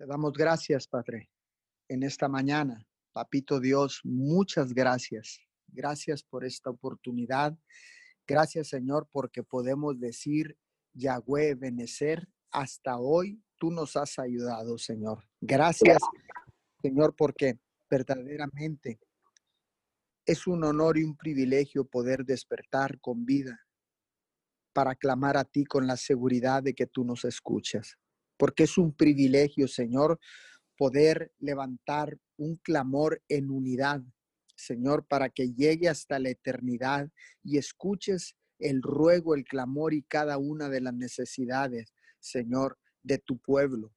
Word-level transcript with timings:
Te 0.00 0.06
damos 0.06 0.32
gracias, 0.32 0.88
Padre, 0.88 1.28
en 1.86 2.02
esta 2.04 2.26
mañana. 2.26 2.88
Papito 3.12 3.60
Dios, 3.60 4.00
muchas 4.02 4.72
gracias. 4.72 5.40
Gracias 5.66 6.22
por 6.22 6.46
esta 6.46 6.70
oportunidad. 6.70 7.54
Gracias, 8.26 8.68
Señor, 8.68 9.10
porque 9.12 9.42
podemos 9.42 10.00
decir, 10.00 10.56
Yahweh, 10.94 11.54
benecer, 11.54 12.26
hasta 12.50 12.96
hoy 12.96 13.42
tú 13.58 13.70
nos 13.70 13.94
has 13.94 14.18
ayudado, 14.18 14.78
Señor. 14.78 15.28
Gracias, 15.38 15.98
Señor, 16.80 17.14
porque 17.14 17.58
verdaderamente 17.90 18.98
es 20.24 20.46
un 20.46 20.64
honor 20.64 20.96
y 20.96 21.04
un 21.04 21.14
privilegio 21.14 21.84
poder 21.84 22.24
despertar 22.24 22.98
con 23.00 23.26
vida 23.26 23.66
para 24.72 24.94
clamar 24.94 25.36
a 25.36 25.44
ti 25.44 25.66
con 25.66 25.86
la 25.86 25.98
seguridad 25.98 26.62
de 26.62 26.72
que 26.72 26.86
tú 26.86 27.04
nos 27.04 27.26
escuchas. 27.26 27.98
Porque 28.40 28.62
es 28.62 28.78
un 28.78 28.94
privilegio, 28.94 29.68
Señor, 29.68 30.18
poder 30.78 31.30
levantar 31.40 32.16
un 32.38 32.56
clamor 32.56 33.22
en 33.28 33.50
unidad, 33.50 34.00
Señor, 34.56 35.06
para 35.06 35.28
que 35.28 35.52
llegue 35.52 35.90
hasta 35.90 36.18
la 36.18 36.30
eternidad 36.30 37.10
y 37.44 37.58
escuches 37.58 38.36
el 38.58 38.80
ruego, 38.80 39.34
el 39.34 39.44
clamor 39.44 39.92
y 39.92 40.04
cada 40.04 40.38
una 40.38 40.70
de 40.70 40.80
las 40.80 40.94
necesidades, 40.94 41.92
Señor, 42.18 42.78
de 43.02 43.18
tu 43.18 43.36
pueblo 43.38 43.92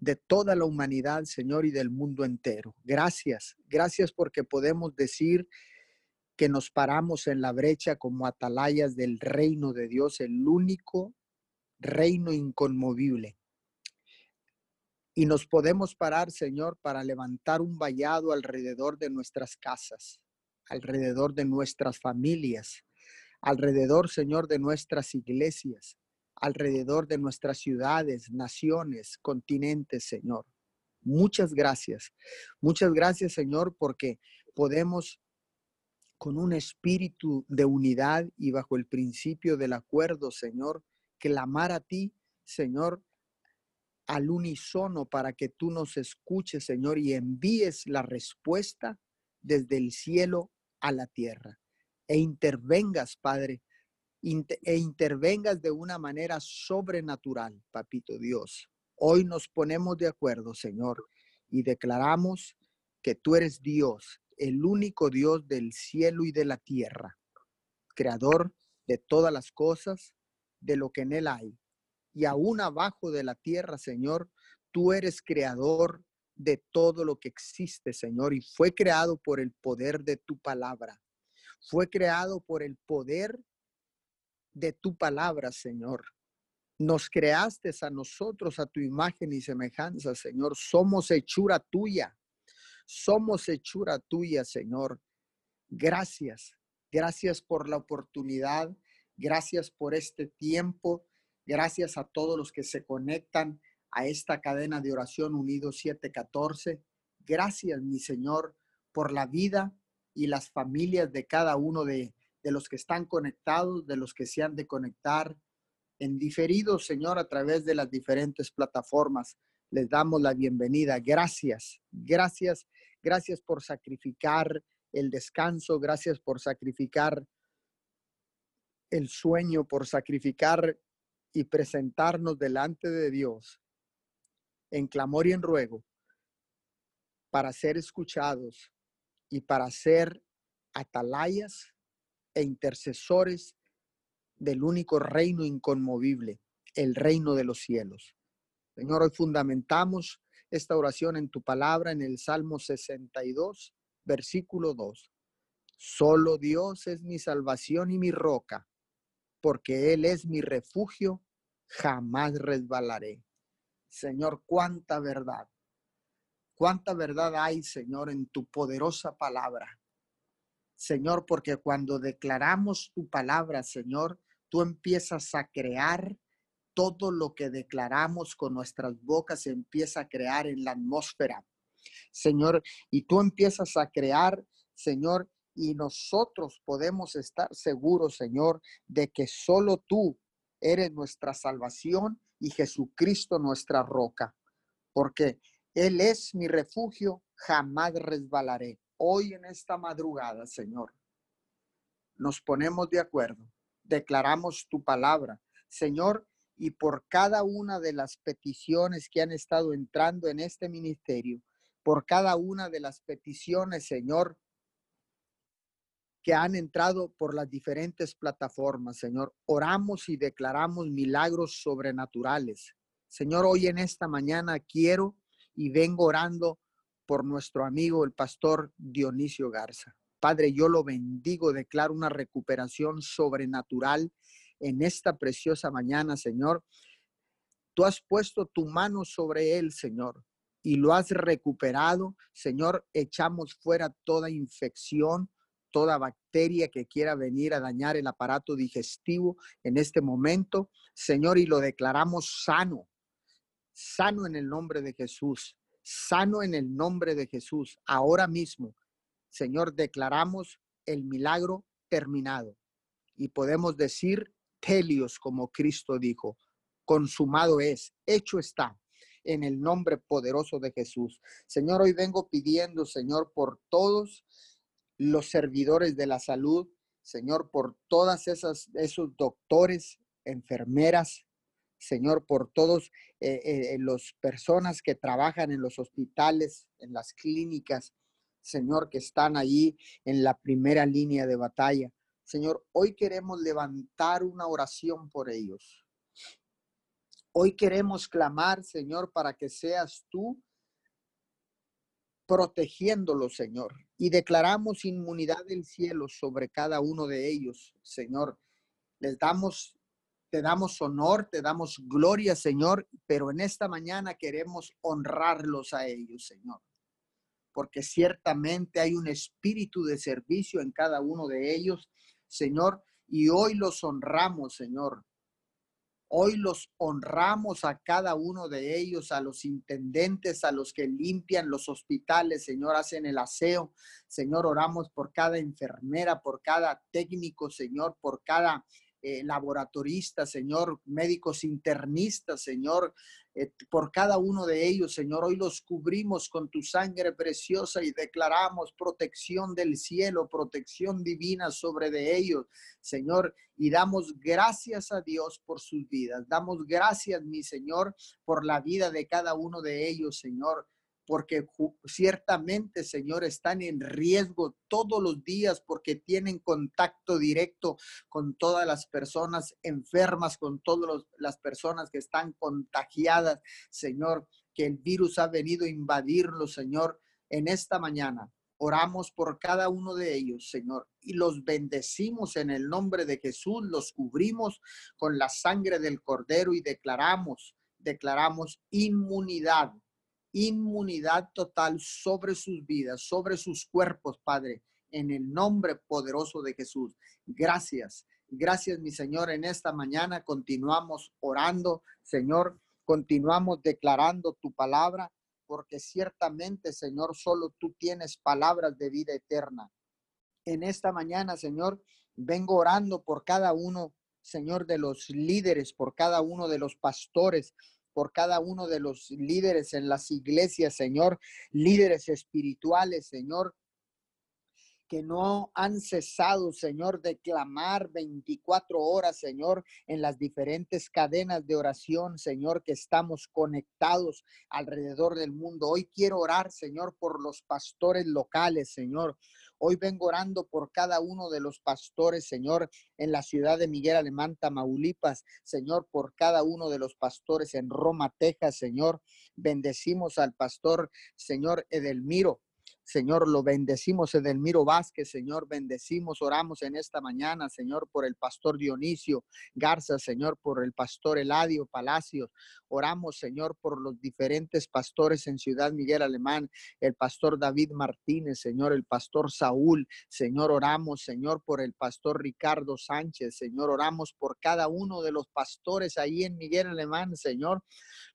de 0.00 0.16
toda 0.16 0.56
la 0.56 0.64
humanidad, 0.64 1.24
Señor, 1.24 1.66
y 1.66 1.70
del 1.70 1.90
mundo 1.90 2.24
entero. 2.24 2.74
Gracias, 2.84 3.56
gracias 3.68 4.12
porque 4.12 4.44
podemos 4.44 4.96
decir 4.96 5.46
que 6.36 6.48
nos 6.48 6.70
paramos 6.70 7.26
en 7.26 7.42
la 7.42 7.52
brecha 7.52 7.96
como 7.96 8.26
atalayas 8.26 8.96
del 8.96 9.20
reino 9.20 9.74
de 9.74 9.88
Dios, 9.88 10.20
el 10.20 10.48
único 10.48 11.14
reino 11.80 12.32
inconmovible. 12.32 13.36
Y 15.14 15.26
nos 15.26 15.46
podemos 15.46 15.94
parar, 15.96 16.30
Señor, 16.30 16.78
para 16.80 17.02
levantar 17.02 17.60
un 17.60 17.76
vallado 17.76 18.32
alrededor 18.32 18.98
de 18.98 19.10
nuestras 19.10 19.56
casas, 19.56 20.20
alrededor 20.68 21.34
de 21.34 21.44
nuestras 21.44 21.98
familias, 21.98 22.84
alrededor, 23.40 24.08
Señor, 24.08 24.46
de 24.46 24.58
nuestras 24.58 25.14
iglesias, 25.14 25.96
alrededor 26.36 27.06
de 27.08 27.18
nuestras 27.18 27.58
ciudades, 27.58 28.30
naciones, 28.30 29.18
continentes, 29.18 30.04
Señor. 30.04 30.46
Muchas 31.02 31.54
gracias. 31.54 32.12
Muchas 32.60 32.92
gracias, 32.92 33.32
Señor, 33.32 33.74
porque 33.76 34.20
podemos 34.54 35.20
con 36.18 36.36
un 36.36 36.52
espíritu 36.52 37.46
de 37.48 37.64
unidad 37.64 38.28
y 38.36 38.50
bajo 38.50 38.76
el 38.76 38.86
principio 38.86 39.56
del 39.56 39.72
acuerdo, 39.72 40.30
Señor, 40.30 40.84
clamar 41.20 41.70
a 41.70 41.78
ti, 41.78 42.12
Señor, 42.44 43.04
al 44.06 44.28
unísono 44.28 45.04
para 45.04 45.32
que 45.32 45.48
tú 45.48 45.70
nos 45.70 45.96
escuches, 45.96 46.64
Señor, 46.64 46.98
y 46.98 47.12
envíes 47.12 47.86
la 47.86 48.02
respuesta 48.02 48.98
desde 49.40 49.76
el 49.76 49.92
cielo 49.92 50.50
a 50.80 50.90
la 50.90 51.06
tierra. 51.06 51.60
E 52.08 52.16
intervengas, 52.16 53.16
Padre, 53.16 53.62
e 54.20 54.76
intervengas 54.76 55.62
de 55.62 55.70
una 55.70 55.98
manera 55.98 56.38
sobrenatural, 56.40 57.62
papito 57.70 58.18
Dios. 58.18 58.68
Hoy 58.96 59.24
nos 59.24 59.46
ponemos 59.48 59.96
de 59.96 60.08
acuerdo, 60.08 60.54
Señor, 60.54 61.06
y 61.48 61.62
declaramos 61.62 62.56
que 63.02 63.14
tú 63.14 63.36
eres 63.36 63.62
Dios, 63.62 64.20
el 64.36 64.64
único 64.64 65.08
Dios 65.08 65.46
del 65.46 65.72
cielo 65.72 66.24
y 66.24 66.32
de 66.32 66.44
la 66.44 66.56
tierra, 66.56 67.18
creador 67.94 68.52
de 68.86 68.98
todas 68.98 69.32
las 69.32 69.52
cosas, 69.52 70.14
de 70.60 70.76
lo 70.76 70.90
que 70.90 71.02
en 71.02 71.12
él 71.12 71.26
hay. 71.26 71.58
Y 72.12 72.24
aún 72.24 72.60
abajo 72.60 73.10
de 73.10 73.24
la 73.24 73.34
tierra, 73.34 73.78
Señor, 73.78 74.30
tú 74.70 74.92
eres 74.92 75.22
creador 75.22 76.04
de 76.34 76.62
todo 76.72 77.04
lo 77.04 77.18
que 77.18 77.28
existe, 77.28 77.92
Señor, 77.92 78.32
y 78.34 78.40
fue 78.40 78.74
creado 78.74 79.16
por 79.18 79.40
el 79.40 79.52
poder 79.52 80.02
de 80.02 80.16
tu 80.16 80.38
palabra. 80.38 81.00
Fue 81.60 81.88
creado 81.88 82.40
por 82.40 82.62
el 82.62 82.76
poder 82.86 83.38
de 84.54 84.72
tu 84.72 84.96
palabra, 84.96 85.52
Señor. 85.52 86.04
Nos 86.78 87.10
creaste 87.10 87.70
a 87.82 87.90
nosotros 87.90 88.58
a 88.58 88.66
tu 88.66 88.80
imagen 88.80 89.32
y 89.34 89.42
semejanza, 89.42 90.14
Señor. 90.14 90.56
Somos 90.56 91.10
hechura 91.10 91.58
tuya. 91.58 92.16
Somos 92.86 93.48
hechura 93.48 93.98
tuya, 93.98 94.44
Señor. 94.44 94.98
Gracias. 95.68 96.54
Gracias 96.90 97.42
por 97.42 97.68
la 97.68 97.76
oportunidad. 97.76 98.74
Gracias 99.20 99.70
por 99.70 99.94
este 99.94 100.26
tiempo. 100.26 101.04
Gracias 101.46 101.96
a 101.96 102.04
todos 102.04 102.36
los 102.38 102.52
que 102.52 102.62
se 102.62 102.84
conectan 102.84 103.60
a 103.92 104.06
esta 104.06 104.40
cadena 104.40 104.80
de 104.80 104.92
oración 104.92 105.34
unido 105.34 105.72
714. 105.72 106.82
Gracias, 107.20 107.80
mi 107.82 107.98
Señor, 107.98 108.56
por 108.92 109.12
la 109.12 109.26
vida 109.26 109.74
y 110.14 110.26
las 110.26 110.50
familias 110.50 111.12
de 111.12 111.26
cada 111.26 111.56
uno 111.56 111.84
de 111.84 112.14
de 112.42 112.52
los 112.52 112.68
que 112.68 112.76
están 112.76 113.04
conectados, 113.04 113.86
de 113.86 113.96
los 113.96 114.14
que 114.14 114.26
se 114.26 114.42
han 114.42 114.56
de 114.56 114.66
conectar 114.66 115.36
en 115.98 116.18
diferido, 116.18 116.78
Señor, 116.78 117.18
a 117.18 117.28
través 117.28 117.64
de 117.64 117.74
las 117.74 117.90
diferentes 117.90 118.50
plataformas. 118.50 119.36
Les 119.70 119.88
damos 119.88 120.20
la 120.20 120.34
bienvenida. 120.34 120.98
Gracias, 120.98 121.80
gracias, 121.92 122.66
gracias 123.02 123.40
por 123.42 123.62
sacrificar 123.62 124.62
el 124.92 125.10
descanso, 125.10 125.78
gracias 125.78 126.18
por 126.18 126.40
sacrificar 126.40 127.24
el 128.90 129.08
sueño, 129.08 129.64
por 129.64 129.86
sacrificar 129.86 130.78
y 131.32 131.44
presentarnos 131.44 132.38
delante 132.38 132.90
de 132.90 133.10
Dios 133.10 133.60
en 134.70 134.86
clamor 134.86 135.26
y 135.26 135.32
en 135.32 135.42
ruego 135.42 135.84
para 137.30 137.52
ser 137.52 137.76
escuchados 137.76 138.72
y 139.28 139.40
para 139.40 139.70
ser 139.70 140.22
atalayas 140.74 141.72
e 142.34 142.42
intercesores 142.42 143.56
del 144.36 144.62
único 144.62 144.98
reino 144.98 145.44
inconmovible, 145.44 146.40
el 146.74 146.94
reino 146.94 147.34
de 147.34 147.44
los 147.44 147.58
cielos. 147.58 148.16
Señor, 148.74 149.02
hoy 149.02 149.10
fundamentamos 149.10 150.20
esta 150.50 150.76
oración 150.76 151.16
en 151.16 151.28
tu 151.28 151.42
palabra 151.42 151.92
en 151.92 152.02
el 152.02 152.18
Salmo 152.18 152.58
62, 152.58 153.74
versículo 154.04 154.74
2. 154.74 155.12
Solo 155.76 156.38
Dios 156.38 156.86
es 156.86 157.02
mi 157.02 157.18
salvación 157.18 157.90
y 157.90 157.98
mi 157.98 158.10
roca, 158.10 158.66
porque 159.40 159.92
Él 159.92 160.04
es 160.04 160.26
mi 160.26 160.40
refugio, 160.40 161.22
jamás 161.66 162.34
resbalaré. 162.34 163.22
Señor, 163.88 164.42
cuánta 164.46 165.00
verdad, 165.00 165.48
cuánta 166.54 166.94
verdad 166.94 167.34
hay, 167.36 167.62
Señor, 167.62 168.10
en 168.10 168.26
tu 168.26 168.46
poderosa 168.46 169.16
palabra. 169.16 169.80
Señor, 170.76 171.26
porque 171.26 171.56
cuando 171.56 171.98
declaramos 171.98 172.90
tu 172.94 173.08
palabra, 173.08 173.62
Señor, 173.62 174.18
tú 174.48 174.62
empiezas 174.62 175.34
a 175.34 175.46
crear 175.46 176.16
todo 176.74 177.10
lo 177.10 177.34
que 177.34 177.50
declaramos 177.50 178.34
con 178.34 178.54
nuestras 178.54 178.98
bocas, 179.02 179.42
se 179.42 179.50
empieza 179.50 180.00
a 180.00 180.08
crear 180.08 180.46
en 180.46 180.64
la 180.64 180.72
atmósfera. 180.72 181.44
Señor, 182.12 182.62
y 182.90 183.02
tú 183.02 183.20
empiezas 183.20 183.76
a 183.76 183.90
crear, 183.90 184.44
Señor, 184.74 185.28
y 185.60 185.74
nosotros 185.74 186.62
podemos 186.64 187.16
estar 187.16 187.54
seguros, 187.54 188.16
Señor, 188.16 188.62
de 188.88 189.08
que 189.08 189.26
solo 189.26 189.76
tú 189.86 190.18
eres 190.58 190.90
nuestra 190.90 191.34
salvación 191.34 192.18
y 192.38 192.48
Jesucristo 192.50 193.38
nuestra 193.38 193.82
roca, 193.82 194.34
porque 194.94 195.38
Él 195.74 196.00
es 196.00 196.34
mi 196.34 196.48
refugio, 196.48 197.22
jamás 197.34 197.92
resbalaré. 197.92 198.80
Hoy 198.96 199.34
en 199.34 199.44
esta 199.44 199.76
madrugada, 199.76 200.46
Señor, 200.46 200.94
nos 202.16 202.40
ponemos 202.40 202.88
de 202.88 203.00
acuerdo, 203.00 203.44
declaramos 203.82 204.66
tu 204.70 204.82
palabra, 204.82 205.38
Señor, 205.68 206.26
y 206.56 206.70
por 206.70 207.04
cada 207.06 207.42
una 207.42 207.80
de 207.80 207.92
las 207.92 208.16
peticiones 208.16 209.10
que 209.10 209.20
han 209.20 209.30
estado 209.30 209.74
entrando 209.74 210.28
en 210.28 210.40
este 210.40 210.70
ministerio, 210.70 211.42
por 211.82 212.06
cada 212.06 212.36
una 212.36 212.70
de 212.70 212.80
las 212.80 213.02
peticiones, 213.02 213.86
Señor, 213.86 214.38
que 216.22 216.34
han 216.34 216.54
entrado 216.54 217.12
por 217.16 217.34
las 217.34 217.48
diferentes 217.48 218.14
plataformas, 218.14 218.98
Señor. 218.98 219.34
Oramos 219.46 220.08
y 220.08 220.16
declaramos 220.16 220.88
milagros 220.88 221.62
sobrenaturales. 221.62 222.74
Señor, 223.08 223.46
hoy 223.46 223.66
en 223.66 223.78
esta 223.78 224.06
mañana 224.06 224.60
quiero 224.60 225.16
y 225.54 225.70
vengo 225.70 226.04
orando 226.04 226.58
por 227.06 227.24
nuestro 227.24 227.64
amigo 227.64 228.04
el 228.04 228.12
pastor 228.12 228.72
Dionisio 228.76 229.50
Garza. 229.50 229.96
Padre, 230.20 230.52
yo 230.52 230.68
lo 230.68 230.84
bendigo, 230.84 231.52
declaro 231.52 231.94
una 231.94 232.10
recuperación 232.10 233.00
sobrenatural 233.00 234.12
en 234.60 234.82
esta 234.82 235.16
preciosa 235.16 235.70
mañana, 235.70 236.16
Señor. 236.16 236.62
Tú 237.74 237.84
has 237.84 238.02
puesto 238.02 238.46
tu 238.46 238.66
mano 238.66 239.04
sobre 239.04 239.58
él, 239.58 239.72
Señor, 239.72 240.22
y 240.62 240.76
lo 240.76 240.92
has 240.92 241.10
recuperado. 241.10 242.14
Señor, 242.34 242.86
echamos 242.92 243.54
fuera 243.54 243.94
toda 244.04 244.28
infección, 244.28 245.30
toda 245.70 245.98
bacteria 245.98 246.68
que 246.68 246.86
quiera 246.86 247.14
venir 247.14 247.54
a 247.54 247.60
dañar 247.60 247.96
el 247.96 248.06
aparato 248.06 248.56
digestivo 248.56 249.36
en 249.62 249.76
este 249.76 250.00
momento, 250.00 250.70
Señor, 250.94 251.38
y 251.38 251.46
lo 251.46 251.58
declaramos 251.58 252.42
sano 252.44 252.88
sano 253.80 254.26
en 254.26 254.36
el 254.36 254.48
nombre 254.48 254.82
de 254.82 254.92
Jesús, 254.92 255.56
sano 255.82 256.42
en 256.42 256.54
el 256.54 256.76
nombre 256.76 257.14
de 257.14 257.26
Jesús. 257.26 257.78
Ahora 257.86 258.26
mismo, 258.26 258.74
Señor, 259.30 259.74
declaramos 259.74 260.60
el 260.86 261.04
milagro 261.04 261.64
terminado 261.88 262.56
y 263.16 263.28
podemos 263.28 263.76
decir, 263.76 264.34
telios, 264.60 265.18
como 265.18 265.48
Cristo 265.48 265.98
dijo, 265.98 266.36
consumado 266.84 267.60
es, 267.60 267.94
hecho 268.06 268.38
está 268.38 268.78
en 269.24 269.44
el 269.44 269.60
nombre 269.60 269.98
poderoso 269.98 270.58
de 270.58 270.72
Jesús. 270.72 271.20
Señor, 271.46 271.82
hoy 271.82 271.92
vengo 271.92 272.28
pidiendo, 272.28 272.84
Señor, 272.84 273.32
por 273.34 273.60
todos 273.68 274.24
los 275.00 275.30
servidores 275.30 275.96
de 275.96 276.06
la 276.06 276.18
salud, 276.18 276.68
Señor, 277.02 277.50
por 277.50 277.74
todas 277.88 278.28
esas 278.28 278.68
esos 278.74 279.16
doctores, 279.16 279.98
enfermeras, 280.26 281.24
Señor, 281.78 282.26
por 282.26 282.52
todos 282.52 282.92
eh, 283.18 283.40
eh, 283.44 283.76
los 283.78 284.14
personas 284.20 284.82
que 284.82 284.94
trabajan 284.94 285.52
en 285.52 285.62
los 285.62 285.78
hospitales, 285.78 286.68
en 286.78 286.92
las 286.92 287.14
clínicas, 287.14 287.94
Señor, 288.42 288.90
que 288.90 288.98
están 288.98 289.38
allí 289.38 289.78
en 290.04 290.22
la 290.22 290.38
primera 290.38 290.84
línea 290.84 291.26
de 291.26 291.36
batalla. 291.36 291.90
Señor, 292.24 292.66
hoy 292.72 292.94
queremos 292.94 293.40
levantar 293.40 294.22
una 294.22 294.46
oración 294.46 295.08
por 295.08 295.30
ellos. 295.30 295.82
Hoy 297.32 297.56
queremos 297.56 298.06
clamar, 298.06 298.62
Señor, 298.64 299.12
para 299.12 299.32
que 299.32 299.48
seas 299.48 300.04
tú 300.10 300.38
protegiéndolos, 302.26 303.36
Señor. 303.36 303.74
Y 304.00 304.08
declaramos 304.08 304.86
inmunidad 304.86 305.44
del 305.46 305.64
cielo 305.64 306.08
sobre 306.08 306.48
cada 306.48 306.80
uno 306.80 307.06
de 307.06 307.30
ellos, 307.30 307.74
Señor. 307.82 308.38
Les 308.98 309.18
damos, 309.18 309.78
te 310.30 310.40
damos 310.40 310.80
honor, 310.80 311.28
te 311.30 311.42
damos 311.42 311.76
gloria, 311.86 312.34
Señor, 312.34 312.88
pero 313.06 313.30
en 313.30 313.40
esta 313.40 313.68
mañana 313.68 314.14
queremos 314.14 314.72
honrarlos 314.80 315.74
a 315.74 315.86
ellos, 315.86 316.26
Señor 316.26 316.62
porque 317.52 317.82
ciertamente 317.82 318.80
hay 318.80 318.94
un 318.94 319.08
espíritu 319.08 319.84
de 319.84 319.98
servicio 319.98 320.60
en 320.60 320.70
cada 320.70 321.00
uno 321.00 321.26
de 321.26 321.54
ellos, 321.54 321.90
Señor, 322.26 322.82
y 323.08 323.28
hoy 323.28 323.54
los 323.54 323.82
honramos, 323.82 324.54
Señor. 324.54 325.04
Hoy 326.12 326.36
los 326.36 326.72
honramos 326.76 327.64
a 327.64 327.78
cada 327.78 328.16
uno 328.16 328.48
de 328.48 328.76
ellos, 328.76 329.12
a 329.12 329.20
los 329.20 329.44
intendentes, 329.44 330.42
a 330.42 330.50
los 330.50 330.72
que 330.72 330.88
limpian 330.88 331.48
los 331.48 331.68
hospitales, 331.68 332.44
Señor, 332.44 332.74
hacen 332.74 333.06
el 333.06 333.16
aseo. 333.16 333.72
Señor, 334.08 334.44
oramos 334.44 334.90
por 334.90 335.12
cada 335.12 335.38
enfermera, 335.38 336.20
por 336.20 336.42
cada 336.42 336.82
técnico, 336.90 337.48
Señor, 337.48 337.96
por 338.00 338.24
cada 338.24 338.66
eh, 339.02 339.22
laboratoristas, 339.22 340.32
Señor, 340.32 340.80
médicos 340.84 341.44
internistas, 341.44 342.42
Señor, 342.42 342.92
por 343.70 343.90
cada 343.92 344.18
uno 344.18 344.46
de 344.46 344.66
ellos, 344.66 344.94
Señor. 344.94 345.24
Hoy 345.24 345.36
los 345.36 345.60
cubrimos 345.62 346.28
con 346.28 346.48
tu 346.48 346.62
sangre 346.62 347.12
preciosa 347.12 347.82
y 347.82 347.92
declaramos 347.92 348.72
protección 348.72 349.54
del 349.54 349.76
cielo, 349.76 350.28
protección 350.28 351.02
divina 351.02 351.50
sobre 351.50 351.90
de 351.90 352.16
ellos, 352.16 352.46
Señor. 352.80 353.34
Y 353.56 353.70
damos 353.70 354.14
gracias 354.18 354.90
a 354.90 355.02
Dios 355.02 355.40
por 355.44 355.60
sus 355.60 355.88
vidas. 355.88 356.26
Damos 356.28 356.66
gracias, 356.66 357.22
mi 357.22 357.42
Señor, 357.42 357.94
por 358.24 358.44
la 358.44 358.60
vida 358.60 358.90
de 358.90 359.06
cada 359.06 359.34
uno 359.34 359.62
de 359.62 359.88
ellos, 359.88 360.18
Señor 360.18 360.66
porque 361.10 361.44
ciertamente, 361.86 362.84
Señor, 362.84 363.24
están 363.24 363.62
en 363.62 363.80
riesgo 363.80 364.56
todos 364.68 365.02
los 365.02 365.24
días 365.24 365.60
porque 365.60 365.96
tienen 365.96 366.38
contacto 366.38 367.18
directo 367.18 367.78
con 368.08 368.36
todas 368.36 368.64
las 368.64 368.86
personas 368.86 369.56
enfermas, 369.64 370.38
con 370.38 370.60
todas 370.60 371.02
las 371.18 371.36
personas 371.38 371.90
que 371.90 371.98
están 371.98 372.32
contagiadas, 372.38 373.40
Señor, 373.72 374.28
que 374.54 374.66
el 374.66 374.76
virus 374.76 375.18
ha 375.18 375.26
venido 375.26 375.66
a 375.66 375.68
invadirlos, 375.68 376.52
Señor, 376.52 377.00
en 377.28 377.48
esta 377.48 377.80
mañana. 377.80 378.30
Oramos 378.58 379.10
por 379.10 379.40
cada 379.40 379.68
uno 379.68 379.96
de 379.96 380.14
ellos, 380.14 380.48
Señor, 380.48 380.86
y 381.00 381.14
los 381.14 381.42
bendecimos 381.42 382.36
en 382.36 382.50
el 382.50 382.68
nombre 382.68 383.04
de 383.04 383.18
Jesús, 383.18 383.64
los 383.64 383.90
cubrimos 383.92 384.60
con 384.96 385.18
la 385.18 385.28
sangre 385.28 385.80
del 385.80 386.02
Cordero 386.02 386.54
y 386.54 386.60
declaramos, 386.60 387.56
declaramos 387.78 388.60
inmunidad 388.70 389.72
inmunidad 390.32 391.28
total 391.34 391.78
sobre 391.80 392.34
sus 392.34 392.64
vidas, 392.64 393.02
sobre 393.02 393.36
sus 393.36 393.66
cuerpos, 393.66 394.18
Padre, 394.22 394.62
en 394.90 395.10
el 395.10 395.32
nombre 395.32 395.76
poderoso 395.86 396.42
de 396.42 396.54
Jesús. 396.54 396.96
Gracias, 397.26 398.06
gracias, 398.28 398.78
mi 398.78 398.90
Señor. 398.90 399.30
En 399.30 399.44
esta 399.44 399.72
mañana 399.72 400.22
continuamos 400.22 401.12
orando, 401.20 401.82
Señor, 402.02 402.60
continuamos 402.84 403.62
declarando 403.62 404.34
tu 404.40 404.52
palabra, 404.52 405.12
porque 405.46 405.80
ciertamente, 405.80 406.72
Señor, 406.72 407.16
solo 407.16 407.54
tú 407.58 407.74
tienes 407.78 408.16
palabras 408.16 408.78
de 408.78 408.90
vida 408.90 409.12
eterna. 409.14 409.70
En 410.44 410.62
esta 410.62 410.92
mañana, 410.92 411.36
Señor, 411.36 411.82
vengo 412.16 412.56
orando 412.56 413.02
por 413.02 413.24
cada 413.24 413.52
uno, 413.52 413.94
Señor, 414.22 414.66
de 414.66 414.78
los 414.78 415.08
líderes, 415.10 415.72
por 415.72 415.94
cada 415.94 416.20
uno 416.20 416.48
de 416.48 416.58
los 416.58 416.76
pastores, 416.76 417.54
por 417.92 418.12
cada 418.12 418.40
uno 418.40 418.66
de 418.66 418.80
los 418.80 419.10
líderes 419.10 419.74
en 419.74 419.88
las 419.88 420.10
iglesias, 420.10 420.74
Señor, 420.74 421.18
líderes 421.50 422.08
espirituales, 422.08 423.06
Señor, 423.06 423.54
que 424.90 425.04
no 425.04 425.52
han 425.54 425.80
cesado, 425.80 426.52
Señor, 426.52 427.00
de 427.00 427.16
clamar 427.18 427.88
24 427.90 428.80
horas, 428.80 429.18
Señor, 429.20 429.64
en 429.86 430.02
las 430.02 430.18
diferentes 430.18 430.90
cadenas 430.90 431.46
de 431.46 431.54
oración, 431.54 432.18
Señor, 432.18 432.64
que 432.64 432.72
estamos 432.72 433.28
conectados 433.30 434.24
alrededor 434.48 435.14
del 435.14 435.30
mundo. 435.30 435.68
Hoy 435.68 435.88
quiero 435.94 436.18
orar, 436.18 436.50
Señor, 436.50 436.96
por 436.98 437.22
los 437.22 437.40
pastores 437.42 438.04
locales, 438.04 438.72
Señor. 438.72 439.16
Hoy 439.62 439.76
vengo 439.76 440.06
orando 440.06 440.46
por 440.46 440.72
cada 440.72 441.00
uno 441.00 441.28
de 441.28 441.38
los 441.38 441.60
pastores, 441.60 442.26
Señor, 442.26 442.70
en 442.96 443.12
la 443.12 443.22
ciudad 443.22 443.58
de 443.58 443.68
Miguel 443.68 443.96
Alemán, 443.96 444.36
Tamaulipas, 444.36 445.22
Señor, 445.44 445.86
por 445.90 446.14
cada 446.14 446.42
uno 446.42 446.70
de 446.70 446.78
los 446.78 446.94
pastores 446.94 447.54
en 447.54 447.68
Roma, 447.68 448.14
Texas, 448.16 448.56
Señor. 448.56 449.02
Bendecimos 449.36 450.16
al 450.16 450.32
pastor, 450.32 450.90
Señor 451.14 451.66
Edelmiro. 451.68 452.40
Señor, 452.90 453.28
lo 453.28 453.44
bendecimos, 453.44 454.12
Edelmiro 454.16 454.64
Vázquez, 454.64 455.08
Señor, 455.10 455.46
bendecimos, 455.46 456.20
oramos 456.22 456.60
en 456.62 456.74
esta 456.74 457.00
mañana, 457.00 457.48
Señor, 457.48 457.88
por 457.92 458.04
el 458.04 458.16
pastor 458.16 458.58
Dionisio 458.58 459.24
Garza, 459.54 459.96
Señor, 460.00 460.36
por 460.42 460.64
el 460.64 460.72
pastor 460.72 461.18
Eladio 461.18 461.66
Palacios, 461.66 462.30
oramos, 462.66 463.16
Señor, 463.16 463.56
por 463.60 463.80
los 463.80 464.00
diferentes 464.00 464.66
pastores 464.66 465.28
en 465.28 465.38
Ciudad 465.38 465.70
Miguel 465.70 466.02
Alemán, 466.02 466.50
el 466.80 466.94
pastor 466.94 467.38
David 467.38 467.70
Martínez, 467.70 468.40
Señor, 468.40 468.72
el 468.72 468.82
pastor 468.82 469.30
Saúl, 469.30 469.86
Señor, 470.08 470.50
oramos, 470.50 471.02
Señor, 471.04 471.44
por 471.44 471.60
el 471.60 471.74
pastor 471.74 472.20
Ricardo 472.20 472.76
Sánchez, 472.76 473.36
Señor, 473.36 473.70
oramos 473.70 474.16
por 474.18 474.36
cada 474.40 474.66
uno 474.66 475.00
de 475.02 475.12
los 475.12 475.28
pastores 475.28 475.96
ahí 475.96 476.24
en 476.24 476.36
Miguel 476.36 476.66
Alemán, 476.66 477.14
Señor, 477.14 477.62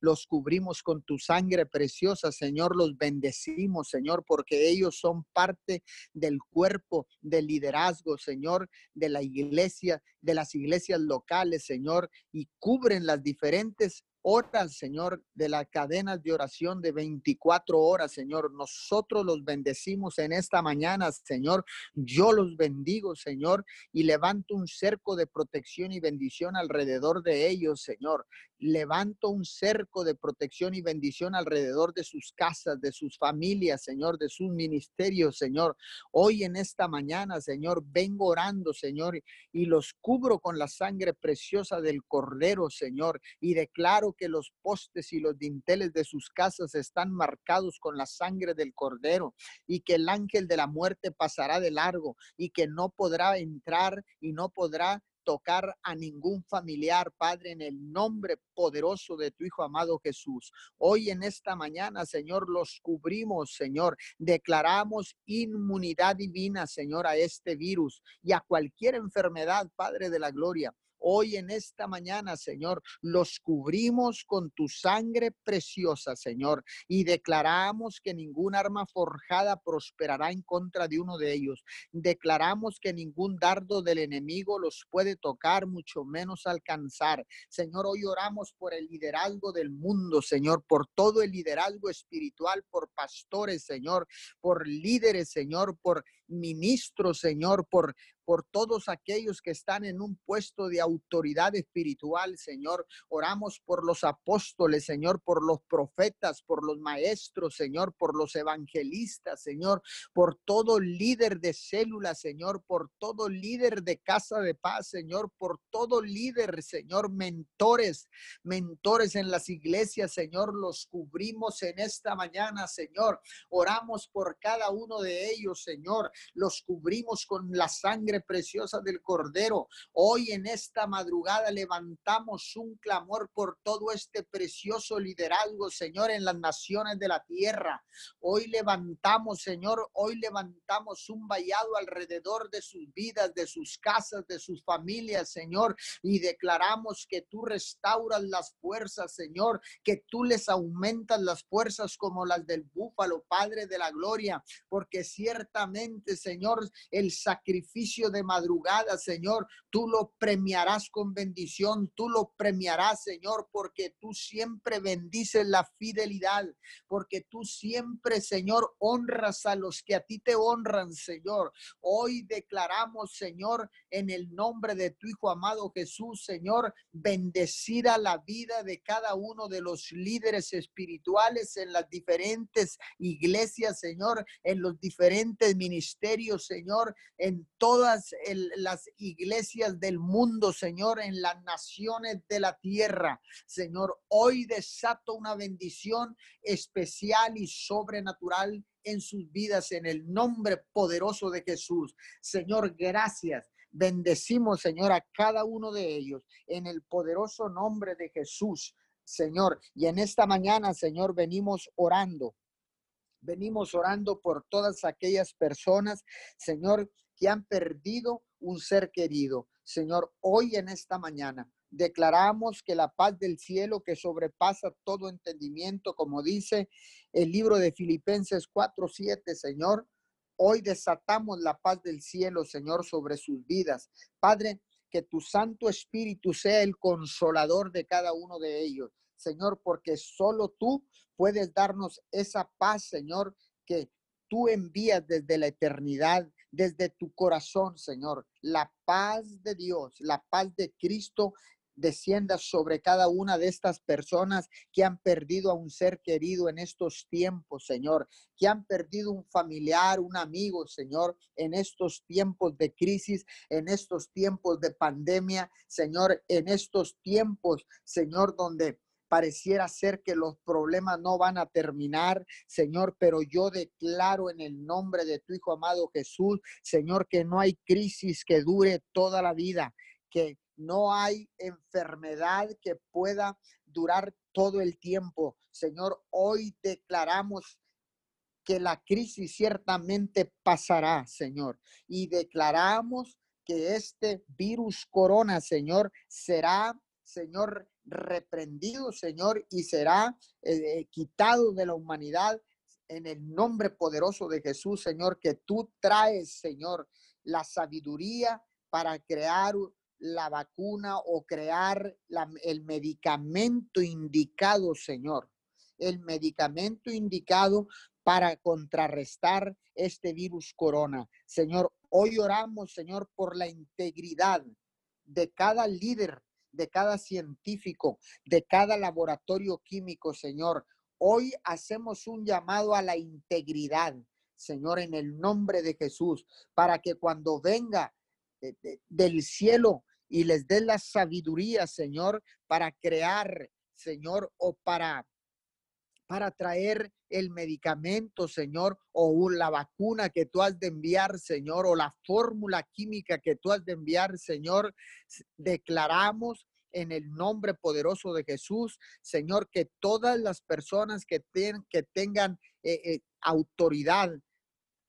los 0.01 0.27
cubrimos 0.27 0.83
con 0.83 1.01
tu 1.01 1.17
sangre 1.17 1.65
preciosa, 1.65 2.33
Señor, 2.33 2.75
los 2.75 2.97
bendecimos, 2.97 3.87
Señor, 3.87 4.25
porque 4.27 4.64
ellos 4.69 4.97
son 4.99 5.25
parte 5.33 5.83
del 6.13 6.39
cuerpo 6.49 7.07
del 7.21 7.47
liderazgo, 7.47 8.17
Señor, 8.17 8.69
de 8.93 9.09
la 9.09 9.21
iglesia, 9.21 10.01
de 10.21 10.33
las 10.33 10.55
iglesias 10.55 10.99
locales, 10.99 11.65
Señor, 11.65 12.09
y 12.31 12.47
cubren 12.59 13.05
las 13.05 13.23
diferentes 13.23 14.03
horas, 14.27 14.75
Señor, 14.75 15.23
de 15.35 15.49
la 15.49 15.65
cadena 15.65 16.17
de 16.17 16.33
oración 16.33 16.81
de 16.81 16.91
24 16.91 17.79
horas, 17.79 18.11
Señor. 18.11 18.51
Nosotros 18.51 19.23
los 19.23 19.45
bendecimos 19.45 20.17
en 20.17 20.33
esta 20.33 20.63
mañana, 20.63 21.11
Señor. 21.11 21.63
Yo 21.93 22.31
los 22.31 22.57
bendigo, 22.57 23.15
Señor, 23.15 23.63
y 23.93 24.03
levanto 24.03 24.55
un 24.55 24.67
cerco 24.67 25.15
de 25.15 25.27
protección 25.27 25.91
y 25.91 25.99
bendición 25.99 26.55
alrededor 26.55 27.21
de 27.21 27.47
ellos, 27.47 27.83
Señor. 27.83 28.25
Levanto 28.57 29.29
un 29.29 29.45
cerco 29.45 30.03
de 30.03 30.15
protección 30.15 30.73
y 30.73 30.81
bendición 30.81 31.35
alrededor 31.35 31.93
de 31.93 32.03
sus 32.03 32.33
casas, 32.35 32.81
de 32.81 32.91
sus 32.91 33.17
familias, 33.19 33.83
Señor, 33.83 34.17
de 34.17 34.29
sus 34.29 34.49
ministerios, 34.49 35.37
Señor. 35.37 35.77
Hoy 36.11 36.45
en 36.45 36.55
esta 36.55 36.87
mañana, 36.87 37.41
Señor, 37.41 37.83
vengo 37.85 38.25
orando, 38.27 38.73
Señor, 38.73 39.21
y 39.51 39.65
los 39.65 39.93
cubro 40.01 40.39
con 40.39 40.57
la 40.57 40.67
sangre 40.67 41.13
preciosa 41.13 41.79
del 41.79 42.03
Cordero, 42.05 42.69
Señor, 42.71 43.21
y 43.39 43.53
declaro 43.53 44.14
que 44.15 44.29
los 44.29 44.53
postes 44.61 45.13
y 45.13 45.19
los 45.19 45.37
dinteles 45.37 45.93
de 45.93 46.03
sus 46.03 46.29
casas 46.29 46.75
están 46.75 47.11
marcados 47.11 47.79
con 47.79 47.97
la 47.97 48.05
sangre 48.05 48.53
del 48.53 48.73
Cordero, 48.73 49.35
y 49.67 49.81
que 49.81 49.95
el 49.95 50.09
ángel 50.09 50.47
de 50.47 50.57
la 50.57 50.67
muerte 50.67 51.11
pasará 51.11 51.59
de 51.59 51.71
largo, 51.71 52.15
y 52.37 52.49
que 52.49 52.67
no 52.67 52.89
podrá 52.89 53.37
entrar 53.37 54.03
y 54.19 54.33
no 54.33 54.49
podrá 54.49 55.03
tocar 55.25 55.75
a 55.81 55.95
ningún 55.95 56.43
familiar, 56.45 57.11
Padre, 57.17 57.51
en 57.51 57.61
el 57.61 57.91
nombre 57.91 58.37
poderoso 58.53 59.17
de 59.17 59.31
tu 59.31 59.43
Hijo 59.43 59.63
amado 59.63 59.99
Jesús. 60.01 60.53
Hoy 60.77 61.09
en 61.09 61.23
esta 61.23 61.55
mañana, 61.55 62.05
Señor, 62.05 62.49
los 62.49 62.79
cubrimos, 62.81 63.55
Señor. 63.55 63.97
Declaramos 64.17 65.17
inmunidad 65.25 66.15
divina, 66.15 66.67
Señor, 66.67 67.07
a 67.07 67.17
este 67.17 67.55
virus 67.55 68.01
y 68.21 68.31
a 68.31 68.39
cualquier 68.39 68.95
enfermedad, 68.95 69.67
Padre 69.75 70.09
de 70.09 70.19
la 70.19 70.31
Gloria. 70.31 70.73
Hoy 70.99 71.35
en 71.35 71.49
esta 71.49 71.87
mañana, 71.87 72.37
Señor, 72.37 72.81
los 73.01 73.39
cubrimos 73.39 74.23
con 74.25 74.51
tu 74.51 74.67
sangre 74.67 75.31
preciosa, 75.43 76.15
Señor, 76.15 76.63
y 76.87 77.03
declaramos 77.03 77.99
que 78.01 78.13
ningún 78.13 78.55
arma 78.55 78.85
forjada 78.85 79.57
prosperará 79.57 80.31
en 80.31 80.41
contra 80.41 80.87
de 80.87 80.99
uno 80.99 81.17
de 81.17 81.33
ellos. 81.33 81.63
Declaramos 81.91 82.79
que 82.79 82.93
ningún 82.93 83.37
dardo 83.37 83.81
del 83.81 83.99
enemigo 83.99 84.59
los 84.59 84.85
puede 84.89 85.15
tocar, 85.15 85.67
mucho 85.67 86.03
menos 86.03 86.45
alcanzar. 86.45 87.25
Señor, 87.49 87.85
hoy 87.85 88.03
oramos 88.05 88.53
por 88.57 88.73
el 88.73 88.87
liderazgo 88.87 89.51
del 89.51 89.69
mundo, 89.69 90.21
Señor, 90.21 90.63
por 90.67 90.87
todo 90.87 91.21
el 91.21 91.31
liderazgo 91.31 91.89
espiritual, 91.89 92.63
por 92.69 92.89
pastores, 92.89 93.63
Señor, 93.63 94.07
por 94.39 94.67
líderes, 94.67 95.29
Señor, 95.29 95.77
por 95.81 96.03
ministros, 96.27 97.19
Señor, 97.19 97.67
por 97.69 97.95
por 98.25 98.43
todos 98.43 98.89
aquellos 98.89 99.41
que 99.41 99.51
están 99.51 99.85
en 99.85 100.01
un 100.01 100.17
puesto 100.25 100.67
de 100.67 100.81
autoridad 100.81 101.55
espiritual, 101.55 102.37
Señor. 102.37 102.87
Oramos 103.07 103.61
por 103.63 103.85
los 103.85 104.03
apóstoles, 104.03 104.85
Señor, 104.85 105.21
por 105.21 105.45
los 105.45 105.59
profetas, 105.69 106.41
por 106.41 106.65
los 106.65 106.79
maestros, 106.79 107.55
Señor, 107.55 107.93
por 107.93 108.17
los 108.17 108.35
evangelistas, 108.35 109.41
Señor, 109.41 109.81
por 110.11 110.35
todo 110.43 110.79
líder 110.79 111.39
de 111.39 111.53
célula, 111.53 112.15
Señor, 112.15 112.63
por 112.65 112.89
todo 112.97 113.29
líder 113.29 113.83
de 113.83 113.99
casa 113.99 114.39
de 114.39 114.55
paz, 114.55 114.87
Señor, 114.87 115.31
por 115.37 115.59
todo 115.69 116.01
líder, 116.01 116.63
Señor, 116.63 117.11
mentores, 117.11 118.09
mentores 118.43 119.15
en 119.15 119.29
las 119.29 119.49
iglesias, 119.49 120.13
Señor, 120.13 120.55
los 120.55 120.87
cubrimos 120.87 121.61
en 121.61 121.77
esta 121.79 122.15
mañana, 122.15 122.67
Señor. 122.67 123.21
Oramos 123.49 124.07
por 124.07 124.39
cada 124.39 124.71
uno 124.71 124.99
de 124.99 125.29
ellos, 125.29 125.61
Señor. 125.63 126.11
Los 126.33 126.63
cubrimos 126.65 127.25
con 127.25 127.49
la 127.51 127.67
sangre 127.67 128.21
preciosa 128.21 128.81
del 128.81 129.01
Cordero. 129.01 129.67
Hoy 129.93 130.31
en 130.31 130.45
esta 130.45 130.87
madrugada 130.87 131.51
levantamos 131.51 132.55
un 132.55 132.75
clamor 132.75 133.29
por 133.33 133.57
todo 133.63 133.91
este 133.91 134.23
precioso 134.23 134.99
liderazgo, 134.99 135.69
Señor, 135.69 136.11
en 136.11 136.25
las 136.25 136.37
naciones 136.37 136.99
de 136.99 137.07
la 137.07 137.23
tierra. 137.23 137.83
Hoy 138.19 138.47
levantamos, 138.47 139.41
Señor, 139.41 139.89
hoy 139.93 140.17
levantamos 140.17 141.09
un 141.09 141.27
vallado 141.27 141.75
alrededor 141.77 142.49
de 142.49 142.61
sus 142.61 142.93
vidas, 142.93 143.33
de 143.33 143.47
sus 143.47 143.77
casas, 143.77 144.27
de 144.27 144.39
sus 144.39 144.63
familias, 144.63 145.31
Señor, 145.31 145.75
y 146.01 146.19
declaramos 146.19 147.05
que 147.09 147.21
tú 147.21 147.45
restauras 147.45 148.23
las 148.23 148.55
fuerzas, 148.61 149.13
Señor, 149.13 149.61
que 149.83 150.03
tú 150.07 150.23
les 150.23 150.49
aumentas 150.49 151.21
las 151.21 151.43
fuerzas 151.43 151.97
como 151.97 152.25
las 152.25 152.45
del 152.45 152.63
búfalo, 152.63 153.23
Padre 153.27 153.67
de 153.67 153.77
la 153.77 153.91
gloria, 153.91 154.43
porque 154.69 155.03
ciertamente, 155.03 156.04
Señor, 156.15 156.69
el 156.91 157.11
sacrificio 157.11 158.09
de 158.09 158.23
madrugada, 158.23 158.97
Señor, 158.97 159.47
tú 159.69 159.87
lo 159.87 160.13
premiarás 160.17 160.89
con 160.89 161.13
bendición, 161.13 161.91
tú 161.95 162.09
lo 162.09 162.33
premiarás, 162.37 163.03
Señor, 163.03 163.49
porque 163.51 163.95
tú 163.99 164.13
siempre 164.13 164.79
bendices 164.79 165.47
la 165.47 165.65
fidelidad, 165.77 166.45
porque 166.87 167.21
tú 167.21 167.43
siempre, 167.43 168.21
Señor, 168.21 168.75
honras 168.79 169.45
a 169.45 169.55
los 169.55 169.81
que 169.83 169.95
a 169.95 170.01
ti 170.01 170.19
te 170.19 170.35
honran, 170.35 170.93
Señor. 170.93 171.51
Hoy 171.81 172.23
declaramos, 172.23 173.15
Señor, 173.15 173.69
en 173.89 174.09
el 174.09 174.33
nombre 174.33 174.75
de 174.75 174.91
tu 174.91 175.07
Hijo 175.07 175.29
amado 175.29 175.71
Jesús, 175.73 176.23
Señor, 176.25 176.73
bendecida 176.91 177.97
la 177.97 178.17
vida 178.17 178.63
de 178.63 178.81
cada 178.81 179.15
uno 179.15 179.47
de 179.47 179.61
los 179.61 179.91
líderes 179.91 180.53
espirituales 180.53 181.57
en 181.57 181.71
las 181.71 181.89
diferentes 181.89 182.77
iglesias, 182.99 183.79
Señor, 183.79 184.25
en 184.43 184.61
los 184.61 184.79
diferentes 184.79 185.55
ministerios, 185.55 185.94
Señor, 186.37 186.95
en 187.17 187.47
todas 187.57 188.13
las 188.57 188.89
iglesias 188.97 189.79
del 189.79 189.99
mundo, 189.99 190.53
Señor, 190.53 190.99
en 190.99 191.21
las 191.21 191.41
naciones 191.43 192.21
de 192.27 192.39
la 192.39 192.57
tierra. 192.59 193.19
Señor, 193.47 193.99
hoy 194.09 194.45
desato 194.45 195.13
una 195.13 195.35
bendición 195.35 196.15
especial 196.43 197.37
y 197.37 197.47
sobrenatural 197.47 198.63
en 198.83 199.01
sus 199.01 199.31
vidas 199.31 199.71
en 199.71 199.85
el 199.85 200.11
nombre 200.11 200.63
poderoso 200.71 201.29
de 201.29 201.41
Jesús. 201.41 201.95
Señor, 202.21 202.75
gracias. 202.77 203.51
Bendecimos, 203.71 204.61
Señor, 204.61 204.91
a 204.91 205.05
cada 205.11 205.43
uno 205.43 205.71
de 205.71 205.95
ellos 205.95 206.21
en 206.47 206.67
el 206.67 206.83
poderoso 206.83 207.49
nombre 207.49 207.95
de 207.95 208.09
Jesús, 208.09 208.75
Señor. 209.03 209.59
Y 209.73 209.87
en 209.87 209.99
esta 209.99 210.25
mañana, 210.25 210.73
Señor, 210.73 211.13
venimos 211.13 211.69
orando. 211.75 212.35
Venimos 213.25 213.73
orando 213.73 214.21
por 214.21 214.45
todas 214.49 214.83
aquellas 214.83 215.33
personas, 215.33 216.03
Señor, 216.37 216.91
que 217.17 217.27
han 217.27 217.45
perdido 217.45 218.23
un 218.39 218.59
ser 218.59 218.91
querido. 218.91 219.47
Señor, 219.63 220.13
hoy 220.21 220.55
en 220.55 220.69
esta 220.69 220.99
mañana 220.99 221.49
declaramos 221.71 222.61
que 222.63 222.75
la 222.75 222.89
paz 222.89 223.17
del 223.17 223.39
cielo 223.39 223.81
que 223.81 223.95
sobrepasa 223.95 224.73
todo 224.83 225.09
entendimiento, 225.09 225.95
como 225.95 226.21
dice 226.21 226.69
el 227.11 227.31
libro 227.31 227.57
de 227.57 227.71
Filipenses 227.71 228.47
4:7, 228.47 229.35
Señor, 229.35 229.87
hoy 230.37 230.61
desatamos 230.61 231.39
la 231.39 231.57
paz 231.57 231.81
del 231.81 232.01
cielo, 232.01 232.45
Señor, 232.45 232.85
sobre 232.85 233.17
sus 233.17 233.45
vidas. 233.45 233.89
Padre, 234.19 234.61
que 234.89 235.01
tu 235.01 235.19
Santo 235.19 235.67
Espíritu 235.67 236.33
sea 236.33 236.61
el 236.61 236.77
consolador 236.77 237.71
de 237.71 237.85
cada 237.85 238.13
uno 238.13 238.39
de 238.39 238.61
ellos. 238.61 238.91
Señor, 239.15 239.61
porque 239.63 239.97
solo 239.97 240.49
tú 240.57 240.85
puedes 241.15 241.53
darnos 241.53 242.01
esa 242.11 242.49
paz, 242.57 242.85
Señor, 242.85 243.35
que 243.65 243.89
tú 244.29 244.47
envías 244.47 245.05
desde 245.07 245.37
la 245.37 245.47
eternidad 245.47 246.27
desde 246.55 246.89
tu 246.89 247.13
corazón, 247.13 247.77
Señor. 247.77 248.25
La 248.41 248.71
paz 248.85 249.43
de 249.43 249.55
Dios, 249.55 249.95
la 249.99 250.23
paz 250.29 250.55
de 250.55 250.73
Cristo 250.79 251.33
descienda 251.77 252.37
sobre 252.37 252.81
cada 252.81 253.09
una 253.09 253.37
de 253.37 253.47
estas 253.47 253.81
personas 253.81 254.47
que 254.71 254.85
han 254.85 254.97
perdido 254.99 255.51
a 255.51 255.55
un 255.55 255.69
ser 255.69 255.99
querido 256.01 256.47
en 256.47 256.57
estos 256.57 257.05
tiempos, 257.09 257.65
Señor, 257.65 258.07
que 258.37 258.47
han 258.47 258.65
perdido 258.65 259.11
un 259.11 259.25
familiar, 259.25 259.99
un 259.99 260.15
amigo, 260.15 260.65
Señor, 260.67 261.17
en 261.35 261.53
estos 261.53 262.05
tiempos 262.07 262.57
de 262.57 262.73
crisis, 262.73 263.25
en 263.49 263.67
estos 263.67 264.09
tiempos 264.11 264.61
de 264.61 264.71
pandemia, 264.71 265.51
Señor, 265.67 266.23
en 266.29 266.47
estos 266.47 266.97
tiempos, 267.01 267.65
Señor, 267.83 268.37
donde 268.37 268.79
Pareciera 269.15 269.69
ser 269.69 270.01
que 270.03 270.13
los 270.13 270.35
problemas 270.43 270.99
no 270.99 271.17
van 271.17 271.37
a 271.37 271.45
terminar, 271.45 272.25
Señor, 272.47 272.97
pero 272.99 273.21
yo 273.21 273.49
declaro 273.49 274.29
en 274.29 274.41
el 274.41 274.65
nombre 274.65 275.05
de 275.05 275.19
tu 275.19 275.33
Hijo 275.33 275.53
amado 275.53 275.89
Jesús, 275.93 276.41
Señor, 276.61 277.07
que 277.07 277.23
no 277.23 277.39
hay 277.39 277.55
crisis 277.65 278.25
que 278.25 278.41
dure 278.41 278.83
toda 278.91 279.21
la 279.21 279.33
vida, 279.33 279.73
que 280.09 280.37
no 280.57 280.93
hay 280.93 281.29
enfermedad 281.37 282.49
que 282.61 282.75
pueda 282.91 283.39
durar 283.63 284.13
todo 284.33 284.59
el 284.59 284.77
tiempo. 284.79 285.37
Señor, 285.49 286.03
hoy 286.09 286.57
declaramos 286.61 287.57
que 288.43 288.59
la 288.59 288.83
crisis 288.83 289.33
ciertamente 289.33 290.29
pasará, 290.43 291.07
Señor, 291.07 291.57
y 291.87 292.07
declaramos 292.07 293.17
que 293.45 293.77
este 293.77 294.25
virus 294.27 294.85
corona, 294.89 295.39
Señor, 295.39 295.89
será, 296.09 296.77
Señor, 297.05 297.69
reprendido, 297.85 298.91
Señor, 298.91 299.45
y 299.51 299.63
será 299.63 300.17
eh, 300.41 300.87
quitado 300.89 301.53
de 301.53 301.67
la 301.67 301.75
humanidad 301.75 302.41
en 302.87 303.05
el 303.05 303.33
nombre 303.33 303.69
poderoso 303.69 304.27
de 304.27 304.41
Jesús, 304.41 304.81
Señor, 304.81 305.19
que 305.19 305.35
tú 305.35 305.71
traes, 305.79 306.39
Señor, 306.39 306.89
la 307.23 307.43
sabiduría 307.43 308.43
para 308.69 308.99
crear 308.99 309.55
la 309.99 310.29
vacuna 310.29 310.97
o 310.97 311.25
crear 311.25 311.95
el 312.43 312.63
medicamento 312.63 313.81
indicado, 313.81 314.75
Señor. 314.75 315.29
El 315.77 315.99
medicamento 315.99 316.89
indicado 316.91 317.67
para 318.03 318.35
contrarrestar 318.37 319.55
este 319.73 320.13
virus 320.13 320.53
corona. 320.55 321.07
Señor, 321.25 321.73
hoy 321.89 322.17
oramos, 322.17 322.73
Señor, 322.73 323.09
por 323.15 323.35
la 323.35 323.47
integridad 323.47 324.43
de 325.05 325.31
cada 325.31 325.67
líder 325.67 326.21
de 326.55 326.69
cada 326.69 326.97
científico, 326.97 327.99
de 328.25 328.43
cada 328.43 328.77
laboratorio 328.77 329.59
químico, 329.63 330.13
Señor. 330.13 330.65
Hoy 330.97 331.33
hacemos 331.43 332.07
un 332.07 332.25
llamado 332.25 332.75
a 332.75 332.81
la 332.81 332.97
integridad, 332.97 333.95
Señor, 334.35 334.79
en 334.79 334.93
el 334.93 335.17
nombre 335.19 335.61
de 335.61 335.75
Jesús, 335.75 336.25
para 336.53 336.79
que 336.79 336.95
cuando 336.95 337.41
venga 337.41 337.93
del 338.89 339.23
cielo 339.23 339.83
y 340.07 340.23
les 340.23 340.47
dé 340.47 340.61
la 340.61 340.77
sabiduría, 340.77 341.67
Señor, 341.67 342.23
para 342.47 342.71
crear, 342.71 343.49
Señor, 343.75 344.31
o 344.37 344.53
para 344.63 345.05
para 346.07 346.31
traer 346.31 346.91
el 347.09 347.29
medicamento, 347.29 348.27
Señor, 348.27 348.77
o 348.91 349.29
la 349.29 349.49
vacuna 349.49 350.09
que 350.09 350.25
tú 350.25 350.41
has 350.41 350.59
de 350.59 350.67
enviar, 350.67 351.19
Señor, 351.19 351.65
o 351.65 351.75
la 351.75 351.93
fórmula 352.03 352.63
química 352.71 353.19
que 353.19 353.35
tú 353.35 353.51
has 353.51 353.63
de 353.65 353.73
enviar, 353.73 354.17
Señor, 354.17 354.73
declaramos 355.37 356.47
en 356.71 356.91
el 356.91 357.09
nombre 357.11 357.53
poderoso 357.53 358.13
de 358.13 358.23
Jesús, 358.23 358.79
Señor, 359.01 359.49
que 359.49 359.69
todas 359.79 360.19
las 360.19 360.41
personas 360.41 361.05
que, 361.05 361.23
tengan 361.93 362.37
eh, 362.63 362.81
eh, 362.83 362.99
autoridad 363.21 364.11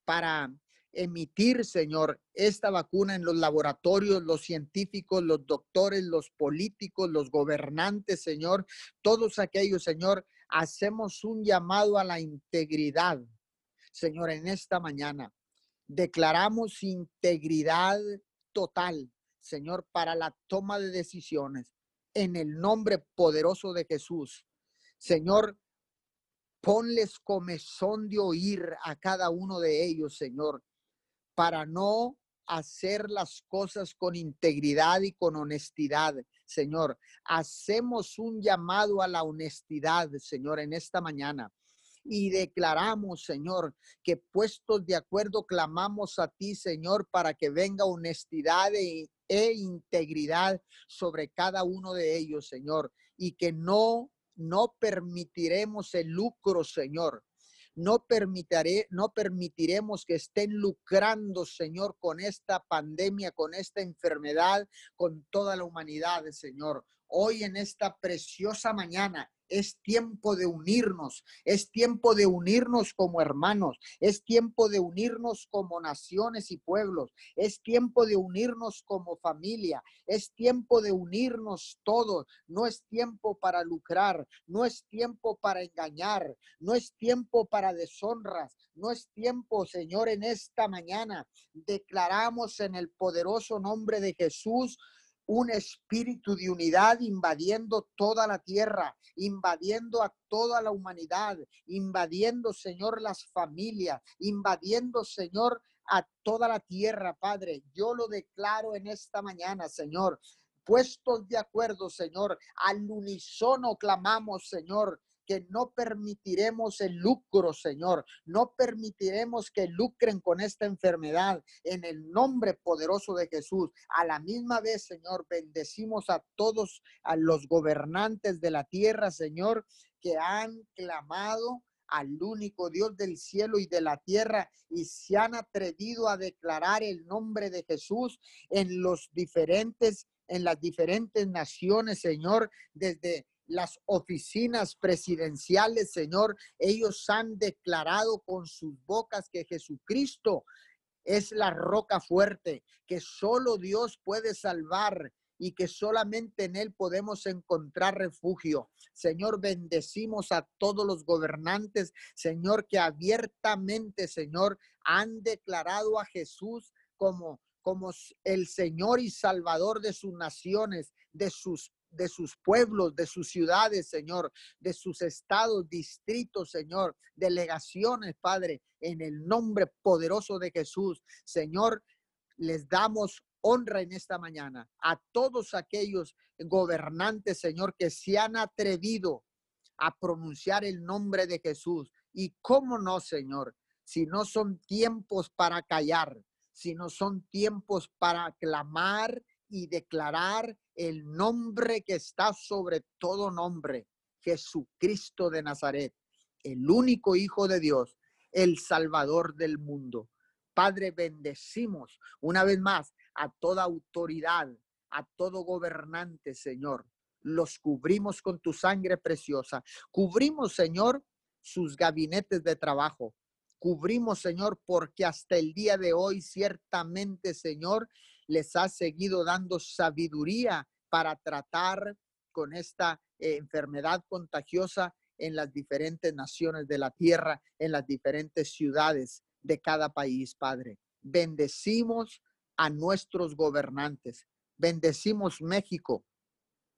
para 0.05 0.53
emitir, 0.93 1.65
Señor, 1.65 2.21
esta 2.35 2.71
vacuna 2.71 3.15
en 3.15 3.25
los 3.25 3.37
laboratorios, 3.37 4.23
los 4.23 4.43
científicos, 4.43 5.23
los 5.23 5.47
doctores, 5.47 6.03
los 6.05 6.31
políticos, 6.31 7.11
los 7.11 7.31
gobernantes, 7.31 8.23
Señor, 8.23 8.67
todos 9.03 9.39
aquellos, 9.39 9.85
Señor, 9.85 10.27
hacemos 10.49 11.25
un 11.25 11.45
llamado 11.45 11.99
a 11.99 12.05
la 12.05 12.21
integridad, 12.21 13.21
Señor, 13.93 14.31
en 14.31 14.47
esta 14.47 14.81
mañana. 14.81 15.33
Declaramos 15.87 16.83
integridad 16.83 17.99
total, 18.53 19.11
Señor, 19.41 19.87
para 19.93 20.15
la 20.15 20.37
toma 20.47 20.79
de 20.79 20.91
decisiones 20.91 21.75
en 22.15 22.37
el 22.37 22.59
nombre 22.59 22.99
poderoso 23.15 23.73
de 23.73 23.85
Jesús. 23.85 24.45
Señor, 24.99 25.59
ponles 26.61 27.19
comezón 27.19 28.09
de 28.09 28.19
oír 28.19 28.75
a 28.83 28.97
cada 28.97 29.31
uno 29.31 29.61
de 29.61 29.85
ellos, 29.85 30.17
Señor 30.17 30.63
para 31.37 31.67
no 31.67 32.17
hacer 32.47 33.11
las 33.11 33.43
cosas 33.47 33.95
con 33.95 34.17
integridad 34.17 35.03
y 35.03 35.13
con 35.13 35.37
honestidad, 35.37 36.15
Señor. 36.47 36.99
Hacemos 37.25 38.19
un 38.19 38.41
llamado 38.41 39.03
a 39.03 39.09
la 39.09 39.23
honestidad, 39.23 40.11
Señor, 40.19 40.61
en 40.61 40.73
esta 40.73 41.01
mañana. 41.01 41.53
Y 42.05 42.31
declaramos, 42.31 43.25
Señor, 43.25 43.75
que 44.03 44.17
puestos 44.17 44.87
de 44.87 44.95
acuerdo, 44.95 45.45
clamamos 45.45 46.19
a 46.19 46.29
ti, 46.29 46.55
Señor, 46.55 47.09
para 47.11 47.35
que 47.35 47.51
venga 47.51 47.85
honestidad 47.85 48.73
e, 48.75 49.11
e 49.29 49.53
integridad 49.53 50.61
sobre 50.87 51.29
cada 51.29 51.65
uno 51.65 51.93
de 51.93 52.17
ellos, 52.17 52.49
Señor. 52.49 52.93
Y 53.17 53.33
que 53.33 53.53
no, 53.53 54.13
no 54.37 54.77
permitiremos 54.79 55.95
el 55.95 56.09
lucro, 56.09 56.63
Señor 56.63 57.25
no 57.77 58.05
permitiré, 58.07 58.87
no 58.91 59.13
permitiremos 59.13 60.05
que 60.05 60.15
estén 60.17 60.53
lucrando, 60.55 61.45
Señor, 61.45 61.97
con 62.01 62.21
esta 62.21 62.65
pandemia, 62.65 63.31
con 63.33 63.55
esta 63.55 63.83
enfermedad, 63.83 64.67
con 64.97 65.27
toda 65.31 65.57
la 65.57 65.65
humanidad, 65.65 66.25
Señor. 66.31 66.85
Hoy 67.07 67.45
en 67.45 67.57
esta 67.57 67.97
preciosa 67.99 68.73
mañana 68.73 69.31
es 69.49 69.79
tiempo 69.83 70.37
de 70.37 70.47
unirnos, 70.47 71.25
es 71.45 71.71
tiempo 71.71 72.15
de 72.15 72.27
unirnos 72.27 72.95
como 72.95 73.21
hermanos, 73.21 73.79
es 74.01 74.25
tiempo 74.25 74.69
de 74.69 74.81
unirnos 74.81 75.47
como 75.51 75.81
naciones 75.81 76.51
y 76.51 76.59
pueblos, 76.59 77.13
es 77.37 77.61
tiempo 77.63 78.07
de 78.07 78.17
unirnos 78.17 78.83
como 78.85 79.17
familia, 79.17 79.83
es 80.07 80.33
tiempo 80.33 80.81
de 80.81 80.93
unirnos 80.93 81.79
todos, 81.83 82.27
no 82.47 82.67
es 82.67 82.85
tiempo 82.89 83.39
para 83.39 83.63
lucrar, 83.63 84.27
no 84.47 84.65
es 84.65 84.85
tiempo 84.89 85.37
para 85.37 85.63
engañar, 85.63 86.37
no 86.61 86.75
es 86.75 86.95
tiempo 86.97 87.47
para 87.47 87.73
deshonras, 87.73 88.57
no 88.75 88.91
es 88.91 89.09
tiempo, 89.15 89.67
Señor, 89.67 90.09
en 90.09 90.23
esta 90.23 90.69
mañana. 90.69 91.27
Declaramos 91.53 92.61
en 92.61 92.75
el 92.75 92.91
poderoso 92.91 93.59
nombre 93.59 94.01
de 94.01 94.15
Jesús 94.15 94.79
un 95.27 95.51
espíritu 95.51 96.37
de 96.37 96.51
unidad 96.51 97.01
invadiendo 97.01 97.89
toda 97.97 98.27
la 98.27 98.39
tierra, 98.39 98.97
invadiendo 99.17 100.03
a 100.03 100.15
toda 100.29 100.63
la 100.63 100.71
humanidad, 100.71 101.37
invadiendo, 101.67 102.53
Señor, 102.53 103.03
las 103.03 103.27
familias, 103.27 104.01
invadiendo, 104.19 105.05
Señor, 105.05 105.61
a 105.89 106.07
toda 106.23 106.49
la 106.49 106.61
tierra, 106.61 107.17
Padre. 107.19 107.63
Yo 107.75 107.95
lo 107.95 108.09
declaro 108.09 108.75
en 108.75 108.87
esta 108.87 109.23
mañana, 109.23 109.69
Señor. 109.69 110.21
Puestos 110.65 111.29
de 111.29 111.39
acuerdo, 111.39 111.89
Señor, 111.91 112.39
al 112.57 112.91
unísono 112.91 113.77
clamamos, 113.77 114.49
Señor, 114.49 115.01
que 115.27 115.47
no 115.51 115.73
permitiremos 115.75 116.81
el 116.81 116.97
lucro, 116.97 117.53
Señor. 117.53 118.05
No 118.25 118.55
permitiremos 118.57 119.51
que 119.51 119.67
lucren 119.67 120.21
con 120.21 120.41
esta 120.41 120.67
enfermedad 120.67 121.43
en 121.65 121.85
el 121.85 122.11
nombre 122.11 122.55
poderoso 122.55 123.15
de 123.15 123.29
Jesús. 123.29 123.71
A 123.89 124.05
la 124.05 124.19
misma 124.21 124.61
vez, 124.61 124.85
Señor, 124.85 125.27
bendecimos 125.29 126.09
a 126.09 126.25
todos, 126.37 126.83
a 127.03 127.17
los 127.17 127.47
gobernantes 127.49 128.41
de 128.41 128.51
la 128.51 128.65
tierra, 128.65 129.11
Señor, 129.11 129.67
que 130.01 130.17
han 130.17 130.63
clamado 130.75 131.63
al 131.89 132.21
único 132.21 132.71
Dios 132.71 132.97
del 132.97 133.17
cielo 133.17 133.59
y 133.59 133.67
de 133.67 133.81
la 133.81 133.97
tierra 133.99 134.51
y 134.69 134.85
se 134.85 135.17
han 135.17 135.35
atrevido 135.35 136.09
a 136.09 136.17
declarar 136.17 136.83
el 136.83 137.07
nombre 137.07 137.51
de 137.51 137.65
Jesús 137.65 138.19
en 138.51 138.81
los 138.83 139.09
diferentes 139.13 140.09
en 140.29 140.43
las 140.43 140.61
diferentes 140.61 141.27
naciones, 141.29 142.01
Señor, 142.01 142.51
desde 142.75 143.27
las 143.47 143.79
oficinas 143.87 144.77
presidenciales, 144.77 145.93
Señor, 145.93 146.37
ellos 146.59 147.05
han 147.09 147.39
declarado 147.39 148.21
con 148.21 148.47
sus 148.47 148.75
bocas 148.85 149.29
que 149.31 149.45
Jesucristo 149.45 150.45
es 151.05 151.33
la 151.33 151.51
roca 151.51 152.01
fuerte, 152.01 152.65
que 152.87 153.01
solo 153.01 153.57
Dios 153.59 154.01
puede 154.03 154.35
salvar 154.35 155.13
y 155.39 155.53
que 155.53 155.69
solamente 155.69 156.45
en 156.45 156.57
Él 156.57 156.73
podemos 156.73 157.27
encontrar 157.27 157.97
refugio. 157.99 158.71
Señor, 158.93 159.41
bendecimos 159.41 160.33
a 160.33 160.49
todos 160.59 160.87
los 160.87 161.05
gobernantes, 161.05 161.93
Señor, 162.15 162.67
que 162.67 162.79
abiertamente, 162.79 164.09
Señor, 164.09 164.59
han 164.85 165.23
declarado 165.23 166.01
a 166.01 166.07
Jesús 166.07 166.73
como 166.97 167.41
como 167.67 167.91
el 168.23 168.47
Señor 168.47 169.01
y 169.01 169.11
Salvador 169.11 169.81
de 169.81 169.93
sus 169.93 170.13
naciones, 170.13 170.95
de 171.13 171.31
sus 171.31 171.73
de 171.97 172.09
sus 172.09 172.37
pueblos, 172.37 172.95
de 172.95 173.07
sus 173.07 173.29
ciudades, 173.29 173.89
Señor, 173.89 174.33
de 174.61 174.73
sus 174.73 175.03
estados, 175.03 175.69
distritos, 175.69 176.51
Señor, 176.51 176.97
delegaciones, 177.15 178.15
Padre, 178.21 178.63
en 178.81 179.01
el 179.01 179.27
nombre 179.27 179.67
poderoso 179.83 180.39
de 180.39 180.51
Jesús. 180.51 181.03
Señor, 181.25 181.83
les 182.37 182.69
damos 182.69 183.25
honra 183.41 183.81
en 183.81 183.93
esta 183.93 184.19
mañana 184.19 184.69
a 184.83 185.01
todos 185.13 185.55
aquellos 185.55 186.15
gobernantes, 186.39 187.39
Señor, 187.41 187.75
que 187.79 187.91
se 187.91 188.19
han 188.19 188.37
atrevido 188.37 189.25
a 189.79 189.97
pronunciar 189.97 190.65
el 190.65 190.85
nombre 190.85 191.27
de 191.27 191.41
Jesús. 191.41 191.91
Y 192.13 192.35
cómo 192.41 192.79
no, 192.79 193.01
Señor, 193.01 193.57
si 193.85 194.07
no 194.07 194.25
son 194.25 194.59
tiempos 194.61 195.31
para 195.31 195.63
callar, 195.63 196.21
si 196.51 196.75
no 196.75 196.89
son 196.89 197.23
tiempos 197.29 197.91
para 197.99 198.33
clamar 198.33 199.23
y 199.49 199.67
declarar 199.67 200.59
el 200.77 201.11
nombre 201.11 201.83
que 201.83 201.95
está 201.95 202.33
sobre 202.35 202.85
todo 202.99 203.31
nombre, 203.31 203.89
Jesucristo 204.21 205.31
de 205.31 205.43
Nazaret, 205.43 205.95
el 206.43 206.71
único 206.71 207.17
Hijo 207.17 207.49
de 207.49 207.61
Dios, 207.61 207.97
el 208.31 208.59
Salvador 208.59 209.35
del 209.35 209.59
mundo. 209.59 210.11
Padre, 210.55 210.91
bendecimos 210.91 211.99
una 212.21 212.45
vez 212.45 212.61
más 212.61 212.95
a 213.15 213.31
toda 213.41 213.63
autoridad, 213.63 214.49
a 214.91 215.07
todo 215.17 215.43
gobernante, 215.43 216.35
Señor. 216.35 216.87
Los 217.23 217.59
cubrimos 217.59 218.23
con 218.23 218.39
tu 218.39 218.53
sangre 218.53 218.97
preciosa. 218.99 219.65
Cubrimos, 219.91 220.55
Señor, 220.55 221.05
sus 221.41 221.77
gabinetes 221.77 222.43
de 222.43 222.57
trabajo. 222.57 223.15
Cubrimos, 223.59 224.21
Señor, 224.21 224.61
porque 224.65 225.05
hasta 225.05 225.37
el 225.37 225.53
día 225.55 225.77
de 225.77 225.93
hoy, 225.93 226.21
ciertamente, 226.21 227.35
Señor, 227.35 227.89
les 228.29 228.55
ha 228.57 228.69
seguido 228.69 229.25
dando 229.25 229.59
sabiduría 229.59 230.69
para 230.89 231.17
tratar 231.17 231.97
con 232.33 232.53
esta 232.53 233.01
eh, 233.19 233.37
enfermedad 233.37 234.03
contagiosa 234.09 234.95
en 235.19 235.35
las 235.35 235.53
diferentes 235.53 236.13
naciones 236.15 236.67
de 236.69 236.79
la 236.79 236.91
tierra, 236.91 237.41
en 237.59 237.73
las 237.73 237.87
diferentes 237.87 238.53
ciudades 238.53 239.23
de 239.43 239.61
cada 239.61 239.89
país, 239.89 240.35
Padre. 240.35 240.79
Bendecimos 241.01 242.23
a 242.57 242.71
nuestros 242.71 243.37
gobernantes. 243.37 244.27
Bendecimos 244.57 245.41
México. 245.41 246.05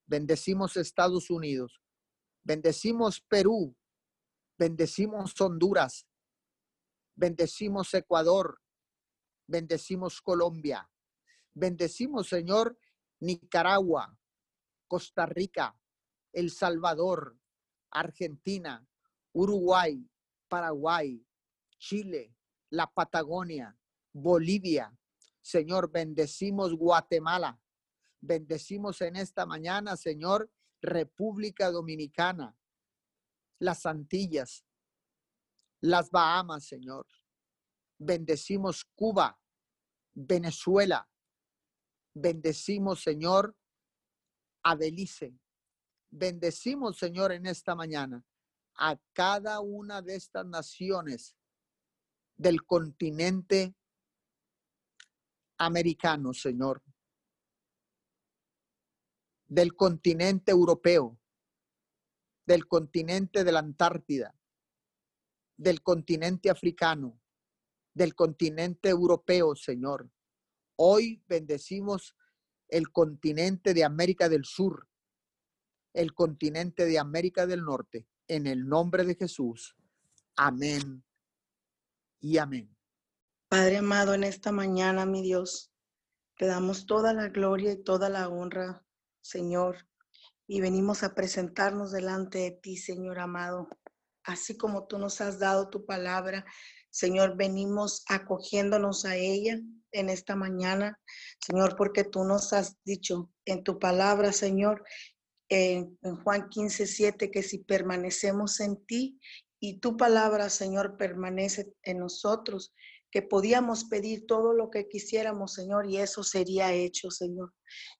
Bendecimos 0.07 0.77
Estados 0.77 1.31
Unidos. 1.31 1.81
Bendecimos 2.43 3.21
Perú. 3.21 3.77
Bendecimos 4.59 5.41
Honduras. 5.41 6.07
Bendecimos 7.17 7.93
Ecuador. 7.95 8.61
Bendecimos 9.47 10.21
Colombia. 10.21 10.89
Bendecimos, 11.59 12.29
Señor, 12.29 12.79
Nicaragua, 13.19 14.17
Costa 14.87 15.27
Rica, 15.27 15.77
El 16.33 16.53
Salvador, 16.53 17.37
Argentina, 17.91 18.87
Uruguay, 19.33 20.09
Paraguay, 20.47 21.21
Chile, 21.77 22.33
la 22.71 22.87
Patagonia, 22.87 23.77
Bolivia. 24.13 24.97
Señor, 25.41 25.91
bendecimos 25.91 26.75
Guatemala. 26.75 27.61
Bendecimos 28.21 29.01
en 29.01 29.17
esta 29.17 29.45
mañana, 29.45 29.97
Señor, 29.97 30.53
República 30.81 31.73
Dominicana, 31.73 32.57
las 33.59 33.85
Antillas, 33.85 34.65
las 35.81 36.09
Bahamas, 36.11 36.67
Señor. 36.67 37.07
Bendecimos 37.99 38.85
Cuba, 38.95 39.41
Venezuela, 40.15 41.09
Bendecimos, 42.21 43.03
Señor, 43.03 43.57
a 44.65 44.75
Belice. 44.75 45.39
Bendecimos, 46.11 46.99
Señor, 46.99 47.33
en 47.33 47.47
esta 47.47 47.75
mañana 47.75 48.25
a 48.75 48.99
cada 49.13 49.61
una 49.61 50.03
de 50.03 50.17
estas 50.17 50.47
naciones 50.47 51.37
del 52.37 52.65
continente 52.65 53.75
americanos, 55.59 56.41
Señor, 56.41 56.83
del 59.47 59.75
continente 59.75 60.53
europeo, 60.53 61.19
del 62.47 62.67
continente 62.67 63.45
de 63.45 63.53
la 63.53 63.59
Antártida, 63.59 64.35
del 65.57 65.83
continente 65.83 66.51
africano, 66.51 67.21
del 67.95 68.15
continente 68.15 68.89
europeo, 68.89 69.57
Señor. 69.57 70.11
Hoy 70.81 71.25
bendecimos 71.27 72.15
el 72.69 72.93
continente 72.93 73.75
de 73.75 73.83
América 73.83 74.29
del 74.29 74.45
Sur, 74.45 74.89
el 75.93 76.15
continente 76.15 76.87
de 76.87 77.01
América 77.01 77.49
del 77.49 77.65
Norte, 77.65 78.07
en 78.29 78.47
el 78.47 78.69
nombre 78.69 79.05
de 79.05 79.17
Jesús. 79.17 79.75
Amén 80.37 81.03
y 82.21 82.39
amén. 82.39 82.73
Padre 83.49 83.79
amado, 83.79 84.15
en 84.15 84.23
esta 84.23 84.53
mañana, 84.53 85.05
mi 85.05 85.21
Dios, 85.21 85.73
te 86.37 86.47
damos 86.47 86.87
toda 86.87 87.13
la 87.13 87.29
gloria 87.29 87.73
y 87.73 87.83
toda 87.83 88.09
la 88.09 88.29
honra, 88.29 88.87
Señor, 89.21 89.89
y 90.47 90.61
venimos 90.61 91.03
a 91.03 91.13
presentarnos 91.13 91.91
delante 91.91 92.39
de 92.39 92.51
ti, 92.53 92.77
Señor 92.77 93.19
amado, 93.19 93.69
así 94.23 94.57
como 94.57 94.87
tú 94.87 95.01
nos 95.01 95.21
has 95.21 95.41
dado 95.41 95.71
tu 95.71 95.85
palabra. 95.85 96.45
Señor, 96.91 97.37
venimos 97.37 98.05
acogiéndonos 98.07 99.05
a 99.07 99.17
ella 99.17 99.59
en 99.93 100.09
esta 100.09 100.37
mañana, 100.37 100.99
Señor, 101.41 101.77
porque 101.77 102.05
tú 102.05 102.25
nos 102.25 102.53
has 102.53 102.77
dicho 102.85 103.31
en 103.45 103.65
tu 103.65 103.79
palabra, 103.79 104.33
Señor, 104.33 104.85
en, 105.49 105.97
Juan 106.23 106.49
15, 106.49 106.87
7, 106.87 107.31
que 107.31 107.43
si 107.43 107.59
permanecemos 107.59 108.61
en 108.61 108.85
ti 108.85 109.21
y 109.61 109.81
tu 109.81 109.97
palabra, 109.97 110.51
Señor, 110.51 110.97
permanece 110.97 111.73
en 111.83 111.99
nosotros, 111.99 112.75
que 113.11 113.23
podíamos 113.23 113.85
pedir 113.85 114.27
todo 114.27 114.53
lo 114.53 114.71
que 114.71 114.89
quisiéramos, 114.89 115.55
Señor, 115.55 115.87
y 115.87 115.97
eso 115.97 116.23
sería 116.23 116.73
hecho, 116.73 117.11
Señor. 117.11 117.55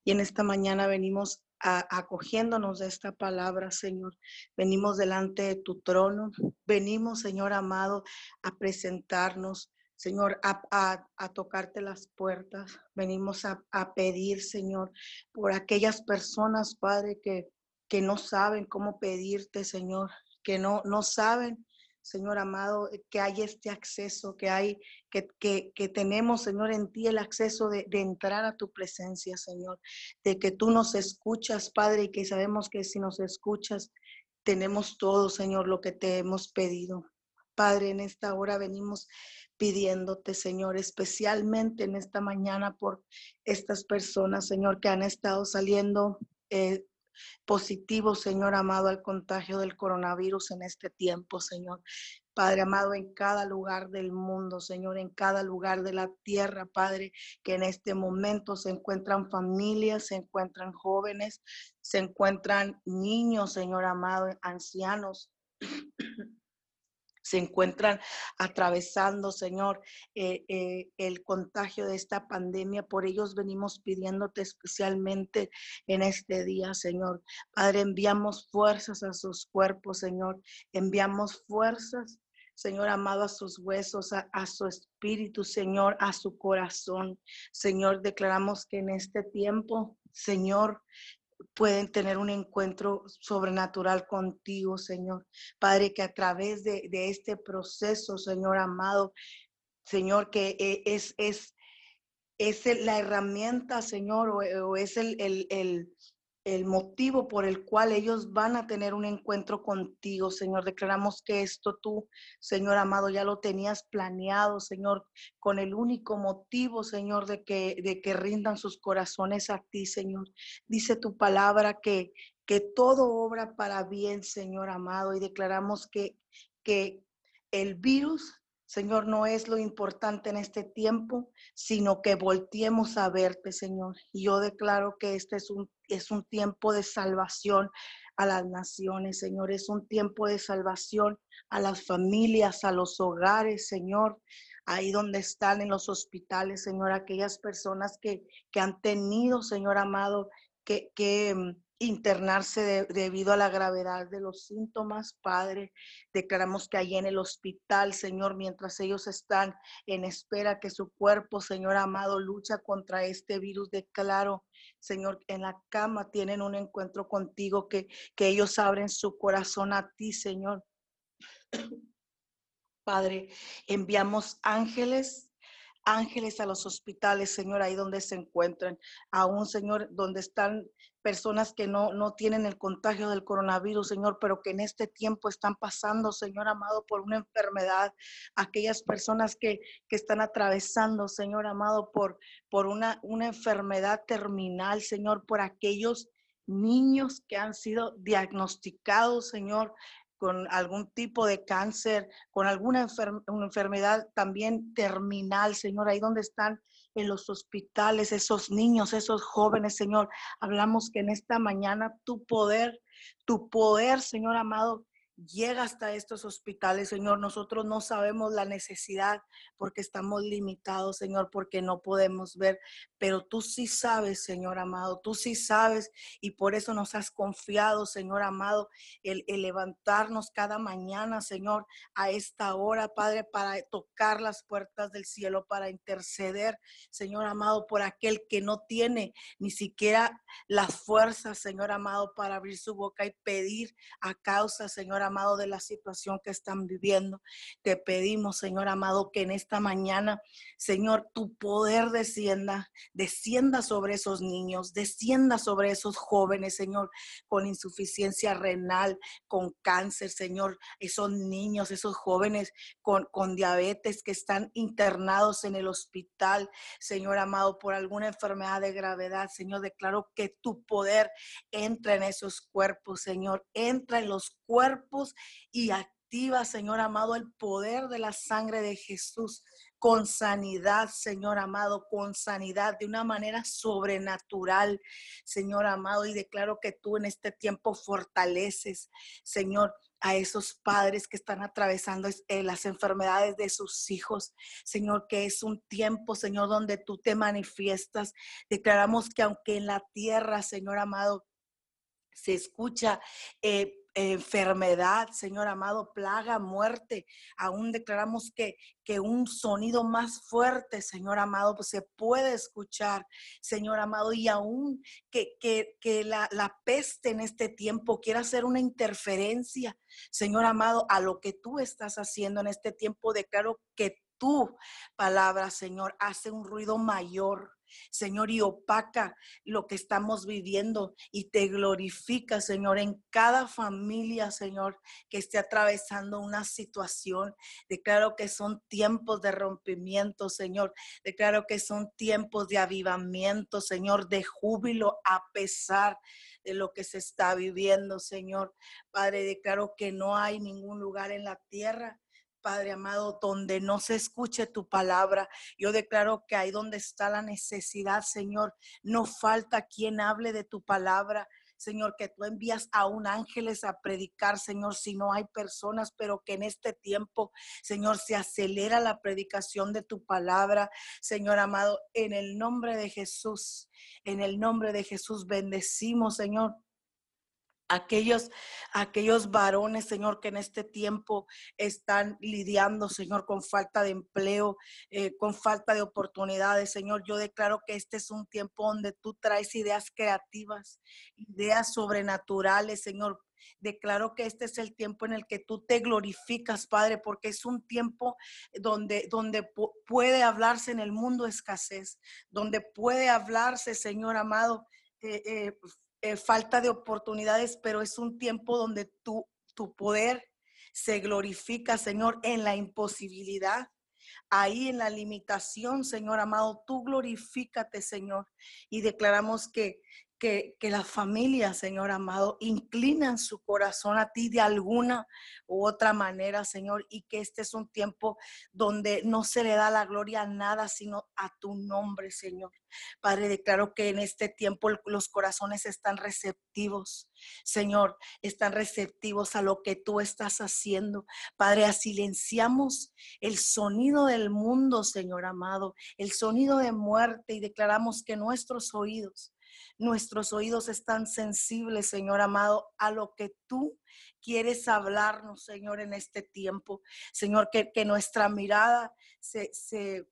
Y 0.05 0.11
en 0.13 0.21
esta 0.21 0.43
mañana 0.43 0.87
venimos 0.87 1.43
acogiéndonos 1.61 2.79
de 2.79 2.87
esta 2.87 3.13
palabra, 3.13 3.71
Señor. 3.71 4.17
Venimos 4.57 4.97
delante 4.97 5.43
de 5.43 5.57
tu 5.57 5.81
trono, 5.81 6.31
venimos, 6.67 7.21
Señor 7.21 7.53
amado, 7.53 8.05
a 8.43 8.57
presentarnos, 8.57 9.73
Señor, 9.99 10.39
a, 10.43 11.31
tocarte 11.35 11.81
las 11.81 12.07
puertas. 12.07 12.79
Venimos 12.95 13.45
a, 13.45 13.95
pedir, 13.95 14.43
Señor, 14.43 14.93
por 15.33 15.53
aquellas 15.53 16.03
personas, 16.03 16.77
Padre, 16.77 17.19
que, 17.21 17.49
que 17.89 18.01
no 18.01 18.17
saben 18.17 18.65
cómo 18.65 19.01
pedirte, 19.01 19.65
Señor, 19.65 20.11
que 20.45 20.59
no, 20.59 20.83
no 20.85 21.03
saben 21.03 21.67
Señor 22.01 22.39
amado, 22.39 22.89
que 23.11 23.21
hay 23.21 23.43
este 23.43 23.69
acceso, 23.69 24.35
que 24.35 24.49
hay, 24.49 24.81
que, 25.11 25.29
que, 25.75 25.89
tenemos, 25.89 26.43
Señor, 26.43 26.73
en 26.73 26.91
ti 26.91 27.07
el 27.07 27.19
acceso 27.19 27.69
de, 27.69 27.85
de, 27.87 28.01
entrar 28.01 28.47
a 28.47 28.57
tu 28.57 28.73
presencia, 28.73 29.37
Señor, 29.37 29.79
de 30.25 30.39
que 30.39 30.51
tú 30.51 30.71
nos 30.71 30.95
escuchas, 30.95 31.71
Padre, 31.71 32.05
y 32.05 32.11
que 32.11 32.25
sabemos 32.25 32.71
que 32.71 32.83
si 32.83 32.99
nos 32.99 33.21
escuchas, 33.21 33.93
tenemos 34.43 34.97
todo, 34.97 35.29
Señor, 35.29 35.69
lo 35.69 35.83
que 35.83 35.93
te 35.93 36.17
hemos 36.17 36.51
pedido. 36.51 37.05
Padre, 37.55 37.91
en 37.91 38.01
esta 38.01 38.33
hora 38.33 38.57
venimos 38.57 39.07
pidiéndote, 39.59 40.35
Señor, 40.35 40.77
especialmente 40.77 41.85
en 41.85 41.97
esta 41.97 42.21
mañana 42.21 42.77
por 42.77 43.03
estas 43.45 43.85
personas, 43.85 44.47
Señor, 44.47 44.81
que 44.81 44.89
han 44.89 45.03
estado 45.03 45.45
saliendo 45.45 46.19
eh, 46.51 46.87
positivo, 47.45 48.15
Señor 48.15 48.55
amado, 48.55 48.89
al 48.89 49.03
contagio 49.03 49.59
del 49.59 49.77
coronavirus 49.77 50.53
en 50.53 50.63
este 50.63 50.89
tiempo, 50.89 51.41
Señor. 51.41 51.83
Padre 52.33 52.61
amado, 52.61 52.95
en 52.95 53.13
cada 53.15 53.45
lugar 53.45 53.91
del 53.91 54.13
mundo, 54.13 54.61
Señor, 54.61 54.97
en 54.97 55.09
cada 55.09 55.43
lugar 55.43 55.83
de 55.83 55.93
la 55.93 56.09
tierra, 56.23 56.67
Padre, 56.67 57.13
que 57.43 57.55
en 57.55 57.65
este 57.65 57.95
momento 57.95 58.55
se 58.55 58.71
encuentran 58.71 59.29
familias, 59.29 60.07
se 60.07 60.15
encuentran 60.15 60.73
jóvenes, 60.73 61.43
se 61.81 61.99
encuentran 61.99 62.81
niños, 62.85 63.55
Señor 63.55 63.85
amado, 63.85 64.29
ancianos 64.43 65.33
se 67.29 67.39
encuentran 67.39 68.01
atravesando, 68.39 69.33
Señor, 69.33 69.83
eh, 70.15 70.45
eh, 70.49 70.89
el 70.97 71.23
contagio 71.23 71.87
de 71.87 71.95
esta 71.95 72.27
pandemia. 72.27 72.83
Por 72.83 73.07
ellos 73.07 73.35
venimos 73.35 73.81
pidiéndote 73.81 74.41
especialmente 74.41 75.51
en 75.87 76.03
este 76.03 76.45
día, 76.45 76.73
Señor. 76.75 77.23
Padre, 77.53 77.81
enviamos 77.81 78.49
fuerzas 78.51 79.03
a 79.03 79.13
sus 79.13 79.47
cuerpos, 79.47 79.99
Señor. 79.99 80.41
Enviamos 80.73 81.45
fuerzas. 81.47 82.19
Señor 82.55 82.89
amado, 82.89 83.23
a 83.23 83.29
sus 83.29 83.61
huesos, 83.61 84.13
a, 84.13 84.29
a, 84.33 84.45
su 84.45 84.67
espíritu, 84.67 85.45
Señor, 85.45 85.97
a 86.01 86.13
su 86.13 86.37
corazón. 86.37 87.17
Señor, 87.53 88.03
declaramos 88.03 88.67
que 88.67 88.79
en 88.79 88.91
este 88.91 89.23
tiempo, 89.23 89.97
Señor, 90.11 90.83
pueden 91.59 91.91
tener 91.91 92.19
un 92.19 92.31
encuentro 92.31 93.03
sobrenatural 93.09 94.07
contigo, 94.07 94.79
Señor. 94.79 95.27
Padre, 95.59 95.93
que 95.93 96.03
a 96.03 96.15
través 96.15 96.63
de, 96.63 96.89
este 96.93 97.37
proceso, 97.37 98.17
Señor 98.17 98.59
amado, 98.59 99.13
Señor, 99.85 100.31
que 100.31 100.57
eh, 100.61 100.83
es, 100.87 101.17
es, 101.19 101.57
es 102.39 102.65
la 102.85 103.01
herramienta, 103.01 103.83
Señor, 103.83 104.31
o, 104.31 104.77
es 104.77 104.97
el, 104.97 105.21
el, 105.21 105.49
el 105.51 105.93
motivo 106.65 107.29
por 107.29 107.45
el 107.45 107.65
cual 107.65 107.93
ellos 107.93 108.33
van 108.33 108.57
a 108.57 108.67
tener 108.67 108.95
un 108.95 109.05
encuentro 109.05 109.63
contigo, 109.63 110.31
Señor. 110.31 110.65
Declaramos 110.65 111.23
que 111.23 111.43
esto 111.43 111.79
tú, 111.83 112.09
Señor 112.41 112.79
amado, 112.79 113.11
ya 113.11 113.25
lo 113.25 113.39
tenías 113.39 113.85
planeado, 113.91 114.61
Señor, 114.61 115.05
con 115.39 115.59
el 115.59 115.75
único 115.75 116.17
motivo, 116.17 116.85
Señor, 116.85 117.27
de 117.27 117.45
que, 117.45 117.77
de 117.83 118.01
que 118.01 118.15
rindan 118.15 118.57
sus 118.57 118.81
corazones 118.81 119.51
a 119.51 119.65
ti, 119.71 119.85
Señor. 119.85 120.29
Dice 120.67 120.97
tu 120.97 121.17
palabra 121.17 121.81
que, 121.83 122.13
que 122.47 122.61
todo 122.61 123.11
obra 123.11 123.55
para 123.55 123.85
bien, 123.85 124.23
Señor 124.23 124.71
amado, 124.71 125.15
y 125.15 125.21
declaramos 125.21 125.87
que, 125.87 126.17
que 126.63 127.03
el 127.51 127.75
virus 127.75 128.38
Señor, 128.69 129.07
no 129.07 129.25
es 129.25 129.49
lo 129.49 129.57
importante 129.57 130.29
en 130.29 130.37
este 130.37 130.63
tiempo, 130.63 131.31
sino 131.55 132.03
que 132.03 132.17
volteemos 132.17 132.99
a 132.99 133.09
verte, 133.09 133.51
Señor. 133.51 133.97
Y 134.13 134.25
yo 134.25 134.41
declaro 134.41 134.97
que 135.01 135.15
este 135.15 135.37
es 135.37 135.51
un, 135.51 135.71
es 135.89 136.11
un 136.11 136.23
tiempo 136.25 136.75
de 136.75 136.83
salvación 136.83 137.71
a 138.19 138.27
las 138.27 138.45
naciones, 138.45 139.21
Señor. 139.21 139.51
Es 139.53 139.71
un 139.71 139.89
tiempo 139.89 140.27
de 140.29 140.39
salvación 140.39 141.19
a 141.49 141.61
las 141.61 141.87
familias, 141.87 142.63
a 142.63 142.71
los 142.71 143.01
hogares, 143.01 143.69
Señor. 143.69 144.21
Ahí 144.67 144.93
donde 144.93 145.21
están 145.21 145.63
en 145.63 145.71
los 145.71 145.89
hospitales, 145.89 146.65
Señor, 146.65 146.93
aquellas 146.93 147.39
personas 147.39 147.99
que, 148.03 148.23
que 148.51 148.61
han 148.61 148.83
tenido, 148.83 149.41
Señor 149.41 149.79
amado, 149.79 150.29
que, 150.65 150.93
que 150.95 151.35
internarse 151.79 152.87
debido 152.91 153.33
a 153.33 153.37
la 153.37 153.49
gravedad 153.49 154.09
de 154.09 154.21
los 154.21 154.47
síntomas, 154.47 155.17
Padre. 155.23 155.73
Declaramos 156.13 156.69
que 156.69 156.77
allí 156.77 156.97
en 156.97 157.07
el 157.07 157.19
hospital, 157.19 157.95
Señor, 157.95 158.37
mientras 158.37 158.81
ellos 158.81 159.07
están 159.07 159.55
en 159.87 160.05
espera 160.05 160.59
que 160.59 160.71
su 160.71 160.91
cuerpo, 160.91 161.41
Señor 161.41 161.77
amado, 161.77 162.19
lucha 162.19 162.59
contra 162.59 163.05
este 163.05 163.39
virus, 163.39 163.71
declaro, 163.71 164.45
Señor, 164.81 165.21
en 165.29 165.43
la 165.43 165.63
cama 165.69 166.11
tienen 166.11 166.43
un 166.43 166.55
encuentro 166.55 167.09
contigo, 167.09 167.69
que, 167.69 167.89
que 168.17 168.29
ellos 168.29 168.59
abren 168.59 168.89
su 168.89 169.17
corazón 169.17 169.73
a 169.73 169.93
ti, 169.97 170.13
Señor. 170.13 170.65
Padre, 172.85 173.29
enviamos 173.67 174.39
ángeles 174.43 175.28
ángeles 175.97 176.41
a 176.41 176.47
los 176.47 176.67
hospitales, 176.67 177.35
Señor, 177.35 177.63
ahí 177.63 177.75
donde 177.75 178.01
se 178.01 178.15
encuentran, 178.15 178.79
aún, 179.11 179.47
Señor, 179.47 179.89
donde 179.91 180.21
están 180.21 180.67
personas 181.03 181.55
que 181.55 181.67
no, 181.67 181.93
no 181.93 182.13
tienen 182.13 182.45
el 182.45 182.59
contagio 182.59 183.09
del 183.09 183.25
coronavirus, 183.25 183.89
Señor, 183.89 184.19
pero 184.21 184.43
que 184.43 184.51
en 184.51 184.61
este 184.61 184.87
tiempo 184.87 185.29
están 185.29 185.55
pasando, 185.57 186.13
Señor 186.13 186.49
amado, 186.49 186.85
por 186.87 187.01
una 187.01 187.17
enfermedad, 187.17 187.95
aquellas 188.37 188.83
personas 188.83 189.37
que, 189.37 189.61
que 189.89 189.97
están 189.97 190.21
atravesando, 190.21 191.09
Señor 191.09 191.47
amado, 191.47 191.91
por, 191.93 192.19
por 192.51 192.67
una, 192.67 193.01
una 193.03 193.29
enfermedad 193.29 194.03
terminal, 194.07 194.83
Señor, 194.83 195.25
por 195.25 195.41
aquellos 195.41 196.09
niños 196.47 197.23
que 197.29 197.37
han 197.37 197.55
sido 197.55 197.95
diagnosticados, 197.99 199.29
Señor, 199.29 199.75
con 200.19 200.47
algún 200.51 200.91
tipo 200.91 201.27
de 201.27 201.45
cáncer, 201.45 202.09
con 202.31 202.47
alguna 202.47 202.87
enfermedad 203.27 204.09
también 204.15 204.75
terminal, 204.75 205.55
Señor, 205.55 205.89
ahí 205.89 206.01
donde 206.01 206.21
están 206.21 206.61
en 206.95 207.09
los 207.09 207.31
hospitales, 207.31 208.13
esos 208.13 208.51
niños, 208.51 208.93
esos 208.93 209.23
jóvenes, 209.23 209.77
Señor. 209.77 210.09
Hablamos 210.41 210.91
que 210.91 211.01
en 211.01 211.11
esta 211.11 211.39
mañana 211.39 211.95
tu 212.05 212.25
poder, 212.25 212.81
tu 213.25 213.49
poder, 213.49 214.01
Señor 214.01 214.37
amado, 214.37 214.85
llega 215.27 215.63
hasta 215.63 215.95
estos 215.95 216.25
hospitales, 216.25 216.89
Señor. 216.89 217.19
Nosotros 217.19 217.65
no 217.65 217.81
sabemos 217.81 218.33
la 218.33 218.45
necesidad 218.45 219.23
porque 219.57 219.81
estamos 219.81 220.23
limitados, 220.23 220.99
Señor, 220.99 221.31
porque 221.31 221.63
no 221.63 221.83
podemos 221.83 222.37
ver, 222.37 222.61
pero 222.99 223.25
tú 223.25 223.43
sí 223.43 223.67
sabes, 223.67 224.25
Señor 224.25 224.59
amado, 224.59 225.01
tú 225.03 225.15
sí 225.15 225.35
sabes 225.35 225.91
y 226.21 226.33
por 226.33 226.55
eso 226.55 226.75
nos 226.75 226.95
has 226.95 227.11
confiado, 227.11 227.87
Señor 227.87 228.23
amado, 228.23 228.69
el, 229.03 229.25
levantarnos 229.27 230.31
cada 230.31 230.59
mañana, 230.59 231.21
Señor, 231.21 231.67
a 231.95 232.11
esta 232.11 232.55
hora, 232.55 232.89
Padre, 232.89 233.25
para 233.25 233.61
tocar 233.63 234.21
las 234.21 234.45
puertas 234.45 234.93
del 234.93 235.05
cielo, 235.05 235.47
para 235.49 235.71
interceder, 235.71 236.59
Señor 236.91 237.27
amado, 237.27 237.67
por 237.67 237.83
aquel 237.83 238.23
que 238.29 238.41
no 238.41 238.61
tiene 238.69 239.15
ni 239.39 239.51
siquiera 239.51 240.23
las 240.47 240.77
fuerzas, 240.77 241.39
Señor 241.39 241.73
amado, 241.73 242.13
para 242.15 242.37
abrir 242.37 242.59
su 242.59 242.75
boca 242.75 243.05
y 243.05 243.15
pedir 243.23 243.75
a 244.01 244.15
causa, 244.15 244.69
Señor 244.69 245.03
amado, 245.03 245.08
de 245.09 245.47
la 245.47 245.61
situación 245.61 246.21
que 246.23 246.31
están 246.31 246.67
viviendo. 246.67 247.23
Te 247.63 247.77
pedimos, 247.77 248.39
Señor 248.39 248.69
amado, 248.69 249.11
que 249.11 249.23
en 249.23 249.31
esta 249.31 249.59
mañana, 249.59 250.21
Señor, 250.59 251.09
tu 251.15 251.35
poder 251.35 251.91
descienda, 251.91 252.71
descienda 252.93 253.63
sobre 253.63 253.95
esos 253.95 254.21
niños, 254.21 254.75
descienda 254.75 255.39
sobre 255.39 255.71
esos 255.71 255.97
jóvenes, 255.97 256.57
Señor, 256.57 256.91
con 257.27 257.47
insuficiencia 257.47 258.35
renal, 258.35 258.99
con 259.27 259.55
cáncer, 259.63 260.11
Señor, 260.11 260.59
esos 260.79 261.11
niños, 261.11 261.71
esos 261.71 261.97
jóvenes 261.97 262.53
con, 262.83 263.09
con 263.11 263.35
diabetes 263.35 264.03
que 264.03 264.13
están 264.13 264.51
internados 264.53 265.45
en 265.45 265.57
el 265.57 265.69
hospital, 265.69 266.51
Señor 266.81 267.19
amado, 267.19 267.59
por 267.59 267.75
alguna 267.75 268.09
enfermedad 268.09 268.61
de 268.61 268.73
gravedad, 268.73 269.29
Señor, 269.35 269.63
declaro 269.63 270.11
que 270.15 270.37
tu 270.43 270.63
poder 270.65 271.11
entra 271.51 271.95
en 271.95 272.03
esos 272.03 272.43
cuerpos, 272.43 273.03
Señor, 273.03 273.47
entra 273.55 274.01
en 274.01 274.09
los 274.09 274.37
cuerpos 274.47 274.98
y 275.51 275.71
activa, 275.71 276.45
Señor 276.45 276.81
amado, 276.81 277.15
el 277.15 277.31
poder 277.33 277.89
de 277.89 277.99
la 277.99 278.13
sangre 278.13 278.63
de 278.63 278.77
Jesús 278.77 279.45
con 279.79 280.07
sanidad, 280.07 280.89
Señor 280.89 281.39
amado, 281.39 281.87
con 281.89 282.15
sanidad 282.15 282.79
de 282.79 282.87
una 282.87 283.05
manera 283.05 283.45
sobrenatural, 283.45 284.81
Señor 285.25 285.67
amado, 285.67 286.07
y 286.07 286.15
declaro 286.15 286.59
que 286.61 286.73
tú 286.73 286.97
en 286.97 287.05
este 287.05 287.31
tiempo 287.31 287.75
fortaleces, 287.75 288.91
Señor, 289.23 289.75
a 290.01 290.15
esos 290.17 290.55
padres 290.55 291.09
que 291.09 291.17
están 291.17 291.43
atravesando 291.43 292.09
eh, 292.29 292.43
las 292.43 292.67
enfermedades 292.67 293.37
de 293.37 293.49
sus 293.49 293.91
hijos. 293.91 294.33
Señor, 294.65 295.07
que 295.09 295.27
es 295.27 295.43
un 295.43 295.61
tiempo, 295.69 296.15
Señor, 296.15 296.49
donde 296.49 296.77
tú 296.77 296.99
te 296.99 297.15
manifiestas. 297.15 298.13
Declaramos 298.49 299.09
que 299.11 299.23
aunque 299.23 299.57
en 299.57 299.67
la 299.67 299.85
tierra, 299.93 300.43
Señor 300.43 300.79
amado, 300.79 301.27
se 302.13 302.35
escucha 302.35 303.01
eh, 303.43 303.75
enfermedad, 303.99 305.09
Señor 305.11 305.49
amado, 305.49 305.93
plaga, 305.93 306.39
muerte. 306.39 307.07
Aún 307.37 307.73
declaramos 307.73 308.33
que, 308.35 308.57
que 308.85 309.01
un 309.01 309.27
sonido 309.27 309.85
más 309.85 310.23
fuerte, 310.23 310.83
Señor 310.83 311.19
amado, 311.19 311.57
pues 311.57 311.69
se 311.69 311.83
puede 311.83 312.35
escuchar, 312.35 313.07
Señor 313.41 313.81
amado, 313.81 314.13
y 314.13 314.29
aún 314.29 314.83
que, 315.11 315.37
que, 315.41 315.77
que 315.81 316.05
la, 316.05 316.29
la 316.33 316.57
peste 316.65 317.11
en 317.11 317.21
este 317.21 317.49
tiempo 317.49 318.01
quiera 318.01 318.21
hacer 318.21 318.45
una 318.45 318.61
interferencia, 318.61 319.77
Señor 320.11 320.45
amado, 320.45 320.87
a 320.89 321.01
lo 321.01 321.21
que 321.21 321.33
tú 321.33 321.59
estás 321.59 321.97
haciendo 321.97 322.41
en 322.41 322.47
este 322.47 322.73
tiempo, 322.73 323.13
declaro 323.13 323.61
que 323.75 324.03
tu 324.19 324.57
palabra, 324.97 325.51
Señor, 325.51 325.97
hace 325.99 326.31
un 326.31 326.45
ruido 326.45 326.79
mayor 326.79 327.58
Señor, 327.91 328.31
y 328.31 328.41
opaca 328.41 329.17
lo 329.45 329.67
que 329.67 329.75
estamos 329.75 330.27
viviendo 330.27 330.95
y 331.11 331.31
te 331.31 331.49
glorifica, 331.49 332.41
Señor, 332.41 332.79
en 332.79 333.03
cada 333.11 333.49
familia, 333.49 334.31
Señor, 334.31 334.79
que 335.09 335.19
esté 335.19 335.39
atravesando 335.39 336.21
una 336.21 336.45
situación. 336.45 337.35
Declaro 337.69 338.17
que 338.17 338.29
son 338.29 338.63
tiempos 338.69 339.21
de 339.23 339.33
rompimiento, 339.33 340.29
Señor. 340.29 340.75
Declaro 341.05 341.45
que 341.47 341.59
son 341.59 341.91
tiempos 341.97 342.49
de 342.49 342.59
avivamiento, 342.59 343.61
Señor, 343.61 344.09
de 344.09 344.23
júbilo 344.23 344.99
a 345.05 345.25
pesar 345.33 345.99
de 346.45 346.55
lo 346.55 346.73
que 346.73 346.85
se 346.85 346.99
está 346.99 347.35
viviendo, 347.35 347.99
Señor. 347.99 348.55
Padre, 348.91 349.23
declaro 349.23 349.75
que 349.77 349.93
no 349.93 350.17
hay 350.17 350.41
ningún 350.41 350.81
lugar 350.81 351.11
en 351.11 351.25
la 351.25 351.41
tierra 351.49 352.01
Padre 352.41 352.73
amado, 352.73 353.19
donde 353.21 353.61
no 353.61 353.81
se 353.81 353.95
escuche 353.95 354.47
tu 354.47 354.69
palabra. 354.69 355.29
Yo 355.59 355.73
declaro 355.73 356.25
que 356.27 356.37
ahí 356.37 356.51
donde 356.51 356.77
está 356.77 357.11
la 357.11 357.23
necesidad, 357.23 358.03
Señor, 358.03 358.55
no 358.83 359.05
falta 359.05 359.67
quien 359.67 360.01
hable 360.01 360.33
de 360.33 360.45
tu 360.45 360.63
palabra. 360.63 361.29
Señor, 361.59 361.97
que 361.99 362.09
tú 362.09 362.25
envías 362.25 362.69
a 362.73 362.87
un 362.87 363.07
ángeles 363.07 363.65
a 363.65 363.81
predicar, 363.81 364.39
Señor, 364.39 364.77
si 364.77 364.95
no 364.95 365.13
hay 365.13 365.25
personas, 365.25 365.93
pero 365.93 366.23
que 366.25 366.35
en 366.35 366.45
este 366.45 366.73
tiempo, 366.73 367.33
Señor, 367.63 367.99
se 367.99 368.15
acelera 368.15 368.79
la 368.79 369.01
predicación 369.01 369.73
de 369.73 369.83
tu 369.83 370.05
palabra, 370.05 370.71
Señor 371.01 371.41
amado, 371.41 371.81
en 371.95 372.13
el 372.13 372.39
nombre 372.39 372.77
de 372.77 372.89
Jesús, 372.89 373.69
en 374.05 374.21
el 374.21 374.39
nombre 374.39 374.73
de 374.73 374.85
Jesús, 374.85 375.27
bendecimos, 375.27 376.17
Señor 376.17 376.55
aquellos, 377.69 378.31
aquellos 378.73 379.31
varones, 379.31 379.87
Señor, 379.87 380.21
que 380.21 380.29
en 380.29 380.37
este 380.37 380.65
tiempo 380.65 381.27
están 381.57 382.17
lidiando, 382.21 382.89
Señor, 382.89 383.27
con 383.27 383.43
falta 383.43 383.83
de 383.83 383.91
empleo, 383.91 384.57
eh, 384.91 385.17
con 385.17 385.35
falta 385.35 385.75
de 385.75 385.83
oportunidades, 385.83 386.73
Señor. 386.73 387.03
Yo 387.07 387.17
declaro 387.17 387.61
que 387.67 387.75
este 387.75 387.99
es 387.99 388.11
un 388.11 388.27
tiempo 388.27 388.67
donde 388.67 388.93
tú 388.93 389.15
traes 389.15 389.55
ideas 389.55 389.91
creativas, 389.95 390.81
ideas 391.17 391.73
sobrenaturales, 391.73 392.83
Señor. 392.83 393.21
Declaro 393.61 394.15
que 394.15 394.25
este 394.25 394.45
es 394.45 394.59
el 394.59 394.75
tiempo 394.75 395.07
en 395.07 395.13
el 395.13 395.27
que 395.27 395.39
tú 395.39 395.61
te 395.61 395.81
glorificas, 395.81 396.67
Padre, 396.67 396.99
porque 396.99 397.29
es 397.29 397.45
un 397.45 397.67
tiempo 397.67 398.17
donde, 398.53 399.09
donde 399.11 399.49
puede 399.87 400.23
hablarse 400.23 400.71
en 400.71 400.81
el 400.81 400.93
mundo 400.93 401.27
escasez, 401.27 401.99
donde 402.31 402.61
puede 402.61 403.09
hablarse, 403.09 403.75
Señor 403.75 404.17
amado, 404.17 404.67
eh, 405.01 405.23
eh, 405.25 405.59
eh, 406.03 406.17
falta 406.17 406.61
de 406.61 406.69
oportunidades, 406.69 407.59
pero 407.63 407.83
es 407.83 407.99
un 407.99 408.19
tiempo 408.19 408.57
donde 408.57 408.93
tu, 409.03 409.27
tu 409.55 409.75
poder 409.75 410.25
se 410.73 411.01
glorifica, 411.01 411.77
Señor, 411.77 412.21
en 412.23 412.45
la 412.45 412.55
imposibilidad. 412.55 413.69
Ahí 414.31 414.69
en 414.69 414.79
la 414.79 414.91
limitación, 414.91 415.85
Señor 415.85 416.21
amado, 416.21 416.63
tú 416.67 416.85
glorifícate, 416.85 417.83
Señor. 417.83 418.29
Y 418.71 418.81
declaramos 418.83 419.49
que, 419.49 419.81
que, 420.19 420.57
que 420.59 420.71
la 420.71 420.85
familia, 420.85 421.55
Señor 421.55 421.91
amado, 421.91 422.37
inclinan 422.41 423.19
su 423.19 423.43
corazón 423.43 423.99
a 423.99 424.11
ti 424.13 424.29
de 424.29 424.41
alguna 424.41 425.07
u 425.47 425.67
otra 425.67 425.93
manera, 425.93 426.45
Señor, 426.45 426.87
y 426.89 427.03
que 427.03 427.21
este 427.21 427.43
es 427.43 427.55
un 427.55 427.69
tiempo 427.69 428.19
donde 428.53 429.03
no 429.05 429.25
se 429.25 429.45
le 429.45 429.55
da 429.55 429.71
la 429.71 429.87
gloria 429.87 430.23
a 430.23 430.27
nada, 430.27 430.69
sino 430.69 431.09
a 431.17 431.33
tu 431.39 431.55
nombre, 431.55 432.11
Señor. 432.11 432.53
Padre, 433.01 433.29
declaro 433.29 433.75
que 433.75 433.89
en 433.89 433.99
este 433.99 434.29
tiempo 434.29 434.69
los 434.85 435.09
corazones 435.09 435.67
están 435.67 435.97
receptivos, 435.97 437.09
Señor, 437.45 437.97
están 438.23 438.53
receptivos 438.53 439.37
a 439.37 439.43
lo 439.43 439.63
que 439.63 439.77
tú 439.77 440.01
estás 440.01 440.41
haciendo. 440.41 441.07
Padre, 441.37 441.73
silenciamos 441.73 442.93
el 443.21 443.39
sonido 443.39 444.07
del 444.07 444.31
mundo, 444.31 444.85
Señor 444.85 445.25
amado, 445.25 445.75
el 445.97 446.13
sonido 446.13 446.59
de 446.59 446.73
muerte 446.73 447.35
y 447.35 447.41
declaramos 447.41 448.03
que 448.03 448.17
nuestros 448.17 448.75
oídos 448.75 449.33
Nuestros 449.79 450.33
oídos 450.33 450.69
están 450.69 451.07
sensibles, 451.07 451.89
Señor 451.89 452.21
amado, 452.21 452.69
a 452.79 452.91
lo 452.91 453.15
que 453.15 453.35
tú 453.47 453.79
quieres 454.21 454.69
hablarnos, 454.69 455.45
Señor, 455.45 455.81
en 455.81 455.93
este 455.93 456.23
tiempo. 456.23 456.83
Señor, 457.13 457.49
que, 457.51 457.73
que 457.73 457.85
nuestra 457.85 458.29
mirada 458.29 458.93
se, 459.21 459.51
se 459.53 460.07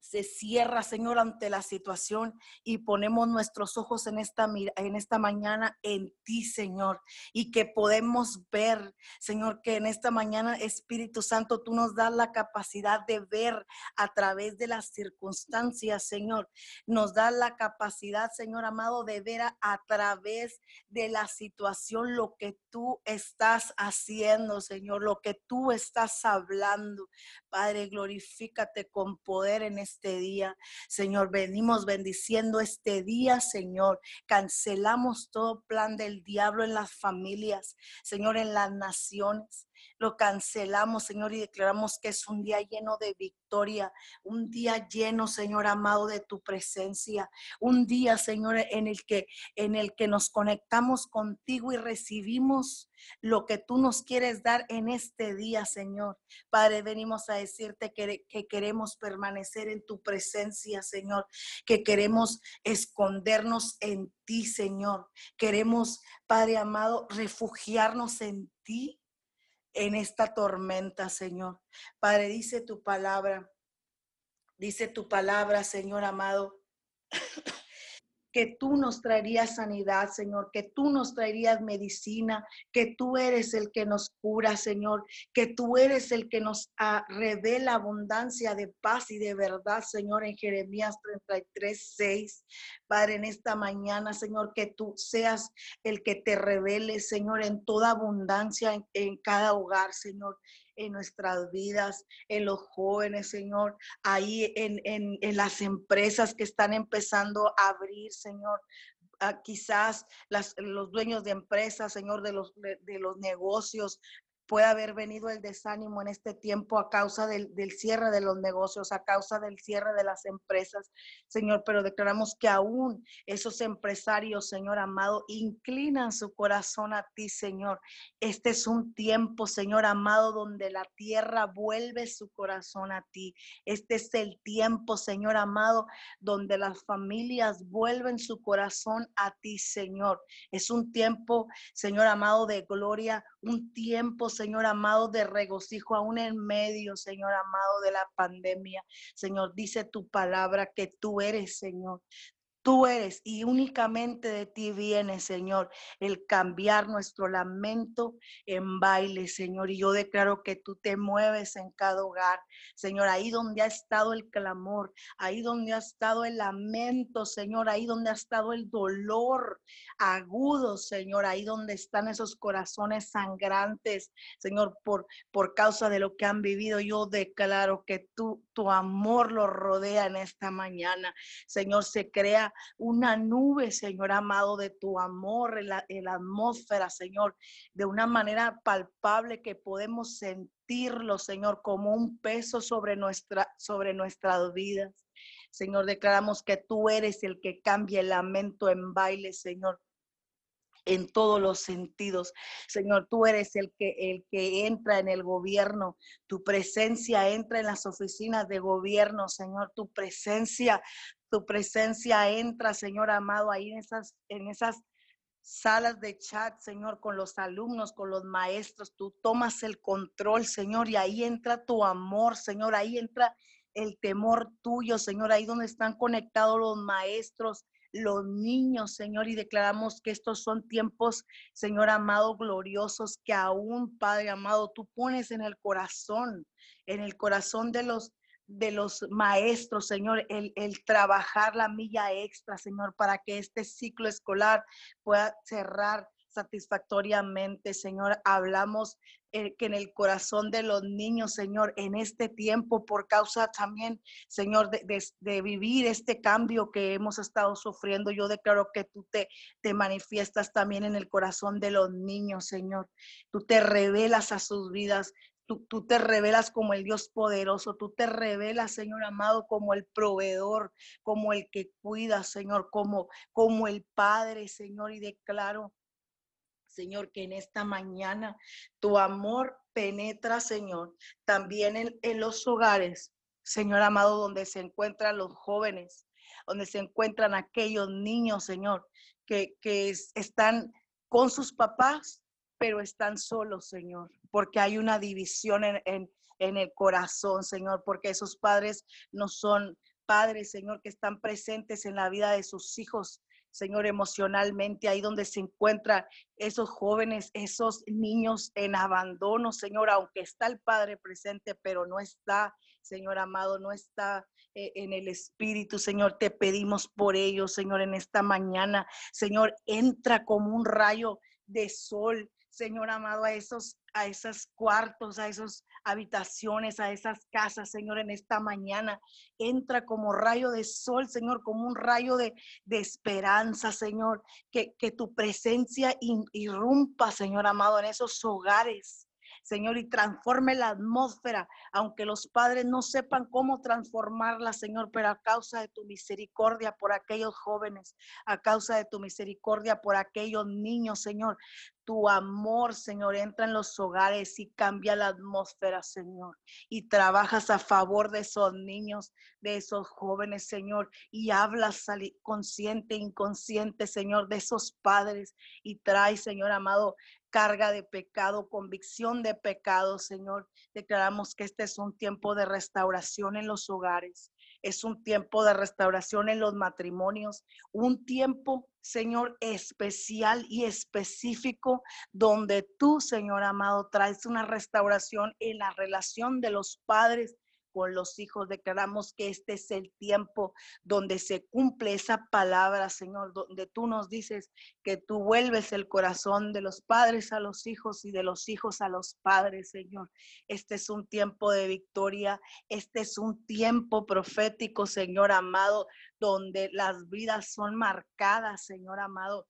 se 0.00 0.22
cierra, 0.22 0.82
Señor, 0.82 1.18
ante 1.18 1.50
la 1.50 1.62
situación 1.62 2.38
y 2.64 2.78
ponemos 2.78 3.28
nuestros 3.28 3.76
ojos 3.76 4.06
en 4.06 4.18
esta, 4.18 4.48
en 4.76 4.96
esta 4.96 5.18
mañana 5.18 5.78
en 5.82 6.14
ti, 6.24 6.44
Señor, 6.44 7.00
y 7.32 7.50
que 7.50 7.66
podemos 7.66 8.48
ver, 8.50 8.94
Señor, 9.20 9.60
que 9.62 9.76
en 9.76 9.86
esta 9.86 10.10
mañana, 10.10 10.56
Espíritu 10.56 11.22
Santo, 11.22 11.62
tú 11.62 11.74
nos 11.74 11.94
das 11.94 12.12
la 12.12 12.32
capacidad 12.32 13.00
de 13.06 13.20
ver 13.20 13.66
a 13.96 14.12
través 14.14 14.56
de 14.56 14.66
las 14.66 14.86
circunstancias, 14.90 16.04
Señor. 16.04 16.48
Nos 16.86 17.14
das 17.14 17.32
la 17.32 17.56
capacidad, 17.56 18.30
Señor 18.32 18.64
amado, 18.64 19.04
de 19.04 19.20
ver 19.20 19.42
a, 19.42 19.58
a 19.60 19.82
través 19.86 20.60
de 20.88 21.08
la 21.08 21.26
situación 21.26 22.16
lo 22.16 22.34
que 22.38 22.58
tú 22.70 23.00
estás 23.04 23.74
haciendo, 23.76 24.60
Señor, 24.60 25.02
lo 25.02 25.20
que 25.20 25.34
tú 25.46 25.72
estás 25.72 26.24
hablando. 26.24 27.08
Padre, 27.50 27.88
glorifícate 27.88 28.88
con 28.88 29.18
poder 29.18 29.62
en 29.62 29.78
este 29.78 30.18
día. 30.18 30.56
Señor, 30.88 31.30
venimos 31.30 31.84
bendiciendo 31.84 32.60
este 32.60 33.02
día, 33.02 33.40
Señor. 33.40 34.00
Cancelamos 34.26 35.30
todo 35.30 35.62
plan 35.66 35.96
del 35.96 36.22
diablo 36.24 36.64
en 36.64 36.74
las 36.74 36.92
familias, 36.92 37.76
Señor, 38.02 38.36
en 38.36 38.54
las 38.54 38.72
naciones. 38.72 39.67
Lo 39.98 40.16
cancelamos, 40.16 41.04
Señor, 41.04 41.32
y 41.32 41.40
declaramos 41.40 41.98
que 42.00 42.08
es 42.08 42.28
un 42.28 42.42
día 42.42 42.60
lleno 42.60 42.96
de 42.98 43.14
victoria, 43.18 43.92
un 44.22 44.50
día 44.50 44.88
lleno, 44.88 45.26
Señor 45.26 45.66
amado, 45.66 46.06
de 46.06 46.20
tu 46.20 46.40
presencia, 46.40 47.30
un 47.60 47.86
día, 47.86 48.18
Señor, 48.18 48.56
en 48.58 48.86
el 48.86 49.04
que 49.04 49.26
en 49.56 49.74
el 49.74 49.94
que 49.94 50.08
nos 50.08 50.30
conectamos 50.30 51.06
contigo 51.06 51.72
y 51.72 51.76
recibimos 51.76 52.90
lo 53.20 53.46
que 53.46 53.58
tú 53.58 53.78
nos 53.78 54.02
quieres 54.02 54.42
dar 54.42 54.64
en 54.68 54.88
este 54.88 55.34
día, 55.34 55.64
Señor. 55.64 56.18
Padre, 56.50 56.82
venimos 56.82 57.28
a 57.28 57.34
decirte 57.34 57.92
que, 57.92 58.24
que 58.28 58.46
queremos 58.46 58.96
permanecer 58.96 59.68
en 59.68 59.84
tu 59.84 60.00
presencia, 60.02 60.82
Señor, 60.82 61.26
que 61.64 61.82
queremos 61.82 62.40
escondernos 62.64 63.76
en 63.80 64.12
ti, 64.24 64.44
Señor. 64.44 65.08
Queremos, 65.36 66.00
Padre 66.26 66.58
amado, 66.58 67.06
refugiarnos 67.10 68.20
en 68.20 68.50
ti 68.62 68.97
en 69.72 69.94
esta 69.94 70.34
tormenta, 70.34 71.08
Señor. 71.08 71.60
Padre, 72.00 72.28
dice 72.28 72.60
tu 72.60 72.82
palabra, 72.82 73.50
dice 74.56 74.88
tu 74.88 75.08
palabra, 75.08 75.64
Señor 75.64 76.04
amado, 76.04 76.62
que 78.38 78.54
tú 78.56 78.76
nos 78.76 79.02
traerías 79.02 79.56
sanidad, 79.56 80.10
Señor, 80.10 80.50
que 80.52 80.62
tú 80.62 80.90
nos 80.90 81.12
traerías 81.12 81.60
medicina, 81.60 82.46
que 82.70 82.94
tú 82.96 83.16
eres 83.16 83.52
el 83.52 83.72
que 83.72 83.84
nos 83.84 84.10
cura, 84.20 84.56
Señor, 84.56 85.04
que 85.34 85.48
tú 85.48 85.76
eres 85.76 86.12
el 86.12 86.28
que 86.28 86.40
nos 86.40 86.70
ah, 86.78 87.04
revela 87.08 87.74
abundancia 87.74 88.54
de 88.54 88.68
paz 88.80 89.10
y 89.10 89.18
de 89.18 89.34
verdad, 89.34 89.82
Señor, 89.82 90.24
en 90.24 90.36
Jeremías 90.36 90.94
33, 91.02 91.94
6. 91.96 92.44
Padre, 92.86 93.16
en 93.16 93.24
esta 93.24 93.56
mañana, 93.56 94.12
Señor, 94.12 94.52
que 94.54 94.66
tú 94.66 94.94
seas 94.94 95.50
el 95.82 96.04
que 96.04 96.14
te 96.14 96.36
revele, 96.36 97.00
Señor, 97.00 97.44
en 97.44 97.64
toda 97.64 97.90
abundancia 97.90 98.72
en, 98.72 98.86
en 98.92 99.16
cada 99.16 99.54
hogar, 99.54 99.92
Señor 99.92 100.38
en 100.78 100.92
nuestras 100.92 101.50
vidas, 101.50 102.06
en 102.28 102.46
los 102.46 102.60
jóvenes, 102.70 103.28
Señor, 103.28 103.76
ahí 104.02 104.52
en, 104.56 104.80
en, 104.84 105.18
en 105.20 105.36
las 105.36 105.60
empresas 105.60 106.34
que 106.34 106.44
están 106.44 106.72
empezando 106.72 107.52
a 107.58 107.68
abrir, 107.68 108.12
Señor. 108.12 108.60
Ah, 109.20 109.42
quizás 109.42 110.06
las, 110.28 110.54
los 110.58 110.92
dueños 110.92 111.24
de 111.24 111.32
empresas, 111.32 111.92
Señor, 111.92 112.22
de 112.22 112.32
los, 112.32 112.54
de 112.56 112.98
los 113.00 113.18
negocios, 113.18 114.00
puede 114.48 114.66
haber 114.66 114.94
venido 114.94 115.28
el 115.28 115.42
desánimo 115.42 116.00
en 116.00 116.08
este 116.08 116.34
tiempo 116.34 116.78
a 116.78 116.88
causa 116.88 117.26
del, 117.26 117.52
cierre 117.70 118.10
de 118.10 118.22
los 118.22 118.38
negocios, 118.38 118.90
a 118.90 119.04
causa 119.04 119.38
del 119.38 119.58
cierre 119.60 119.92
de 119.94 120.04
las 120.04 120.24
empresas, 120.24 120.90
Señor, 121.28 121.62
pero 121.64 121.82
declaramos 121.82 122.34
que 122.40 122.48
aún 122.48 123.04
esos 123.26 123.60
empresarios, 123.60 124.48
Señor 124.48 124.78
amado, 124.78 125.24
inclinan 125.28 126.12
su 126.12 126.32
corazón 126.32 126.94
a 126.94 127.06
ti, 127.14 127.28
Señor. 127.28 127.78
Este 128.20 128.50
es 128.50 128.66
un 128.66 128.94
tiempo, 128.94 129.46
Señor 129.46 129.84
amado, 129.84 130.32
donde 130.32 130.70
la 130.70 130.84
tierra 130.96 131.46
vuelve 131.46 132.06
su 132.06 132.30
corazón 132.30 132.90
a 132.90 133.06
ti. 133.12 133.34
Este 133.66 133.96
es 133.96 134.12
el 134.14 134.40
tiempo, 134.42 134.96
Señor 134.96 135.36
amado, 135.36 135.86
donde 136.20 136.56
las 136.56 136.82
familias 136.84 137.68
vuelven 137.68 138.18
su 138.18 138.40
corazón 138.40 139.06
a 139.16 139.34
ti, 139.42 139.58
Señor. 139.58 140.22
Es 140.50 140.70
un 140.70 140.90
tiempo, 140.90 141.48
Señor 141.74 142.06
amado, 142.06 142.46
de 142.46 142.62
gloria, 142.62 143.22
un 143.42 143.72
tiempo, 143.72 144.30
Señor 144.30 144.66
amado, 144.66 145.08
de 145.08 145.24
regocijo 145.24 145.94
aún 145.94 146.18
en 146.18 146.36
medio, 146.36 146.96
Señor 146.96 147.32
amado, 147.32 147.80
de 147.84 147.92
la 147.92 148.08
pandemia. 148.14 148.84
Señor, 149.14 149.54
dice 149.54 149.84
tu 149.84 150.08
palabra 150.08 150.70
que 150.74 150.94
tú 150.98 151.20
eres, 151.20 151.58
Señor. 151.58 152.02
Tú 152.68 152.84
eres 152.84 153.22
y 153.24 153.44
únicamente 153.44 154.28
de 154.28 154.44
ti 154.44 154.72
viene, 154.72 155.20
Señor, 155.20 155.70
el 156.00 156.26
cambiar 156.26 156.86
nuestro 156.86 157.26
lamento 157.26 158.16
en 158.44 158.78
baile, 158.78 159.26
Señor. 159.26 159.70
Y 159.70 159.78
yo 159.78 159.90
declaro 159.92 160.42
que 160.42 160.54
tú 160.54 160.76
te 160.76 160.98
mueves 160.98 161.56
en 161.56 161.70
cada 161.70 162.04
hogar, 162.04 162.38
Señor, 162.74 163.08
ahí 163.08 163.30
donde 163.30 163.62
ha 163.62 163.66
estado 163.66 164.12
el 164.12 164.28
clamor, 164.28 164.92
ahí 165.16 165.40
donde 165.40 165.72
ha 165.72 165.78
estado 165.78 166.26
el 166.26 166.36
lamento, 166.36 167.24
Señor, 167.24 167.70
ahí 167.70 167.86
donde 167.86 168.10
ha 168.10 168.12
estado 168.12 168.52
el 168.52 168.68
dolor 168.68 169.62
agudo, 169.96 170.76
Señor, 170.76 171.24
ahí 171.24 171.46
donde 171.46 171.72
están 171.72 172.06
esos 172.06 172.36
corazones 172.36 173.08
sangrantes, 173.08 174.12
Señor, 174.40 174.76
por, 174.84 175.06
por 175.30 175.54
causa 175.54 175.88
de 175.88 176.00
lo 176.00 176.16
que 176.16 176.26
han 176.26 176.42
vivido. 176.42 176.80
Yo 176.80 177.06
declaro 177.06 177.84
que 177.86 178.10
tú, 178.14 178.44
tu 178.58 178.72
amor 178.72 179.30
los 179.30 179.48
rodea 179.48 180.06
en 180.06 180.16
esta 180.16 180.50
mañana. 180.50 181.14
Señor, 181.46 181.84
se 181.84 182.10
crea 182.10 182.52
una 182.76 183.16
nube, 183.16 183.70
Señor 183.70 184.10
amado, 184.10 184.56
de 184.56 184.70
tu 184.70 184.98
amor 184.98 185.60
en 185.60 185.68
la, 185.68 186.12
atmósfera, 186.12 186.90
Señor, 186.90 187.36
de 187.72 187.84
una 187.84 188.08
manera 188.08 188.60
palpable 188.64 189.42
que 189.42 189.54
podemos 189.54 190.18
sentirlo, 190.18 191.18
Señor, 191.18 191.60
como 191.62 191.94
un 191.94 192.18
peso 192.18 192.60
sobre, 192.60 192.96
nuestra, 192.96 193.46
sobre 193.58 193.94
nuestras 193.94 194.52
vidas. 194.52 195.06
Señor, 195.52 195.86
declaramos 195.86 196.42
que 196.42 196.56
tú 196.56 196.88
eres 196.88 197.22
el 197.22 197.38
que 197.40 197.60
cambia 197.60 198.00
el 198.00 198.08
lamento 198.08 198.70
en 198.70 198.92
baile, 198.92 199.32
Señor 199.32 199.80
en 200.84 201.08
todos 201.08 201.40
los 201.40 201.60
sentidos. 201.60 202.32
Señor, 202.68 203.06
tú 203.10 203.26
eres 203.26 203.56
el 203.56 203.72
que, 203.78 203.94
el 203.98 204.24
que 204.30 204.66
entra 204.66 204.98
en 204.98 205.08
el 205.08 205.22
gobierno, 205.22 205.96
tu 206.26 206.42
presencia 206.42 207.28
entra 207.28 207.60
en 207.60 207.66
las 207.66 207.86
oficinas 207.86 208.48
de 208.48 208.58
gobierno, 208.58 209.28
Señor, 209.28 209.72
tu 209.74 209.88
presencia, 209.88 210.82
tu 211.30 211.44
presencia 211.44 212.30
entra, 212.30 212.74
Señor 212.74 213.10
amado, 213.10 213.50
ahí 213.50 213.72
en 213.72 213.78
esas, 213.78 214.14
en 214.28 214.48
esas 214.48 214.76
salas 215.48 215.98
de 216.00 216.18
chat, 216.18 216.58
Señor, 216.60 217.00
con 217.00 217.16
los 217.16 217.38
alumnos, 217.38 217.92
con 217.92 218.10
los 218.10 218.24
maestros, 218.24 218.94
tú 218.94 219.14
tomas 219.22 219.62
el 219.62 219.80
control, 219.80 220.44
Señor, 220.44 220.88
y 220.88 220.96
ahí 220.96 221.24
entra 221.24 221.64
tu 221.64 221.84
amor, 221.84 222.36
Señor, 222.36 222.74
ahí 222.74 222.98
entra 222.98 223.34
el 223.74 223.98
temor 223.98 224.50
tuyo, 224.62 224.98
Señor, 224.98 225.32
ahí 225.32 225.46
donde 225.46 225.64
están 225.64 225.96
conectados 225.96 226.58
los 226.58 226.76
maestros, 226.76 227.64
los 227.92 228.24
niños, 228.24 228.94
Señor, 228.94 229.28
y 229.28 229.34
declaramos 229.34 230.00
que 230.00 230.10
estos 230.10 230.42
son 230.42 230.66
tiempos, 230.68 231.24
Señor 231.52 231.90
amado, 231.90 232.36
gloriosos, 232.36 233.18
que 233.24 233.32
aún, 233.32 233.98
Padre 233.98 234.30
amado, 234.30 234.70
tú 234.74 234.86
pones 234.94 235.30
en 235.30 235.42
el 235.42 235.56
corazón, 235.58 236.46
en 236.86 237.00
el 237.00 237.16
corazón 237.16 237.72
de 237.72 237.82
los 237.82 238.12
de 238.48 238.70
los 238.70 239.04
maestros, 239.10 239.88
Señor, 239.88 240.24
el, 240.30 240.54
el, 240.56 240.82
trabajar 240.84 241.54
la 241.54 241.68
milla 241.68 242.12
extra, 242.14 242.56
Señor, 242.56 242.94
para 242.96 243.18
que 243.18 243.36
este 243.36 243.62
ciclo 243.62 244.08
escolar 244.08 244.64
pueda 245.02 245.36
cerrar 245.44 246.08
satisfactoriamente, 246.38 247.74
Señor. 247.74 248.20
Hablamos 248.24 248.96
eh, 249.32 249.54
que 249.56 249.66
en 249.66 249.74
el 249.74 249.92
corazón 249.92 250.50
de 250.50 250.62
los 250.62 250.82
niños, 250.84 251.34
Señor, 251.34 251.74
en 251.76 251.94
este 251.94 252.28
tiempo, 252.28 252.86
por 252.86 253.08
causa 253.08 253.48
también, 253.48 254.00
Señor, 254.28 254.70
de, 254.70 255.42
vivir 255.42 255.86
este 255.86 256.20
cambio 256.20 256.70
que 256.70 256.94
hemos 256.94 257.18
estado 257.18 257.56
sufriendo, 257.56 258.10
yo 258.10 258.28
declaro 258.28 258.70
que 258.72 258.84
tú 258.84 259.06
te, 259.10 259.28
te 259.60 259.74
manifiestas 259.74 260.52
también 260.52 260.84
en 260.84 260.94
el 260.94 261.08
corazón 261.08 261.60
de 261.60 261.72
los 261.72 261.90
niños, 261.92 262.46
Señor. 262.46 262.88
Tú 263.30 263.40
te 263.40 263.60
revelas 263.60 264.32
a 264.32 264.38
sus 264.38 264.70
vidas, 264.70 265.12
Tú, 265.46 265.64
tú, 265.66 265.86
te 265.86 265.96
revelas 265.96 266.50
como 266.50 266.74
el 266.74 266.84
Dios 266.84 267.08
poderoso, 267.08 267.74
tú 267.74 267.88
te 267.88 268.06
revelas, 268.06 268.72
Señor 268.72 269.02
amado, 269.02 269.46
como 269.46 269.72
el 269.72 269.86
proveedor, 269.86 270.74
como 271.02 271.32
el 271.32 271.48
que 271.50 271.70
cuida, 271.80 272.22
Señor, 272.22 272.68
como, 272.70 273.08
como 273.32 273.66
el 273.66 273.82
Padre, 273.94 274.46
Señor, 274.48 274.92
y 274.92 275.00
declaro 275.00 275.72
Señor, 276.78 277.10
que 277.10 277.24
en 277.24 277.32
esta 277.32 277.64
mañana 277.64 278.36
tu 278.78 278.98
amor 278.98 279.58
penetra, 279.72 280.38
Señor, 280.38 280.94
también 281.24 281.98
en, 282.02 282.20
los 282.20 282.46
hogares, 282.46 283.12
Señor 283.42 283.82
amado, 283.82 284.16
donde 284.18 284.46
se 284.46 284.60
encuentran 284.60 285.18
los 285.18 285.34
jóvenes, 285.34 286.06
donde 286.46 286.66
se 286.66 286.78
encuentran 286.78 287.34
aquellos 287.34 287.90
niños, 287.90 288.44
Señor, 288.44 288.86
que, 289.26 289.56
que 289.60 289.92
están 290.14 290.72
con 291.08 291.30
sus 291.30 291.52
papás, 291.52 292.22
pero 292.58 292.80
están 292.80 293.18
solos, 293.18 293.68
Señor, 293.68 294.12
porque 294.30 294.60
hay 294.60 294.78
una 294.78 295.00
división 295.00 295.64
en, 295.64 295.82
en, 295.84 296.08
en 296.38 296.56
el 296.58 296.72
corazón, 296.74 297.42
Señor, 297.42 297.82
porque 297.84 298.10
esos 298.10 298.36
padres 298.36 298.84
no 299.10 299.26
son 299.26 299.76
padres, 300.06 300.52
Señor, 300.52 300.80
que 300.80 300.90
están 300.90 301.20
presentes 301.20 301.86
en 301.86 301.96
la 301.96 302.08
vida 302.08 302.30
de 302.30 302.44
sus 302.44 302.78
hijos, 302.78 303.20
Señor, 303.50 303.86
emocionalmente, 303.86 304.88
ahí 304.88 305.00
donde 305.00 305.24
se 305.24 305.40
encuentran 305.40 306.04
esos 306.36 306.70
jóvenes, 306.70 307.30
esos 307.34 307.82
niños 307.86 308.52
en 308.54 308.74
abandono, 308.74 309.52
Señor, 309.52 309.90
aunque 309.90 310.20
está 310.20 310.46
el 310.46 310.60
Padre 310.60 310.96
presente, 310.96 311.54
pero 311.54 311.86
no 311.86 312.00
está, 312.00 312.54
Señor 312.82 313.18
amado, 313.18 313.58
no 313.58 313.72
está 313.72 314.26
eh, 314.54 314.72
en 314.74 314.92
el 314.92 315.08
Espíritu, 315.08 315.78
Señor, 315.78 316.18
te 316.18 316.30
pedimos 316.30 316.88
por 316.88 317.16
ellos, 317.16 317.54
Señor, 317.54 317.80
en 317.80 317.94
esta 317.94 318.22
mañana, 318.22 318.86
Señor, 319.12 319.54
entra 319.66 320.24
como 320.24 320.54
un 320.54 320.64
rayo 320.64 321.20
de 321.46 321.68
sol, 321.68 322.30
Señor 322.50 322.90
amado, 322.90 323.24
a 323.24 323.32
esos, 323.32 323.78
a 323.98 324.06
esos 324.06 324.46
cuartos, 324.54 325.18
a 325.18 325.28
esas 325.28 325.64
habitaciones, 325.84 326.78
a 326.78 326.92
esas 326.92 327.26
casas, 327.32 327.70
Señor, 327.70 327.98
en 327.98 328.10
esta 328.10 328.40
mañana. 328.40 329.00
Entra 329.38 329.84
como 329.84 330.12
rayo 330.12 330.50
de 330.50 330.64
sol, 330.64 331.08
Señor, 331.08 331.42
como 331.42 331.66
un 331.66 331.74
rayo 331.74 332.16
de, 332.16 332.34
esperanza, 332.68 333.72
Señor. 333.72 334.22
Que, 334.50 334.74
que 334.78 334.90
tu 334.90 335.14
presencia 335.14 335.96
irrumpa, 336.32 337.10
Señor 337.10 337.46
amado, 337.46 337.78
en 337.78 337.86
esos 337.86 338.24
hogares. 338.24 339.07
Señor, 339.48 339.78
y 339.78 339.88
transforme 339.88 340.54
la 340.54 340.68
atmósfera, 340.68 341.48
aunque 341.72 342.04
los 342.04 342.26
padres 342.26 342.66
no 342.66 342.82
sepan 342.82 343.24
cómo 343.30 343.62
transformarla, 343.62 344.52
Señor, 344.52 344.90
pero 344.92 345.08
a 345.08 345.20
causa 345.22 345.60
de 345.60 345.68
tu 345.68 345.86
misericordia 345.86 346.72
por 346.72 346.92
aquellos 346.92 347.34
jóvenes, 347.34 347.96
a 348.26 348.42
causa 348.42 348.76
de 348.76 348.84
tu 348.84 349.00
misericordia 349.00 349.80
por 349.80 349.96
aquellos 349.96 350.46
niños, 350.46 351.00
Señor, 351.00 351.38
tu 351.88 352.06
amor, 352.06 352.74
Señor, 352.74 353.16
entra 353.16 353.46
en 353.46 353.54
los 353.54 353.80
hogares 353.80 354.38
y 354.38 354.50
cambia 354.50 354.94
la 354.94 355.06
atmósfera, 355.06 355.82
Señor. 355.82 356.36
Y 356.68 356.86
trabajas 356.86 357.48
a 357.48 357.58
favor 357.58 358.10
de 358.10 358.18
esos 358.18 358.52
niños, 358.52 359.14
de 359.40 359.56
esos 359.56 359.88
jóvenes, 359.88 360.46
Señor. 360.46 360.90
Y 361.10 361.30
hablas 361.30 361.86
consciente, 362.20 362.94
inconsciente, 362.94 363.86
Señor, 363.86 364.28
de 364.28 364.36
esos 364.36 364.72
padres. 364.82 365.34
Y 365.62 365.76
trae, 365.76 366.18
Señor 366.18 366.50
amado, 366.50 366.94
carga 367.30 367.72
de 367.72 367.82
pecado, 367.82 368.48
convicción 368.48 369.22
de 369.22 369.34
pecado, 369.34 369.98
Señor. 369.98 370.48
Declaramos 370.74 371.34
que 371.34 371.44
este 371.44 371.64
es 371.64 371.78
un 371.78 371.96
tiempo 371.96 372.34
de 372.34 372.44
restauración 372.44 373.36
en 373.36 373.46
los 373.46 373.68
hogares. 373.70 374.32
Es 374.62 374.84
un 374.84 375.02
tiempo 375.02 375.44
de 375.44 375.54
restauración 375.54 376.28
en 376.28 376.40
los 376.40 376.54
matrimonios, 376.54 377.44
un 377.70 378.04
tiempo, 378.04 378.68
Señor, 378.80 379.36
especial 379.40 380.44
y 380.48 380.64
específico 380.64 381.82
donde 382.12 382.68
tú, 382.78 383.00
Señor 383.00 383.44
amado, 383.44 383.88
traes 383.90 384.26
una 384.26 384.44
restauración 384.44 385.34
en 385.38 385.58
la 385.58 385.70
relación 385.72 386.40
de 386.40 386.50
los 386.50 386.80
padres 386.86 387.36
con 387.78 387.94
los 387.94 388.18
hijos. 388.18 388.48
Declaramos 388.48 389.12
que 389.12 389.28
este 389.28 389.52
es 389.52 389.70
el 389.70 389.92
tiempo 389.98 390.52
donde 390.82 391.20
se 391.20 391.46
cumple 391.46 391.94
esa 391.94 392.26
palabra, 392.32 392.88
Señor, 392.88 393.32
donde 393.32 393.68
tú 393.68 393.86
nos 393.86 394.08
dices 394.08 394.50
que 394.82 394.96
tú 394.96 395.22
vuelves 395.22 395.72
el 395.72 395.86
corazón 395.86 396.52
de 396.52 396.60
los 396.60 396.80
padres 396.80 397.32
a 397.32 397.38
los 397.38 397.68
hijos 397.68 398.04
y 398.04 398.10
de 398.10 398.24
los 398.24 398.48
hijos 398.48 398.80
a 398.80 398.88
los 398.88 399.14
padres, 399.22 399.70
Señor. 399.70 400.10
Este 400.48 400.74
es 400.74 400.90
un 400.90 401.06
tiempo 401.06 401.52
de 401.52 401.68
victoria, 401.68 402.40
este 402.68 403.02
es 403.02 403.16
un 403.16 403.46
tiempo 403.46 404.06
profético, 404.06 404.84
Señor 404.86 405.30
amado, 405.30 405.86
donde 406.18 406.70
las 406.72 407.08
vidas 407.08 407.52
son 407.52 407.76
marcadas, 407.76 408.64
Señor 408.64 408.98
amado 408.98 409.46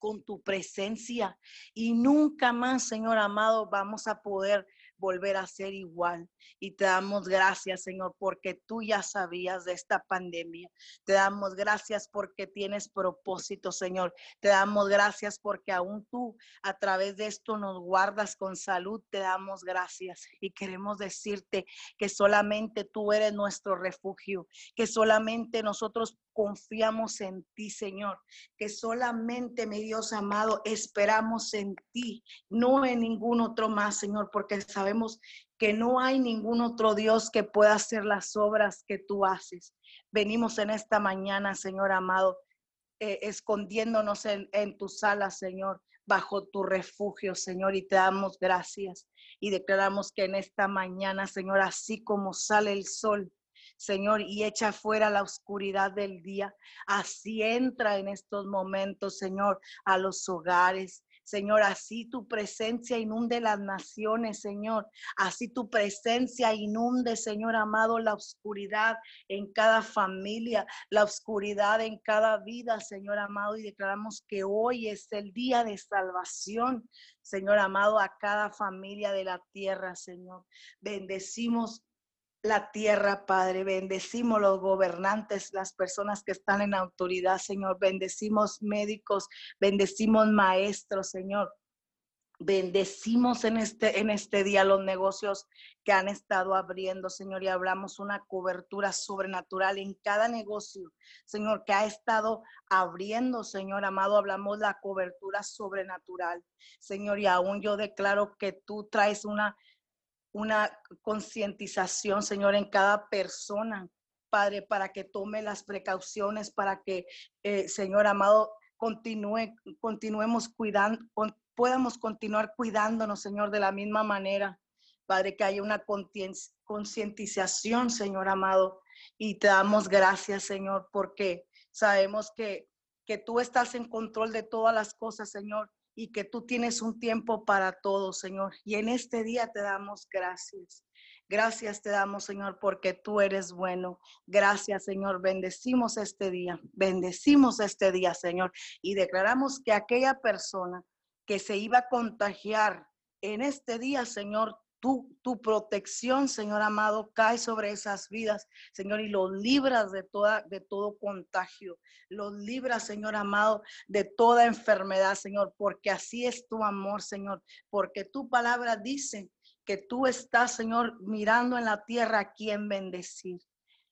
con 0.00 0.24
tu 0.24 0.42
presencia 0.42 1.38
y 1.72 1.94
nunca 1.94 2.52
más, 2.52 2.88
Señor 2.88 3.18
amado, 3.18 3.68
vamos 3.70 4.08
a 4.08 4.22
poder 4.22 4.66
volver 4.96 5.36
a 5.36 5.46
ser 5.46 5.74
igual. 5.74 6.28
Y 6.60 6.72
te 6.72 6.84
damos 6.84 7.28
gracias, 7.28 7.82
Señor, 7.82 8.14
porque 8.18 8.54
tú 8.66 8.82
ya 8.82 9.02
sabías 9.02 9.64
de 9.64 9.72
esta 9.72 10.04
pandemia. 10.08 10.70
Te 11.04 11.14
damos 11.14 11.54
gracias 11.54 12.08
porque 12.08 12.46
tienes 12.46 12.88
propósito, 12.88 13.72
Señor. 13.72 14.14
Te 14.40 14.48
damos 14.48 14.88
gracias 14.88 15.38
porque 15.38 15.72
aún 15.72 16.06
tú 16.10 16.36
a 16.62 16.78
través 16.78 17.16
de 17.16 17.26
esto 17.26 17.56
nos 17.56 17.80
guardas 17.80 18.36
con 18.36 18.56
salud. 18.56 19.02
Te 19.10 19.18
damos 19.18 19.62
gracias 19.62 20.26
y 20.40 20.50
queremos 20.50 20.98
decirte 20.98 21.66
que 21.96 22.08
solamente 22.08 22.84
tú 22.84 23.12
eres 23.12 23.32
nuestro 23.32 23.76
refugio, 23.76 24.46
que 24.74 24.86
solamente 24.86 25.62
nosotros 25.62 26.18
confiamos 26.38 27.20
en 27.20 27.44
ti, 27.54 27.68
Señor, 27.68 28.20
que 28.56 28.68
solamente, 28.68 29.66
mi 29.66 29.82
Dios 29.82 30.12
amado, 30.12 30.62
esperamos 30.64 31.52
en 31.52 31.74
ti, 31.90 32.22
no 32.48 32.84
en 32.84 33.00
ningún 33.00 33.40
otro 33.40 33.68
más, 33.68 33.98
Señor, 33.98 34.30
porque 34.32 34.60
sabemos 34.60 35.20
que 35.58 35.72
no 35.72 36.00
hay 36.00 36.18
ningún 36.18 36.60
otro 36.60 36.94
Dios 36.94 37.30
que 37.30 37.42
pueda 37.42 37.74
hacer 37.74 38.04
las 38.04 38.36
obras 38.36 38.84
que 38.86 38.98
tú 38.98 39.24
haces. 39.24 39.74
Venimos 40.10 40.58
en 40.58 40.70
esta 40.70 41.00
mañana, 41.00 41.54
Señor 41.54 41.92
amado, 41.92 42.38
eh, 43.00 43.18
escondiéndonos 43.22 44.24
en, 44.24 44.48
en 44.52 44.78
tu 44.78 44.88
sala, 44.88 45.30
Señor, 45.30 45.82
bajo 46.06 46.46
tu 46.46 46.62
refugio, 46.62 47.34
Señor, 47.34 47.76
y 47.76 47.86
te 47.86 47.96
damos 47.96 48.38
gracias. 48.40 49.06
Y 49.40 49.50
declaramos 49.50 50.12
que 50.12 50.24
en 50.24 50.36
esta 50.36 50.68
mañana, 50.68 51.26
Señor, 51.26 51.60
así 51.60 52.02
como 52.02 52.32
sale 52.32 52.72
el 52.72 52.86
sol, 52.86 53.32
Señor, 53.76 54.22
y 54.22 54.44
echa 54.44 54.72
fuera 54.72 55.10
la 55.10 55.22
oscuridad 55.22 55.92
del 55.92 56.22
día. 56.22 56.54
Así 56.86 57.42
entra 57.42 57.98
en 57.98 58.08
estos 58.08 58.46
momentos, 58.46 59.18
Señor, 59.18 59.60
a 59.84 59.98
los 59.98 60.28
hogares, 60.28 61.04
Señor, 61.28 61.62
así 61.62 62.06
tu 62.06 62.26
presencia 62.26 62.96
inunde 62.96 63.40
las 63.40 63.60
naciones, 63.60 64.40
Señor. 64.40 64.88
Así 65.16 65.48
tu 65.48 65.68
presencia 65.68 66.54
inunde, 66.54 67.16
Señor 67.16 67.54
amado, 67.54 67.98
la 67.98 68.14
oscuridad 68.14 68.96
en 69.28 69.52
cada 69.52 69.82
familia, 69.82 70.66
la 70.88 71.04
oscuridad 71.04 71.82
en 71.82 71.98
cada 71.98 72.38
vida, 72.38 72.80
Señor 72.80 73.18
amado. 73.18 73.58
Y 73.58 73.62
declaramos 73.62 74.24
que 74.26 74.42
hoy 74.42 74.88
es 74.88 75.06
el 75.12 75.34
día 75.34 75.64
de 75.64 75.76
salvación, 75.76 76.88
Señor 77.20 77.58
amado, 77.58 77.98
a 77.98 78.16
cada 78.18 78.50
familia 78.50 79.12
de 79.12 79.24
la 79.24 79.42
tierra, 79.52 79.96
Señor. 79.96 80.46
Bendecimos 80.80 81.84
la 82.42 82.70
tierra, 82.70 83.26
Padre. 83.26 83.64
Bendecimos 83.64 84.40
los 84.40 84.60
gobernantes, 84.60 85.52
las 85.52 85.72
personas 85.72 86.22
que 86.22 86.32
están 86.32 86.60
en 86.62 86.74
autoridad, 86.74 87.38
Señor. 87.38 87.78
Bendecimos 87.80 88.62
médicos, 88.62 89.28
bendecimos 89.60 90.28
maestros, 90.28 91.10
Señor. 91.10 91.52
Bendecimos 92.40 93.42
en 93.42 93.56
este, 93.56 93.98
en 93.98 94.10
este 94.10 94.44
día 94.44 94.62
los 94.62 94.84
negocios 94.84 95.48
que 95.82 95.90
han 95.90 96.06
estado 96.06 96.54
abriendo, 96.54 97.10
Señor, 97.10 97.42
y 97.42 97.48
hablamos 97.48 97.98
una 97.98 98.20
cobertura 98.28 98.92
sobrenatural 98.92 99.76
en 99.76 99.94
cada 100.04 100.28
negocio, 100.28 100.92
Señor, 101.24 101.64
que 101.66 101.72
ha 101.72 101.84
estado 101.84 102.44
abriendo, 102.70 103.42
Señor 103.42 103.84
amado, 103.84 104.16
hablamos 104.16 104.60
la 104.60 104.78
cobertura 104.80 105.42
sobrenatural, 105.42 106.44
Señor, 106.78 107.18
y 107.18 107.26
aún 107.26 107.60
yo 107.60 107.76
declaro 107.76 108.36
que 108.38 108.52
tú 108.52 108.88
traes 108.88 109.24
una 109.24 109.56
una 110.38 110.70
concientización, 111.02 112.22
Señor, 112.22 112.54
en 112.54 112.70
cada 112.70 113.08
persona, 113.08 113.88
Padre, 114.30 114.62
para 114.62 114.90
que 114.90 115.02
tome 115.02 115.42
las 115.42 115.64
precauciones, 115.64 116.52
para 116.52 116.82
que, 116.82 117.06
eh, 117.42 117.68
Señor 117.68 118.06
amado, 118.06 118.52
continúe, 118.76 119.56
continuemos 119.80 120.48
cuidando, 120.48 121.00
podamos 121.56 121.98
continuar 121.98 122.54
cuidándonos, 122.56 123.20
Señor, 123.20 123.50
de 123.50 123.58
la 123.58 123.72
misma 123.72 124.04
manera. 124.04 124.60
Padre, 125.06 125.36
que 125.36 125.44
haya 125.44 125.62
una 125.62 125.82
concientización, 126.64 127.90
Señor 127.90 128.28
amado, 128.28 128.80
y 129.16 129.38
te 129.38 129.48
damos 129.48 129.88
gracias, 129.88 130.44
Señor, 130.44 130.88
porque 130.92 131.46
sabemos 131.72 132.30
que, 132.36 132.68
que 133.06 133.18
tú 133.18 133.40
estás 133.40 133.74
en 133.74 133.88
control 133.88 134.32
de 134.32 134.44
todas 134.44 134.74
las 134.74 134.94
cosas, 134.94 135.30
Señor, 135.30 135.70
y 135.98 136.12
que 136.12 136.22
tú 136.22 136.46
tienes 136.46 136.80
un 136.80 137.00
tiempo 137.00 137.44
para 137.44 137.72
todo, 137.72 138.12
Señor. 138.12 138.54
Y 138.64 138.76
en 138.76 138.88
este 138.88 139.24
día 139.24 139.48
te 139.48 139.60
damos 139.62 140.06
gracias. 140.08 140.84
Gracias 141.28 141.82
te 141.82 141.90
damos, 141.90 142.22
Señor, 142.24 142.60
porque 142.60 142.94
tú 142.94 143.20
eres 143.20 143.50
bueno. 143.50 143.98
Gracias, 144.24 144.84
Señor. 144.84 145.20
Bendecimos 145.20 145.96
este 145.96 146.30
día. 146.30 146.60
Bendecimos 146.72 147.58
este 147.58 147.90
día, 147.90 148.14
Señor. 148.14 148.52
Y 148.80 148.94
declaramos 148.94 149.60
que 149.60 149.72
aquella 149.72 150.20
persona 150.20 150.84
que 151.26 151.40
se 151.40 151.56
iba 151.56 151.78
a 151.78 151.88
contagiar 151.88 152.86
en 153.20 153.42
este 153.42 153.80
día, 153.80 154.06
Señor, 154.06 154.56
tu, 154.80 155.16
tu 155.22 155.40
protección, 155.40 156.28
Señor 156.28 156.62
amado, 156.62 157.10
cae 157.12 157.38
sobre 157.38 157.70
esas 157.70 158.08
vidas, 158.08 158.46
Señor, 158.72 159.00
y 159.00 159.08
los 159.08 159.32
libras 159.32 159.92
de, 159.92 160.02
toda, 160.02 160.42
de 160.42 160.60
todo 160.60 160.96
contagio. 160.98 161.78
Los 162.08 162.32
libras, 162.34 162.86
Señor 162.86 163.16
amado, 163.16 163.62
de 163.86 164.04
toda 164.04 164.46
enfermedad, 164.46 165.14
Señor, 165.14 165.54
porque 165.56 165.90
así 165.90 166.26
es 166.26 166.46
tu 166.48 166.62
amor, 166.62 167.02
Señor, 167.02 167.42
porque 167.70 168.04
tu 168.04 168.28
palabra 168.28 168.76
dice 168.76 169.30
que 169.64 169.76
tú 169.76 170.06
estás, 170.06 170.52
Señor, 170.52 171.00
mirando 171.02 171.58
en 171.58 171.64
la 171.64 171.84
tierra 171.84 172.20
a 172.20 172.32
quien 172.32 172.68
bendecir. 172.68 173.40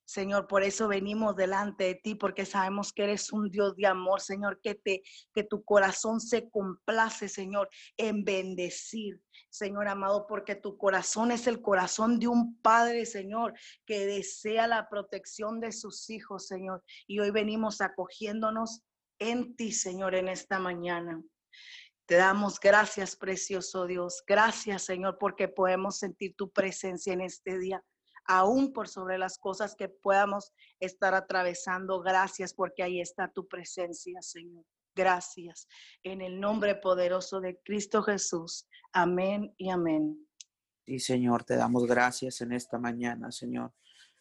Señor, 0.07 0.47
por 0.47 0.63
eso 0.63 0.87
venimos 0.87 1.35
delante 1.35 1.83
de 1.83 1.95
ti, 1.97 2.15
porque 2.15 2.47
sabemos 2.47 2.93
que 2.93 3.03
eres 3.03 3.33
un 3.33 3.51
Dios 3.51 3.75
de 3.75 3.89
amor, 3.89 4.21
Señor, 4.21 4.61
que 4.63 4.77
te 4.77 5.03
que 5.35 5.43
tu 5.43 5.65
corazón 5.65 6.21
se 6.21 6.49
complace, 6.49 7.29
Señor, 7.29 7.69
en 7.97 8.25
bendecir, 8.25 9.21
Señor 9.51 9.89
amado, 9.89 10.29
porque 10.29 10.55
tu 10.55 10.79
corazón 10.79 11.33
es 11.33 11.49
el 11.49 11.61
corazón 11.61 12.21
de 12.21 12.29
un 12.29 12.57
padre, 12.61 13.05
Señor, 13.05 13.55
que 13.85 14.07
desea 14.07 14.69
la 14.69 14.89
protección 14.89 15.59
de 15.59 15.73
sus 15.73 16.09
hijos, 16.09 16.47
Señor. 16.47 16.85
Y 17.09 17.19
hoy 17.19 17.33
venimos 17.33 17.81
acogiéndonos 17.81 18.83
en 19.19 19.57
ti, 19.57 19.73
Señor, 19.73 20.15
en 20.15 20.29
esta 20.29 20.61
mañana. 20.61 21.21
Te 22.07 22.15
damos 22.15 22.61
gracias, 22.61 23.17
precioso 23.17 23.87
Dios. 23.87 24.23
Gracias, 24.25 24.85
Señor, 24.85 25.19
porque 25.19 25.49
podemos 25.49 25.99
sentir 25.99 26.37
tu 26.37 26.53
presencia 26.53 27.13
en 27.13 27.23
este 27.23 27.59
día 27.59 27.83
aún 28.29 28.73
por 28.73 28.89
sobre 28.89 29.19
las 29.19 29.39
cosas 29.39 29.75
que 29.75 29.89
podamos 29.89 30.53
estar 30.81 31.15
atravesando. 31.15 32.01
Gracias 32.01 32.55
porque 32.55 32.83
ahí 32.83 33.01
está 33.01 33.29
tu 33.29 33.47
presencia, 33.47 34.21
Señor. 34.23 34.65
Gracias. 34.95 35.69
En 36.03 36.23
el 36.23 36.41
nombre 36.41 36.75
poderoso 36.75 37.41
de 37.41 37.61
Cristo 37.63 38.03
Jesús. 38.03 38.67
Amén 38.93 39.55
y 39.59 39.71
amén. 39.71 40.27
Sí, 40.87 40.99
Señor, 40.99 41.45
te 41.45 41.57
damos 41.57 41.87
gracias 41.87 42.41
en 42.41 42.53
esta 42.53 42.79
mañana, 42.79 43.31
Señor. 43.31 43.73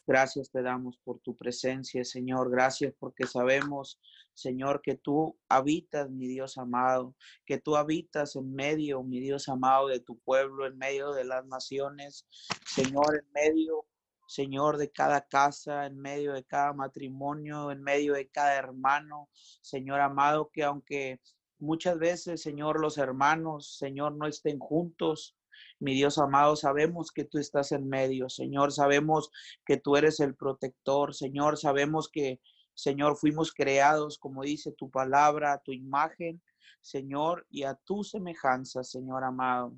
Gracias 0.07 0.51
te 0.51 0.61
damos 0.61 0.99
por 0.99 1.19
tu 1.19 1.35
presencia, 1.35 2.03
Señor. 2.03 2.51
Gracias 2.51 2.93
porque 2.99 3.25
sabemos, 3.25 3.99
Señor, 4.35 4.81
que 4.83 4.95
tú 4.95 5.35
habitas, 5.49 6.11
mi 6.11 6.27
Dios 6.27 6.59
amado, 6.59 7.15
que 7.43 7.57
tú 7.57 7.75
habitas 7.75 8.35
en 8.35 8.53
medio, 8.53 9.01
mi 9.01 9.19
Dios 9.19 9.49
amado, 9.49 9.87
de 9.87 9.99
tu 9.99 10.19
pueblo, 10.19 10.67
en 10.67 10.77
medio 10.77 11.11
de 11.11 11.23
las 11.23 11.45
naciones, 11.47 12.27
Señor, 12.67 13.15
en 13.15 13.31
medio, 13.33 13.87
Señor, 14.27 14.77
de 14.77 14.91
cada 14.91 15.27
casa, 15.27 15.85
en 15.85 15.97
medio 15.97 16.33
de 16.33 16.43
cada 16.43 16.73
matrimonio, 16.73 17.71
en 17.71 17.81
medio 17.83 18.13
de 18.13 18.27
cada 18.27 18.55
hermano, 18.55 19.29
Señor 19.61 20.01
amado, 20.01 20.49
que 20.51 20.63
aunque 20.63 21.19
muchas 21.59 21.97
veces, 21.97 22.41
Señor, 22.41 22.79
los 22.79 22.97
hermanos, 22.97 23.77
Señor, 23.77 24.15
no 24.15 24.27
estén 24.27 24.59
juntos, 24.59 25.35
mi 25.79 25.93
Dios 25.93 26.17
amado, 26.17 26.55
sabemos 26.55 27.11
que 27.11 27.25
tú 27.25 27.37
estás 27.37 27.71
en 27.71 27.87
medio, 27.87 28.29
Señor, 28.29 28.71
sabemos 28.71 29.31
que 29.65 29.77
tú 29.77 29.95
eres 29.95 30.19
el 30.19 30.35
protector, 30.35 31.13
Señor, 31.13 31.57
sabemos 31.57 32.09
que, 32.09 32.41
Señor, 32.73 33.17
fuimos 33.17 33.53
creados, 33.53 34.17
como 34.19 34.43
dice 34.43 34.71
tu 34.73 34.89
palabra, 34.89 35.53
a 35.53 35.59
tu 35.59 35.71
imagen, 35.71 36.41
Señor, 36.81 37.47
y 37.49 37.63
a 37.63 37.75
tu 37.75 38.03
semejanza, 38.03 38.83
Señor 38.83 39.23
amado. 39.23 39.73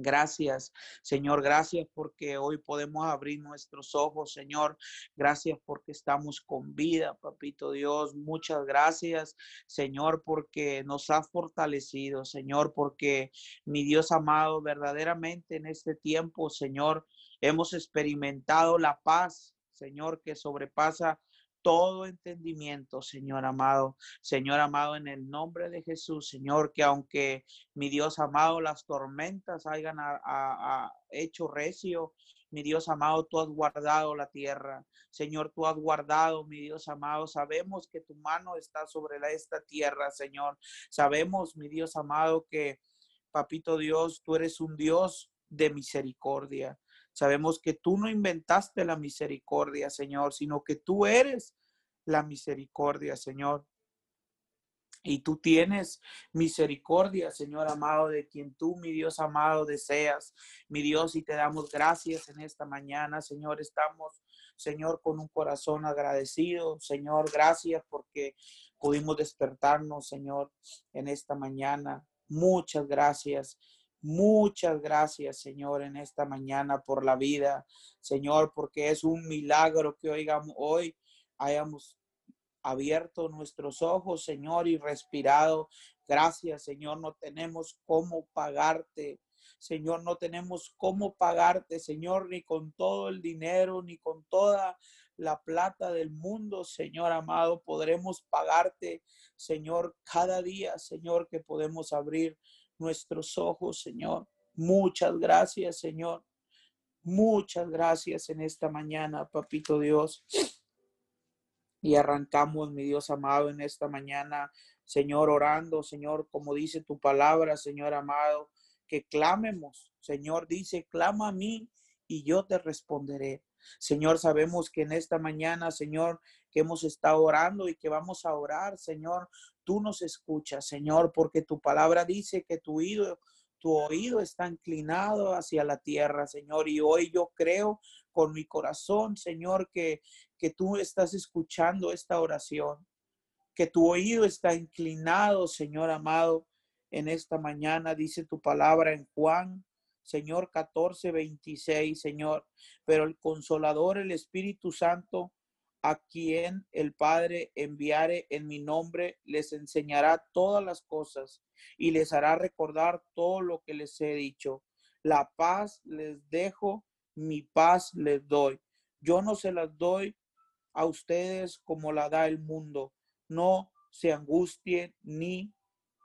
Gracias, 0.00 0.72
Señor. 1.02 1.42
Gracias 1.42 1.88
porque 1.92 2.38
hoy 2.38 2.56
podemos 2.56 3.04
abrir 3.04 3.40
nuestros 3.40 3.96
ojos, 3.96 4.32
Señor. 4.32 4.78
Gracias 5.16 5.58
porque 5.64 5.90
estamos 5.90 6.40
con 6.40 6.72
vida, 6.76 7.14
Papito 7.14 7.72
Dios. 7.72 8.14
Muchas 8.14 8.64
gracias, 8.64 9.36
Señor, 9.66 10.22
porque 10.24 10.84
nos 10.84 11.10
ha 11.10 11.24
fortalecido, 11.24 12.24
Señor, 12.24 12.74
porque 12.74 13.32
mi 13.64 13.82
Dios 13.82 14.12
amado, 14.12 14.62
verdaderamente 14.62 15.56
en 15.56 15.66
este 15.66 15.96
tiempo, 15.96 16.48
Señor, 16.48 17.04
hemos 17.40 17.72
experimentado 17.72 18.78
la 18.78 19.00
paz, 19.02 19.56
Señor, 19.72 20.22
que 20.22 20.36
sobrepasa 20.36 21.18
todo 21.62 22.06
entendimiento, 22.06 23.02
Señor 23.02 23.44
amado. 23.44 23.96
Señor 24.20 24.60
amado, 24.60 24.96
en 24.96 25.08
el 25.08 25.28
nombre 25.28 25.70
de 25.70 25.82
Jesús, 25.82 26.28
Señor, 26.28 26.72
que 26.72 26.82
aunque 26.82 27.44
mi 27.74 27.88
Dios 27.88 28.18
amado, 28.18 28.60
las 28.60 28.84
tormentas 28.84 29.66
hayan 29.66 29.96
hecho 31.10 31.48
recio, 31.48 32.12
mi 32.50 32.62
Dios 32.62 32.88
amado, 32.88 33.26
tú 33.26 33.40
has 33.40 33.48
guardado 33.48 34.14
la 34.14 34.30
tierra. 34.30 34.84
Señor, 35.10 35.52
tú 35.54 35.66
has 35.66 35.76
guardado, 35.76 36.46
mi 36.46 36.60
Dios 36.60 36.88
amado. 36.88 37.26
Sabemos 37.26 37.88
que 37.92 38.00
tu 38.00 38.14
mano 38.14 38.56
está 38.56 38.86
sobre 38.86 39.18
esta 39.34 39.60
tierra, 39.62 40.10
Señor. 40.10 40.58
Sabemos, 40.90 41.56
mi 41.56 41.68
Dios 41.68 41.96
amado, 41.96 42.46
que, 42.48 42.80
papito 43.30 43.76
Dios, 43.76 44.22
tú 44.24 44.36
eres 44.36 44.60
un 44.60 44.76
Dios 44.76 45.30
de 45.50 45.70
misericordia. 45.70 46.78
Sabemos 47.18 47.58
que 47.60 47.74
tú 47.74 47.98
no 47.98 48.08
inventaste 48.08 48.84
la 48.84 48.96
misericordia, 48.96 49.90
Señor, 49.90 50.32
sino 50.32 50.62
que 50.62 50.76
tú 50.76 51.04
eres 51.04 51.56
la 52.04 52.22
misericordia, 52.22 53.16
Señor. 53.16 53.66
Y 55.02 55.18
tú 55.24 55.36
tienes 55.36 56.00
misericordia, 56.32 57.32
Señor 57.32 57.68
amado, 57.68 58.06
de 58.06 58.28
quien 58.28 58.54
tú, 58.54 58.76
mi 58.76 58.92
Dios 58.92 59.18
amado, 59.18 59.64
deseas. 59.64 60.32
Mi 60.68 60.80
Dios, 60.80 61.16
y 61.16 61.22
te 61.22 61.34
damos 61.34 61.72
gracias 61.72 62.28
en 62.28 62.40
esta 62.40 62.64
mañana, 62.64 63.20
Señor. 63.20 63.60
Estamos, 63.60 64.22
Señor, 64.54 65.00
con 65.02 65.18
un 65.18 65.26
corazón 65.26 65.86
agradecido. 65.86 66.78
Señor, 66.78 67.32
gracias 67.32 67.82
porque 67.88 68.36
pudimos 68.78 69.16
despertarnos, 69.16 70.06
Señor, 70.06 70.52
en 70.92 71.08
esta 71.08 71.34
mañana. 71.34 72.06
Muchas 72.28 72.86
gracias. 72.86 73.58
Muchas 74.00 74.80
gracias, 74.80 75.40
Señor, 75.40 75.82
en 75.82 75.96
esta 75.96 76.24
mañana 76.24 76.80
por 76.80 77.04
la 77.04 77.16
vida, 77.16 77.66
Señor, 78.00 78.52
porque 78.54 78.90
es 78.90 79.02
un 79.02 79.26
milagro 79.26 79.96
que 79.96 80.10
hoy 80.56 80.96
hayamos 81.36 81.98
abierto 82.62 83.28
nuestros 83.28 83.82
ojos, 83.82 84.24
Señor, 84.24 84.68
y 84.68 84.78
respirado. 84.78 85.68
Gracias, 86.06 86.62
Señor, 86.64 87.00
no 87.00 87.14
tenemos 87.14 87.78
cómo 87.84 88.26
pagarte. 88.32 89.20
Señor, 89.58 90.04
no 90.04 90.16
tenemos 90.16 90.74
cómo 90.76 91.14
pagarte, 91.14 91.80
Señor, 91.80 92.28
ni 92.28 92.42
con 92.42 92.72
todo 92.72 93.08
el 93.08 93.20
dinero, 93.20 93.82
ni 93.82 93.98
con 93.98 94.24
toda 94.24 94.78
la 95.16 95.42
plata 95.42 95.90
del 95.90 96.10
mundo, 96.10 96.64
Señor 96.64 97.10
amado, 97.10 97.60
podremos 97.62 98.22
pagarte, 98.30 99.02
Señor, 99.34 99.96
cada 100.04 100.42
día, 100.42 100.78
Señor, 100.78 101.26
que 101.28 101.40
podemos 101.40 101.92
abrir 101.92 102.38
nuestros 102.78 103.36
ojos, 103.38 103.80
Señor. 103.80 104.26
Muchas 104.54 105.18
gracias, 105.18 105.78
Señor. 105.78 106.24
Muchas 107.02 107.70
gracias 107.70 108.28
en 108.28 108.40
esta 108.40 108.68
mañana, 108.68 109.28
Papito 109.28 109.78
Dios. 109.78 110.24
Y 111.80 111.94
arrancamos, 111.94 112.72
mi 112.72 112.82
Dios 112.82 113.08
amado, 113.08 113.50
en 113.50 113.60
esta 113.60 113.88
mañana, 113.88 114.50
Señor, 114.84 115.30
orando, 115.30 115.82
Señor, 115.82 116.28
como 116.28 116.54
dice 116.54 116.82
tu 116.82 116.98
palabra, 116.98 117.56
Señor 117.56 117.94
amado, 117.94 118.50
que 118.86 119.04
clamemos. 119.06 119.92
Señor 120.00 120.48
dice, 120.48 120.86
clama 120.88 121.28
a 121.28 121.32
mí 121.32 121.70
y 122.06 122.24
yo 122.24 122.46
te 122.46 122.58
responderé. 122.58 123.44
Señor, 123.78 124.18
sabemos 124.18 124.70
que 124.70 124.82
en 124.82 124.92
esta 124.92 125.18
mañana, 125.18 125.70
Señor, 125.70 126.20
que 126.50 126.60
hemos 126.60 126.84
estado 126.84 127.22
orando 127.22 127.68
y 127.68 127.76
que 127.76 127.88
vamos 127.88 128.24
a 128.24 128.34
orar, 128.34 128.78
Señor, 128.78 129.28
tú 129.64 129.80
nos 129.80 130.02
escuchas, 130.02 130.66
Señor, 130.66 131.12
porque 131.12 131.42
tu 131.42 131.60
palabra 131.60 132.04
dice 132.04 132.44
que 132.44 132.58
tu 132.58 132.78
oído, 132.78 133.20
tu 133.58 133.76
oído 133.76 134.20
está 134.20 134.46
inclinado 134.46 135.34
hacia 135.34 135.64
la 135.64 135.78
tierra, 135.78 136.26
Señor, 136.26 136.68
y 136.68 136.80
hoy 136.80 137.10
yo 137.12 137.30
creo 137.34 137.80
con 138.10 138.32
mi 138.32 138.44
corazón, 138.44 139.16
Señor, 139.16 139.70
que, 139.72 140.02
que 140.38 140.50
tú 140.50 140.76
estás 140.76 141.14
escuchando 141.14 141.92
esta 141.92 142.20
oración, 142.20 142.86
que 143.54 143.66
tu 143.66 143.90
oído 143.90 144.24
está 144.24 144.54
inclinado, 144.54 145.46
Señor 145.48 145.90
amado, 145.90 146.46
en 146.90 147.08
esta 147.08 147.38
mañana, 147.38 147.94
dice 147.94 148.24
tu 148.24 148.40
palabra 148.40 148.94
en 148.94 149.06
Juan 149.14 149.64
Señor 150.08 150.50
14, 150.50 151.12
26, 151.12 152.00
Señor. 152.00 152.46
Pero 152.86 153.04
el 153.04 153.18
consolador, 153.18 153.98
el 153.98 154.10
Espíritu 154.10 154.72
Santo, 154.72 155.32
a 155.82 155.96
quien 155.96 156.66
el 156.72 156.92
Padre 156.92 157.52
enviare 157.54 158.26
en 158.30 158.46
mi 158.46 158.58
nombre, 158.58 159.18
les 159.24 159.52
enseñará 159.52 160.26
todas 160.32 160.64
las 160.64 160.82
cosas 160.82 161.42
y 161.76 161.90
les 161.90 162.12
hará 162.12 162.36
recordar 162.36 163.02
todo 163.14 163.40
lo 163.40 163.62
que 163.62 163.74
les 163.74 164.00
he 164.00 164.14
dicho. 164.14 164.62
La 165.02 165.30
paz 165.36 165.80
les 165.84 166.28
dejo, 166.30 166.84
mi 167.14 167.42
paz 167.42 167.94
les 167.94 168.26
doy. 168.26 168.60
Yo 169.00 169.22
no 169.22 169.34
se 169.34 169.52
las 169.52 169.76
doy 169.76 170.16
a 170.72 170.84
ustedes 170.84 171.58
como 171.58 171.92
la 171.92 172.08
da 172.08 172.26
el 172.26 172.38
mundo. 172.38 172.92
No 173.28 173.70
se 173.90 174.12
angustien 174.12 174.94
ni 175.02 175.52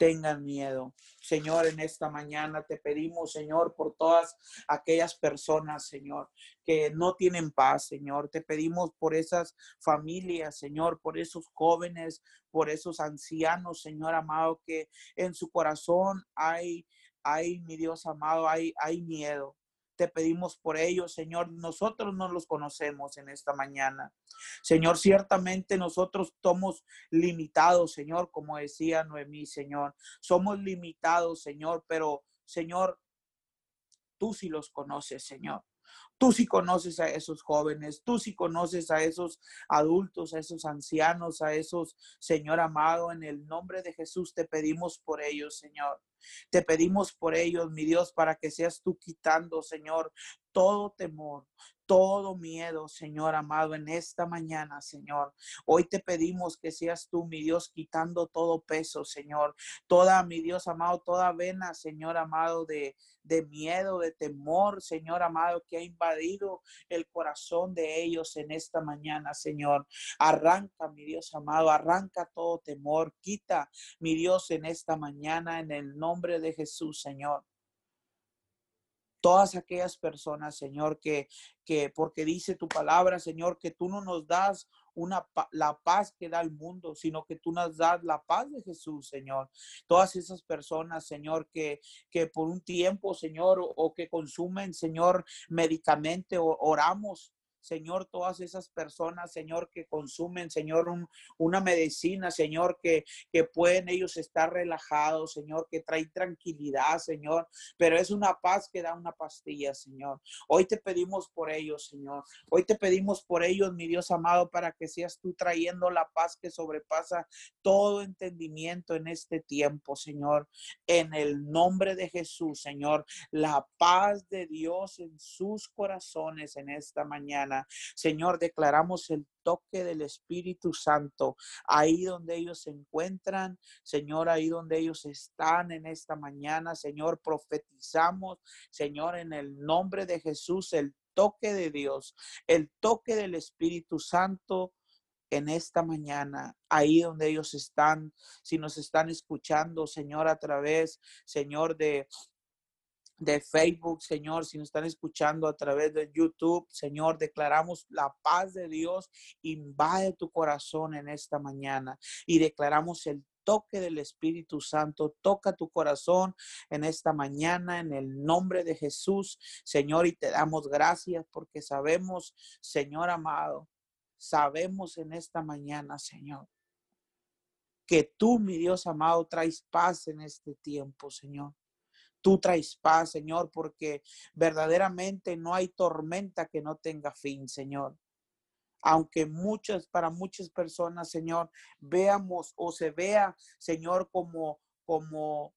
tengan 0.04 0.43
miedo. 0.43 0.93
Señor, 1.22 1.66
en 1.66 1.80
esta 1.80 2.10
mañana 2.10 2.62
te 2.64 2.76
pedimos, 2.76 3.32
Señor, 3.32 3.74
por 3.74 3.95
todas 3.95 4.36
aquellas 4.68 5.16
personas, 5.16 5.88
Señor, 5.88 6.30
que 6.66 6.91
no 6.91 7.16
tienen 7.16 7.51
paz, 7.51 7.88
Señor. 7.88 8.28
Te 8.28 8.41
pedimos 8.41 8.91
por 8.99 9.16
esas 9.16 9.56
familias, 9.80 10.58
Señor, 10.58 10.99
por 11.01 11.18
esos 11.18 11.47
jóvenes, 11.54 12.22
por 12.51 12.70
esos 12.70 12.99
ancianos, 12.99 13.82
Señor 13.82 14.14
amado, 14.14 14.62
que 14.66 14.89
en 15.16 15.34
su 15.34 15.49
corazón 15.49 16.22
hay, 16.36 16.86
hay, 17.24 17.62
mi 17.62 17.78
Dios 17.78 18.06
amado, 18.06 18.49
hay, 18.49 18.74
hay 18.82 19.01
miedo. 19.01 19.56
Te 19.95 20.07
pedimos 20.07 20.57
por 20.57 20.77
ellos, 20.77 21.13
Señor. 21.13 21.51
Nosotros 21.51 22.13
no 22.15 22.27
los 22.27 22.45
conocemos 22.45 23.17
en 23.17 23.29
esta 23.29 23.53
mañana. 23.53 24.13
Señor, 24.61 24.97
ciertamente 24.97 25.77
nosotros 25.77 26.33
somos 26.41 26.83
limitados, 27.09 27.93
Señor, 27.93 28.31
como 28.31 28.57
decía 28.57 29.03
Noemí, 29.03 29.45
Señor. 29.45 29.95
Somos 30.19 30.59
limitados, 30.59 31.41
Señor, 31.41 31.85
pero, 31.87 32.23
Señor, 32.45 32.99
tú 34.17 34.33
sí 34.33 34.49
los 34.49 34.69
conoces, 34.69 35.23
Señor. 35.23 35.63
Tú 36.24 36.32
sí 36.32 36.45
conoces 36.45 37.01
a 37.01 37.09
esos 37.09 37.41
jóvenes, 37.43 38.01
tú 38.01 38.17
sí 38.17 38.34
conoces 38.34 38.89
a 38.91 39.03
esos 39.03 39.41
adultos, 39.67 40.34
a 40.34 40.39
esos 40.39 40.63
ancianos, 40.63 41.41
a 41.41 41.53
esos, 41.53 41.97
Señor 42.17 42.61
amado, 42.61 43.11
en 43.11 43.26
el 43.26 43.45
nombre 43.45 43.82
de 43.82 43.91
Jesús 43.91 44.34
te 44.34 44.45
pedimos 44.45 44.99
por 44.99 45.21
ellos, 45.21 45.57
Señor. 45.57 46.01
Te 46.49 46.61
pedimos 46.61 47.11
por 47.11 47.36
ellos, 47.36 47.71
mi 47.71 47.84
Dios, 47.84 48.13
para 48.13 48.36
que 48.36 48.51
seas 48.51 48.82
tú 48.82 48.97
quitando, 48.97 49.61
Señor, 49.61 50.13
todo 50.53 50.93
temor, 50.97 51.45
todo 51.86 52.36
miedo, 52.36 52.88
Señor 52.88 53.36
amado, 53.36 53.75
en 53.75 53.88
esta 53.88 54.25
mañana, 54.25 54.81
Señor. 54.81 55.34
Hoy 55.65 55.86
te 55.86 55.99
pedimos 55.99 56.57
que 56.57 56.71
seas 56.71 57.07
tú, 57.09 57.25
mi 57.25 57.41
Dios, 57.41 57.69
quitando 57.73 58.27
todo 58.27 58.61
peso, 58.61 59.03
Señor. 59.05 59.55
Toda, 59.88 60.23
mi 60.23 60.41
Dios 60.41 60.67
amado, 60.67 61.01
toda 61.05 61.31
vena, 61.34 61.73
Señor 61.73 62.17
amado, 62.17 62.65
de, 62.65 62.95
de 63.23 63.45
miedo, 63.45 63.99
de 63.99 64.11
temor, 64.11 64.81
Señor 64.81 65.23
amado, 65.23 65.63
que 65.67 65.77
ha 65.77 65.81
invadido 65.81 66.61
el 66.89 67.07
corazón 67.07 67.73
de 67.73 68.03
ellos 68.03 68.36
en 68.38 68.51
esta 68.51 68.81
mañana, 68.81 69.34
Señor. 69.34 69.88
Arranca, 70.19 70.89
mi 70.89 71.05
Dios 71.05 71.34
amado, 71.34 71.69
arranca 71.69 72.29
todo 72.34 72.59
temor. 72.59 73.13
Quita, 73.21 73.69
mi 73.99 74.15
Dios, 74.15 74.51
en 74.51 74.65
esta 74.65 74.97
mañana, 74.97 75.59
en 75.59 75.71
el 75.71 75.97
nombre 75.97 76.39
de 76.39 76.53
Jesús, 76.53 77.01
Señor. 77.01 77.43
Todas 79.24 79.55
aquellas 79.55 79.95
personas, 79.95 80.57
Señor, 80.57 80.99
que, 80.99 81.30
que 81.63 81.89
porque 81.89 82.26
dice 82.26 82.55
tu 82.55 82.67
palabra, 82.67 83.19
Señor, 83.19 83.57
que 83.57 83.71
tú 83.71 83.88
no 83.88 84.01
nos 84.01 84.28
das 84.28 84.67
una 84.95 85.26
la 85.51 85.80
paz 85.82 86.13
que 86.19 86.28
da 86.28 86.41
el 86.41 86.51
mundo, 86.51 86.93
sino 86.93 87.24
que 87.24 87.38
tú 87.38 87.53
nos 87.53 87.78
das 87.78 88.03
la 88.03 88.21
paz 88.21 88.51
de 88.51 88.61
Jesús, 88.61 89.07
Señor. 89.07 89.49
Todas 89.88 90.17
esas 90.17 90.43
personas, 90.43 91.07
Señor, 91.07 91.47
que, 91.53 91.80
que 92.11 92.28
por 92.28 92.49
un 92.49 92.59
tiempo, 92.59 93.13
Señor, 93.13 93.59
o, 93.61 93.93
que 93.93 94.09
consumen, 94.09 94.74
Señor, 94.74 95.24
medicamente, 95.47 96.38
oramos 96.38 97.32
Señor, 97.64 98.05
todas 98.05 98.41
esas 98.41 98.68
personas, 98.70 99.32
Señor, 99.32 99.70
que 99.74 99.86
consumen, 99.86 100.51
Señor, 100.51 100.88
una 101.38 101.61
medicina, 101.61 102.30
Señor, 102.30 102.78
que, 102.82 103.05
que 103.32 103.45
pueden 103.45 103.88
ellos 103.88 104.18
estar 104.18 104.51
relajados, 104.51 105.34
Señor, 105.34 105.68
que 105.72 105.80
trae 105.80 106.05
tranquilidad, 106.07 106.99
Señor, 106.99 107.47
pero 107.78 107.97
es 107.97 108.11
una 108.11 108.38
paz 108.41 108.70
que 108.72 108.82
da 108.82 108.93
una 108.93 109.14
pastilla, 109.14 109.74
Señor. 109.74 110.22
Hoy 110.49 110.66
te 110.66 110.78
pedimos 110.78 111.30
por 111.30 111.49
ellos, 111.49 111.88
Señor. 111.88 112.26
Hoy 112.49 112.66
te 112.66 112.76
pedimos 112.76 113.24
por 113.24 113.43
ellos, 113.43 113.74
mi 113.74 113.88
Dios 113.88 114.11
amado, 114.11 114.49
para 114.49 114.74
que 114.74 114.89
seas 114.89 115.18
tú 115.20 115.34
trayendo 115.34 115.89
la 115.89 116.09
paz 116.14 116.36
que 116.36 116.51
sobrepasa 116.51 117.28
todo 117.61 118.01
entendimiento 118.01 118.95
en 118.95 119.07
este 119.07 119.39
tiempo, 119.39 119.95
Señor. 119.95 120.49
En 120.86 121.14
el 121.14 121.49
nombre 121.49 121.95
de 121.95 122.09
Jesús, 122.09 122.61
Señor, 122.61 123.05
la 123.32 123.66
paz 123.78 124.28
de 124.28 124.47
Dios 124.47 124.99
en 124.99 125.18
sus 125.18 125.70
corazones 125.70 126.57
en 126.57 126.70
esta 126.70 127.05
mañana 127.05 127.53
Señor, 127.95 128.39
declaramos 128.39 129.10
el 129.10 129.26
toque 129.43 129.84
del 129.84 130.01
Espíritu 130.01 130.74
Santo 130.74 131.36
ahí 131.68 132.04
donde 132.04 132.36
ellos 132.36 132.62
se 132.62 132.72
encuentran, 132.72 133.60
Señor, 133.84 134.30
ahí 134.30 134.49
donde 134.49 134.80
ellos 134.80 135.06
están 135.06 135.72
en 135.72 135.86
esta 135.86 136.16
mañana, 136.16 136.76
Señor, 136.76 137.20
profetizamos, 137.22 138.39
Señor, 138.72 139.18
en 139.18 139.34
el 139.34 139.58
nombre 139.58 140.06
de 140.06 140.20
Jesús, 140.20 140.74
el 140.74 140.93
toque 141.14 141.54
de 141.54 141.70
Dios, 141.70 142.16
el 142.47 142.72
toque 142.80 143.16
del 143.16 143.36
Espíritu 143.36 143.99
Santo 143.99 144.74
en 145.30 145.49
esta 145.49 145.84
mañana, 145.84 146.56
ahí 146.70 147.01
donde 147.01 147.28
ellos 147.28 147.54
están, 147.54 148.14
si 148.43 148.58
nos 148.58 148.78
están 148.78 149.10
escuchando, 149.10 149.88
Señor, 149.88 150.28
a 150.28 150.38
través, 150.38 150.99
Señor, 151.26 151.76
de 151.76 152.08
de 153.18 153.41
Facebook, 153.41 154.01
Señor, 154.01 154.45
si 154.45 154.57
nos 154.57 154.68
están 154.68 154.86
escuchando 154.86 155.47
a 155.47 155.55
través 155.55 155.93
de 155.93 156.11
YouTube, 156.14 156.68
Señor, 156.70 157.18
declaramos 157.18 157.86
la 157.89 158.14
paz 158.22 158.53
de 158.53 158.68
Dios 158.68 159.09
invade 159.41 160.14
tu 160.14 160.32
corazón 160.32 160.95
en 160.95 161.07
esta 161.07 161.39
mañana 161.39 161.97
y 162.26 162.39
declaramos 162.39 163.05
el 163.07 163.24
toque 163.43 163.80
del 163.80 163.97
Espíritu 163.97 164.61
Santo, 164.61 165.16
toca 165.22 165.53
tu 165.53 165.70
corazón 165.70 166.34
en 166.70 166.84
esta 166.84 167.14
mañana 167.14 167.80
en 167.80 167.93
el 167.93 168.24
nombre 168.24 168.64
de 168.64 168.76
Jesús, 168.76 169.38
Señor, 169.66 170.07
y 170.07 170.14
te 170.14 170.32
damos 170.32 170.68
gracias 170.70 171.26
porque 171.32 171.61
sabemos, 171.61 172.34
Señor 172.61 173.09
amado, 173.09 173.68
sabemos 174.18 174.97
en 174.97 175.14
esta 175.14 175.41
mañana, 175.41 175.99
Señor, 175.99 176.47
que 177.86 178.14
tú, 178.18 178.39
mi 178.39 178.57
Dios 178.57 178.88
amado, 178.88 179.28
traes 179.28 179.66
paz 179.70 180.07
en 180.07 180.22
este 180.22 180.55
tiempo, 180.55 181.11
Señor 181.11 181.53
tú 182.24 182.39
traes 182.39 182.76
paz, 182.78 183.11
Señor, 183.11 183.51
porque 183.51 184.01
verdaderamente 184.34 185.38
no 185.38 185.53
hay 185.53 185.67
tormenta 185.67 186.47
que 186.47 186.61
no 186.61 186.78
tenga 186.78 187.13
fin, 187.13 187.47
Señor. 187.47 187.95
Aunque 188.82 189.28
muchas, 189.28 189.88
para 189.88 190.09
muchas 190.09 190.49
personas, 190.49 191.11
Señor, 191.11 191.51
veamos 191.80 192.53
o 192.55 192.71
se 192.71 192.89
vea, 192.91 193.36
Señor, 193.59 194.09
como, 194.09 194.59
como 194.86 195.53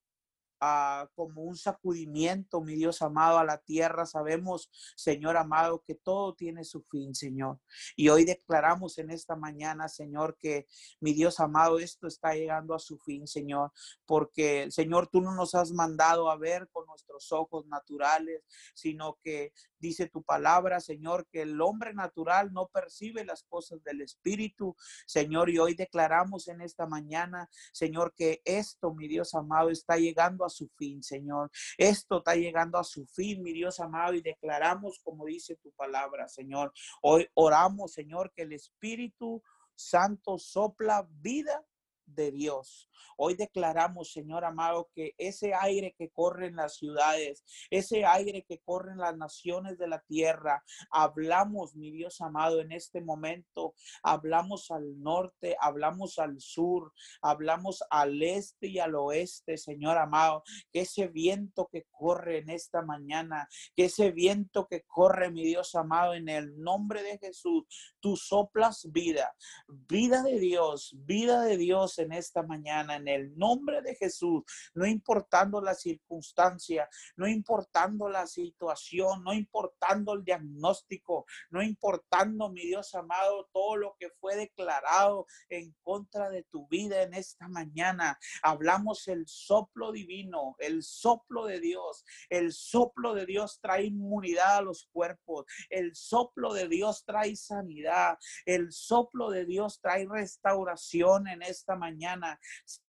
como 1.15 1.43
un 1.43 1.57
sacudimiento, 1.57 2.61
mi 2.61 2.75
Dios 2.75 3.03
amado, 3.03 3.39
a 3.39 3.45
la 3.45 3.59
tierra. 3.59 4.07
Sabemos, 4.07 4.71
Señor 4.97 5.37
amado, 5.37 5.83
que 5.87 5.95
todo 5.95 6.35
tiene 6.35 6.65
su 6.65 6.83
fin, 6.83 7.15
Señor. 7.15 7.61
Y 7.97 8.09
hoy 8.09 8.25
declaramos 8.25 8.99
en 8.99 9.11
esta 9.11 9.37
mañana, 9.37 9.89
Señor, 9.89 10.37
que 10.39 10.67
mi 11.01 11.13
Dios 11.13 11.41
amado, 11.41 11.79
esto 11.79 12.07
está 12.07 12.35
llegando 12.35 12.75
a 12.75 12.79
su 12.79 12.99
fin, 12.99 13.27
Señor, 13.27 13.73
porque, 14.07 14.71
Señor, 14.71 15.09
tú 15.09 15.21
no 15.21 15.35
nos 15.35 15.55
has 15.55 15.73
mandado 15.73 16.31
a 16.31 16.37
ver 16.37 16.69
con 16.73 16.87
nuestros 16.87 17.33
ojos 17.33 17.67
naturales, 17.67 18.43
sino 18.75 19.19
que 19.23 19.53
Dice 19.79 20.09
tu 20.09 20.23
palabra, 20.23 20.81
Señor, 20.81 21.27
que 21.31 21.43
el 21.43 21.61
hombre 21.61 21.93
natural 21.93 22.53
no 22.53 22.69
percibe 22.69 23.25
las 23.25 23.43
cosas 23.43 23.83
del 23.85 24.01
Espíritu, 24.01 24.75
Señor, 25.07 25.51
y 25.51 25.59
hoy 25.59 25.75
declaramos 25.75 26.49
en 26.49 26.63
esta 26.63 26.87
mañana, 26.87 27.49
Señor, 27.73 28.15
que 28.17 28.41
esto, 28.45 28.95
mi 28.95 29.07
Dios 29.07 29.35
amado, 29.35 29.71
está 29.71 29.97
llegando 29.99 30.46
a 30.47 30.51
su 30.51 30.69
fin, 30.77 31.03
Señor. 31.03 31.51
Esto 31.77 32.19
está 32.19 32.35
llegando 32.35 32.79
a 32.79 32.85
su 32.85 33.07
fin, 33.07 33.43
mi 33.43 33.53
Dios 33.53 33.81
amado, 33.81 34.15
y 34.15 34.23
declaramos, 34.23 35.01
como 35.03 35.27
dice 35.27 35.57
tu 35.57 35.73
palabra, 35.73 36.29
Señor. 36.29 36.73
Hoy 37.03 37.29
oramos, 37.35 37.93
Señor, 37.93 38.33
que 38.35 38.43
el 38.43 38.53
Espíritu 38.53 39.43
Santo 39.75 40.39
sopla 40.39 41.07
vida 41.11 41.65
de 42.07 42.33
Dios. 42.33 42.89
Hoy 43.19 43.35
declaramos, 43.35 44.13
Señor 44.13 44.45
amado, 44.45 44.91
que 44.95 45.15
ese 45.17 45.55
aire 45.55 45.95
que 45.97 46.11
corre 46.11 46.49
en 46.49 46.57
las 46.57 46.77
ciudades, 46.77 47.45
ese 47.71 48.05
aire 48.05 48.45
que 48.47 48.61
corre 48.61 48.93
en 48.93 48.99
las 48.99 49.17
naciones 49.17 49.79
de 49.79 49.89
la 49.89 50.01
tierra, 50.01 50.63
hablamos, 50.91 51.75
mi 51.77 51.91
Dios 51.91 52.21
amado, 52.21 52.61
en 52.61 52.73
este 52.73 53.01
momento, 53.01 53.75
hablamos 54.03 54.71
al 54.71 55.01
norte, 55.03 55.57
hablamos 55.61 56.19
al 56.19 56.41
sur, 56.41 56.93
hablamos 57.23 57.83
al 57.91 58.23
este 58.23 58.69
y 58.69 58.79
al 58.79 58.95
oeste, 58.95 59.57
Señor 59.57 59.97
amado, 59.97 60.43
que 60.71 60.81
ese 60.81 61.09
viento 61.09 61.69
que 61.73 61.87
corre 61.91 62.39
en 62.39 62.51
esta 62.51 62.83
mañana, 62.83 63.49
que 63.75 63.87
ese 63.87 64.11
viento 64.11 64.67
que 64.67 64.83
corre, 64.83 65.31
mi 65.31 65.43
Dios 65.43 65.75
amado, 65.75 66.15
en 66.15 66.29
el 66.29 66.59
nombre 66.61 67.03
de 67.03 67.19
Jesús, 67.19 67.65
tú 68.01 68.17
soplas 68.17 68.87
vida, 68.93 69.35
vida 69.67 70.23
de 70.23 70.39
Dios, 70.39 70.95
vida 70.99 71.43
de 71.43 71.57
Dios 71.57 71.96
en 71.99 72.13
esta 72.13 72.43
mañana, 72.43 72.97
en 72.97 73.09
el 73.09 73.37
nombre 73.37 73.83
de 73.83 73.95
Jesús, 73.95 74.45
no 74.75 74.87
importando 74.87 75.61
la 75.61 75.75
circunstancia, 75.75 76.89
no 77.17 77.29
importando 77.29 78.09
la 78.09 78.27
situación, 78.27 79.23
no 79.25 79.33
importando 79.33 80.15
el 80.15 80.25
diagnóstico, 80.25 81.27
no 81.51 81.63
importando, 81.63 82.51
mi 82.51 82.63
Dios 82.63 82.95
amado, 82.95 83.49
todo 83.53 83.77
lo 83.77 83.97
que 83.99 84.11
fue 84.21 84.37
declarado 84.37 85.27
en 85.49 85.75
contra 85.83 86.31
de 86.31 86.43
tu 86.45 86.67
vida 86.69 87.03
en 87.03 87.15
esta 87.15 87.49
mañana. 87.49 88.19
Hablamos 88.43 89.09
el 89.09 89.27
soplo 89.27 89.93
divino, 89.93 90.57
el 90.59 90.83
soplo 90.83 91.47
de 91.47 91.61
Dios. 91.61 92.05
El 92.29 92.53
soplo 92.53 93.15
de 93.15 93.27
Dios 93.27 93.61
trae 93.61 93.85
inmunidad 93.85 94.59
a 94.59 94.63
los 94.63 94.89
cuerpos. 94.93 95.47
El 95.71 95.95
soplo 95.95 96.53
de 96.53 96.69
Dios 96.69 97.05
trae 97.05 97.37
sanidad. 97.37 98.19
El 98.45 98.73
soplo 98.73 99.31
de 99.31 99.45
Dios 99.45 99.81
trae 99.81 100.07
restauración 100.09 101.29
en 101.29 101.43
esta 101.43 101.77
mañana. 101.77 101.86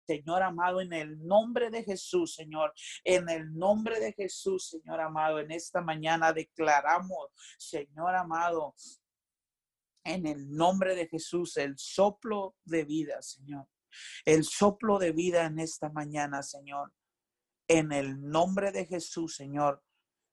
Señor 0.08 0.44
amado, 0.44 0.82
en 0.82 0.94
el 0.94 1.26
nombre 1.26 1.70
de 1.70 1.84
Jesús, 1.84 2.36
Señor, 2.36 2.74
en 3.04 3.28
el 3.30 3.54
nombre 3.56 4.00
de 4.00 4.14
Jesús, 4.14 4.70
Señor 4.70 5.02
amado, 5.02 5.40
en 5.40 5.52
esta 5.52 5.82
mañana 5.82 6.32
declaramos, 6.32 7.32
Señor 7.58 8.16
amado, 8.16 8.76
en 10.04 10.28
el 10.28 10.50
nombre 10.52 10.96
de 10.96 11.08
Jesús, 11.08 11.58
el 11.58 11.78
soplo 11.78 12.56
de 12.64 12.86
vida, 12.86 13.22
Señor. 13.22 13.68
El 14.24 14.44
soplo 14.44 15.00
de 15.00 15.12
vida 15.12 15.46
en 15.46 15.60
esta 15.60 15.90
mañana, 15.90 16.44
Señor. 16.44 16.94
En 17.68 17.92
el 17.92 18.22
nombre 18.22 18.72
de 18.72 18.86
Jesús, 18.86 19.36
Señor. 19.36 19.84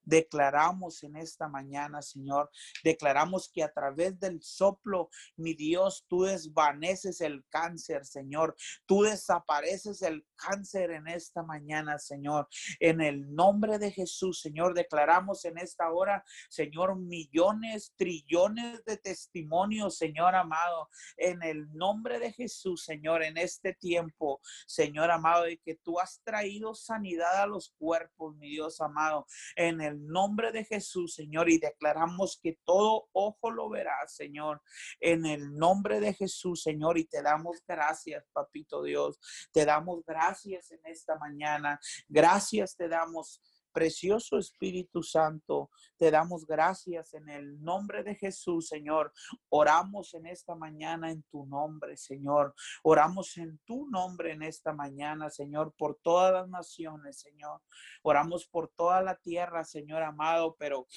Declaramos 0.03 1.03
en 1.03 1.15
esta 1.15 1.47
mañana, 1.47 2.01
Señor, 2.01 2.49
declaramos 2.83 3.49
que 3.49 3.63
a 3.63 3.71
través 3.71 4.19
del 4.19 4.41
soplo, 4.41 5.09
mi 5.37 5.53
Dios, 5.53 6.05
tú 6.07 6.23
desvaneces 6.23 7.21
el 7.21 7.45
cáncer, 7.49 8.05
Señor. 8.05 8.55
Tú 8.85 9.03
desapareces 9.03 10.01
el 10.01 10.25
cáncer 10.35 10.91
en 10.91 11.07
esta 11.07 11.43
mañana, 11.43 11.99
Señor. 11.99 12.47
En 12.79 13.01
el 13.01 13.33
nombre 13.33 13.77
de 13.79 13.91
Jesús, 13.91 14.41
Señor, 14.41 14.73
declaramos 14.73 15.45
en 15.45 15.57
esta 15.57 15.91
hora, 15.91 16.23
Señor, 16.49 16.97
millones, 16.97 17.93
trillones 17.95 18.83
de 18.85 18.97
testimonios, 18.97 19.97
Señor 19.97 20.35
amado. 20.35 20.89
En 21.17 21.43
el 21.43 21.71
nombre 21.73 22.19
de 22.19 22.31
Jesús, 22.31 22.83
Señor, 22.83 23.23
en 23.23 23.37
este 23.37 23.73
tiempo, 23.73 24.41
Señor 24.67 25.11
amado, 25.11 25.43
de 25.43 25.57
que 25.57 25.75
tú 25.75 25.99
has 25.99 26.21
traído 26.23 26.75
sanidad 26.75 27.41
a 27.41 27.47
los 27.47 27.73
cuerpos, 27.77 28.35
mi 28.35 28.49
Dios 28.49 28.81
amado. 28.81 29.25
En 29.55 29.81
el 29.81 29.92
nombre 29.99 30.51
de 30.51 30.65
Jesús, 30.65 31.13
Señor, 31.13 31.49
y 31.49 31.59
declaramos 31.59 32.39
que 32.41 32.59
todo 32.63 33.09
ojo 33.11 33.51
lo 33.51 33.69
verá, 33.69 33.95
Señor, 34.07 34.61
en 34.99 35.25
el 35.25 35.53
nombre 35.55 35.99
de 35.99 36.13
Jesús, 36.13 36.63
Señor, 36.63 36.97
y 36.97 37.05
te 37.05 37.21
damos 37.21 37.63
gracias, 37.67 38.25
papito 38.33 38.83
Dios, 38.83 39.19
te 39.51 39.65
damos 39.65 40.03
gracias 40.05 40.71
en 40.71 40.79
esta 40.85 41.17
mañana, 41.17 41.79
gracias 42.07 42.75
te 42.75 42.87
damos 42.87 43.41
Precioso 43.73 44.37
Espíritu 44.37 45.01
Santo, 45.01 45.71
te 45.97 46.11
damos 46.11 46.45
gracias 46.45 47.13
en 47.15 47.27
el 47.27 47.61
nombre 47.61 48.03
de 48.03 48.15
Jesús, 48.15 48.67
Señor. 48.67 49.11
Oramos 49.49 50.13
en 50.13 50.27
esta 50.27 50.55
mañana 50.55 51.11
en 51.11 51.23
tu 51.23 51.45
nombre, 51.47 51.97
Señor. 51.97 52.53
Oramos 52.83 53.35
en 53.37 53.57
tu 53.65 53.89
nombre 53.89 54.33
en 54.33 54.43
esta 54.43 54.73
mañana, 54.73 55.31
Señor, 55.31 55.73
por 55.75 55.99
todas 56.03 56.31
las 56.33 56.47
naciones, 56.47 57.19
Señor. 57.19 57.61
Oramos 58.03 58.45
por 58.45 58.69
toda 58.69 59.01
la 59.01 59.15
tierra, 59.15 59.65
Señor 59.65 60.03
amado, 60.03 60.55
pero 60.59 60.87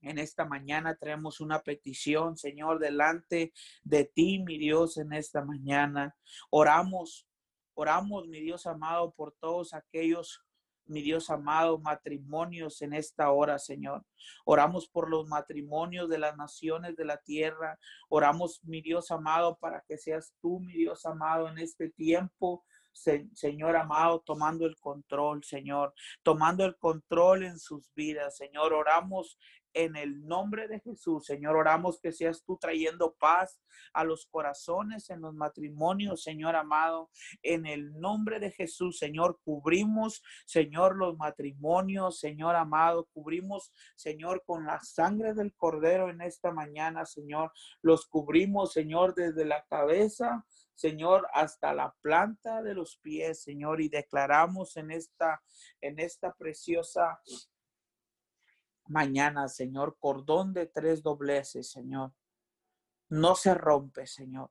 en 0.00 0.18
esta 0.18 0.44
mañana 0.44 0.96
traemos 0.96 1.40
una 1.40 1.62
petición, 1.62 2.36
Señor, 2.36 2.78
delante 2.78 3.52
de 3.84 4.04
ti, 4.04 4.40
mi 4.40 4.58
Dios, 4.58 4.96
en 4.96 5.12
esta 5.12 5.44
mañana. 5.44 6.16
Oramos, 6.50 7.28
oramos, 7.74 8.26
mi 8.28 8.40
Dios 8.40 8.66
amado, 8.66 9.12
por 9.12 9.32
todos 9.32 9.74
aquellos 9.74 10.42
mi 10.92 11.02
Dios 11.02 11.30
amado, 11.30 11.78
matrimonios 11.78 12.82
en 12.82 12.92
esta 12.92 13.30
hora, 13.32 13.58
Señor. 13.58 14.04
Oramos 14.44 14.88
por 14.88 15.10
los 15.10 15.26
matrimonios 15.26 16.08
de 16.08 16.18
las 16.18 16.36
naciones 16.36 16.96
de 16.96 17.04
la 17.04 17.16
tierra. 17.16 17.78
Oramos, 18.08 18.60
mi 18.62 18.82
Dios 18.82 19.10
amado, 19.10 19.56
para 19.56 19.82
que 19.88 19.98
seas 19.98 20.34
tú, 20.40 20.60
mi 20.60 20.74
Dios 20.74 21.04
amado, 21.06 21.48
en 21.48 21.58
este 21.58 21.90
tiempo 21.90 22.64
Señor 22.92 23.76
amado, 23.76 24.20
tomando 24.20 24.66
el 24.66 24.76
control, 24.76 25.42
Señor, 25.44 25.94
tomando 26.22 26.64
el 26.64 26.76
control 26.76 27.44
en 27.44 27.58
sus 27.58 27.92
vidas, 27.94 28.36
Señor. 28.36 28.72
Oramos 28.74 29.38
en 29.74 29.96
el 29.96 30.26
nombre 30.26 30.68
de 30.68 30.80
Jesús, 30.80 31.24
Señor, 31.26 31.56
oramos 31.56 32.00
que 32.00 32.12
seas 32.12 32.42
tú 32.44 32.58
trayendo 32.58 33.14
paz 33.18 33.60
a 33.92 34.04
los 34.04 34.26
corazones 34.26 35.10
en 35.10 35.20
los 35.20 35.34
matrimonios, 35.34 36.22
Señor 36.22 36.56
amado. 36.56 37.10
En 37.42 37.66
el 37.66 37.98
nombre 37.98 38.40
de 38.40 38.50
Jesús, 38.50 38.98
Señor, 38.98 39.38
cubrimos, 39.44 40.22
Señor, 40.46 40.96
los 40.96 41.16
matrimonios, 41.16 42.18
Señor 42.18 42.56
amado. 42.56 43.08
Cubrimos, 43.12 43.72
Señor, 43.96 44.42
con 44.46 44.66
la 44.66 44.80
sangre 44.80 45.34
del 45.34 45.54
cordero 45.54 46.10
en 46.10 46.20
esta 46.20 46.52
mañana, 46.52 47.06
Señor. 47.06 47.52
Los 47.80 48.06
cubrimos, 48.06 48.72
Señor, 48.72 49.14
desde 49.14 49.44
la 49.44 49.64
cabeza 49.64 50.44
Señor, 50.74 51.28
hasta 51.32 51.74
la 51.74 51.94
planta 52.00 52.60
de 52.60 52.74
los 52.74 52.96
pies, 52.96 53.42
Señor, 53.42 53.80
y 53.80 53.88
declaramos 53.88 54.76
en 54.76 54.90
esta, 54.90 55.40
en 55.80 56.00
esta 56.00 56.32
preciosa 56.32 57.20
mañana, 58.92 59.48
Señor, 59.48 59.96
cordón 59.98 60.52
de 60.52 60.66
tres 60.66 61.02
dobleces, 61.02 61.70
Señor. 61.70 62.12
No 63.08 63.34
se 63.34 63.54
rompe, 63.54 64.06
Señor. 64.06 64.50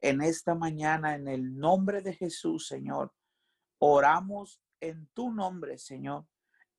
En 0.00 0.20
esta 0.22 0.54
mañana, 0.54 1.14
en 1.14 1.28
el 1.28 1.58
nombre 1.58 2.00
de 2.02 2.14
Jesús, 2.14 2.66
Señor, 2.66 3.12
oramos 3.78 4.62
en 4.80 5.08
tu 5.08 5.32
nombre, 5.32 5.76
Señor 5.76 6.26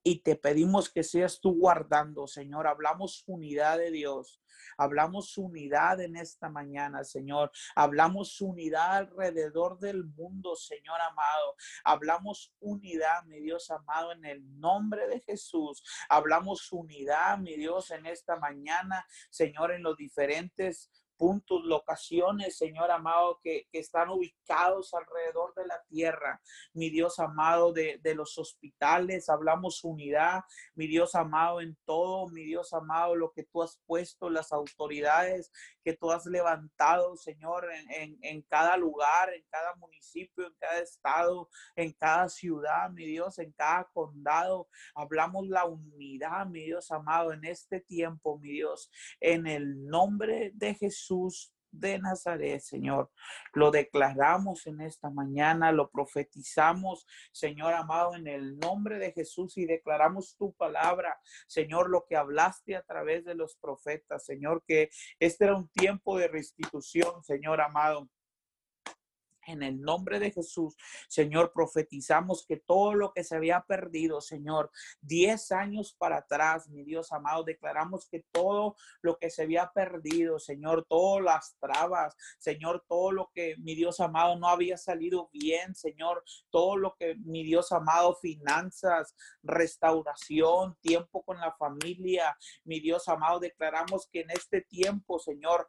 y 0.04 0.22
te 0.22 0.36
pedimos 0.36 0.90
que 0.90 1.04
seas 1.04 1.40
tú 1.40 1.58
guardando, 1.58 2.28
Señor. 2.28 2.68
Hablamos 2.68 3.24
unidad 3.28 3.78
de 3.78 3.92
Dios. 3.92 4.42
Hablamos 4.78 5.38
unidad 5.38 6.02
en 6.02 6.16
esta 6.16 6.50
mañana, 6.50 7.04
Señor. 7.04 7.52
Hablamos 7.76 8.40
unidad 8.42 8.98
alrededor 8.98 9.80
del 9.80 10.06
mundo, 10.06 10.56
Señor 10.56 11.00
amado. 11.02 11.56
Hablamos 11.84 12.54
unidad, 12.60 13.24
mi 13.26 13.40
Dios 13.40 13.70
amado, 13.70 14.12
en 14.12 14.26
el 14.26 14.60
nombre 14.60 15.08
de 15.08 15.22
Jesús. 15.22 15.84
Hablamos 16.10 16.72
unidad, 16.72 17.38
mi 17.38 17.56
Dios, 17.56 17.92
en 17.92 18.06
esta 18.06 18.38
mañana, 18.38 19.06
Señor, 19.30 19.72
en 19.72 19.84
los 19.84 19.98
diferentes 19.98 20.90
puntos, 21.22 21.64
locaciones, 21.66 22.58
Señor 22.58 22.90
amado, 22.90 23.40
que, 23.44 23.68
están 23.74 24.10
ubicados 24.10 24.92
alrededor 24.96 25.54
de 25.54 25.68
la 25.68 25.80
tierra. 25.88 26.42
Mi 26.74 26.90
Dios 26.90 27.20
amado, 27.20 27.74
de, 27.74 28.00
de, 28.02 28.16
los 28.16 28.40
hospitales, 28.40 29.30
hablamos 29.30 29.84
unidad, 29.84 30.42
mi 30.74 30.88
Dios 30.88 31.14
amado, 31.14 31.62
en 31.62 31.78
todo, 31.86 32.28
mi 32.30 32.44
Dios 32.44 32.74
amado, 32.74 33.16
lo 33.16 33.34
que 33.34 33.44
tú 33.44 33.62
has 33.62 33.80
puesto, 33.86 34.32
las 34.32 34.52
autoridades 34.52 35.52
que 35.84 35.94
tú 35.94 36.12
has 36.12 36.26
levantado, 36.26 37.16
Señor, 37.16 37.68
en, 37.72 38.18
en 38.22 38.42
cada 38.44 38.76
lugar, 38.76 39.32
en 39.32 39.44
cada 39.52 39.76
municipio, 39.76 40.48
en 40.48 40.54
cada 40.60 40.80
estado, 40.80 41.50
en 41.76 41.94
cada 41.94 42.30
ciudad, 42.30 42.90
mi 42.90 43.06
Dios, 43.06 43.38
en 43.38 43.52
cada 43.52 43.84
condado. 43.94 44.68
Hablamos 44.96 45.48
la 45.48 45.66
unidad, 45.66 46.48
mi 46.48 46.64
Dios 46.64 46.90
amado, 46.90 47.32
en 47.32 47.46
este 47.46 47.80
tiempo, 47.80 48.40
mi 48.40 48.54
Dios, 48.54 48.90
en 49.20 49.46
el 49.46 49.86
nombre 49.86 50.52
de 50.56 50.74
Jesús 50.74 51.11
De 51.72 52.00
Nazaret, 52.00 52.60
Señor. 52.62 53.10
Lo 53.54 53.72
declaramos 53.72 54.68
en 54.68 54.82
esta 54.82 55.10
mañana, 55.10 55.72
lo 55.72 55.90
profetizamos, 55.90 57.08
Señor 57.32 57.74
amado, 57.74 58.16
en 58.16 58.28
el 58.28 58.58
nombre 58.58 59.00
de 59.00 59.14
Jesús 59.14 59.58
y 59.58 59.66
declaramos 59.66 60.36
tu 60.38 60.54
palabra, 60.54 61.18
Señor, 61.48 61.90
lo 61.90 62.06
que 62.06 62.18
hablaste 62.18 62.76
a 62.76 62.84
través 62.84 63.24
de 63.24 63.36
los 63.36 63.56
profetas, 63.56 64.26
Señor, 64.26 64.64
que 64.68 64.90
este 65.20 65.46
era 65.46 65.56
un 65.56 65.70
tiempo 65.70 66.18
de 66.18 66.28
restitución, 66.28 67.24
Señor 67.24 67.62
amado. 67.62 68.10
En 69.48 69.64
el 69.64 69.82
nombre 69.82 70.20
de 70.20 70.32
Jesús, 70.32 70.76
Señor, 71.08 71.52
profetizamos 71.52 72.46
que 72.46 72.58
todo 72.58 72.94
lo 72.94 73.12
que 73.14 73.24
se 73.24 73.36
había 73.36 73.62
perdido, 73.62 74.22
Señor, 74.22 74.72
diez 75.02 75.52
años 75.52 75.96
para 75.98 76.18
atrás, 76.18 76.70
mi 76.70 76.84
Dios 76.84 77.12
amado, 77.12 77.44
declaramos 77.44 78.08
que 78.08 78.24
todo 78.32 78.76
lo 79.02 79.18
que 79.18 79.30
se 79.30 79.44
había 79.44 79.72
perdido, 79.74 80.40
Señor, 80.40 80.86
todas 80.88 81.24
las 81.24 81.56
trabas, 81.60 82.16
Señor, 82.38 82.86
todo 82.88 83.12
lo 83.12 83.32
que, 83.34 83.56
mi 83.58 83.76
Dios 83.76 84.00
amado, 84.00 84.38
no 84.38 84.48
había 84.48 84.78
salido 84.78 85.30
bien, 85.34 85.74
Señor, 85.76 86.24
todo 86.50 86.78
lo 86.78 86.96
que, 86.96 87.16
mi 87.16 87.44
Dios 87.44 87.72
amado, 87.72 88.16
finanzas, 88.16 89.16
restauración, 89.44 90.78
tiempo 90.82 91.24
con 91.24 91.40
la 91.40 91.52
familia, 91.54 92.38
mi 92.64 92.80
Dios 92.80 93.08
amado, 93.08 93.40
declaramos 93.40 94.08
que 94.12 94.22
en 94.22 94.32
este 94.32 94.62
tiempo, 94.62 95.20
Señor, 95.20 95.68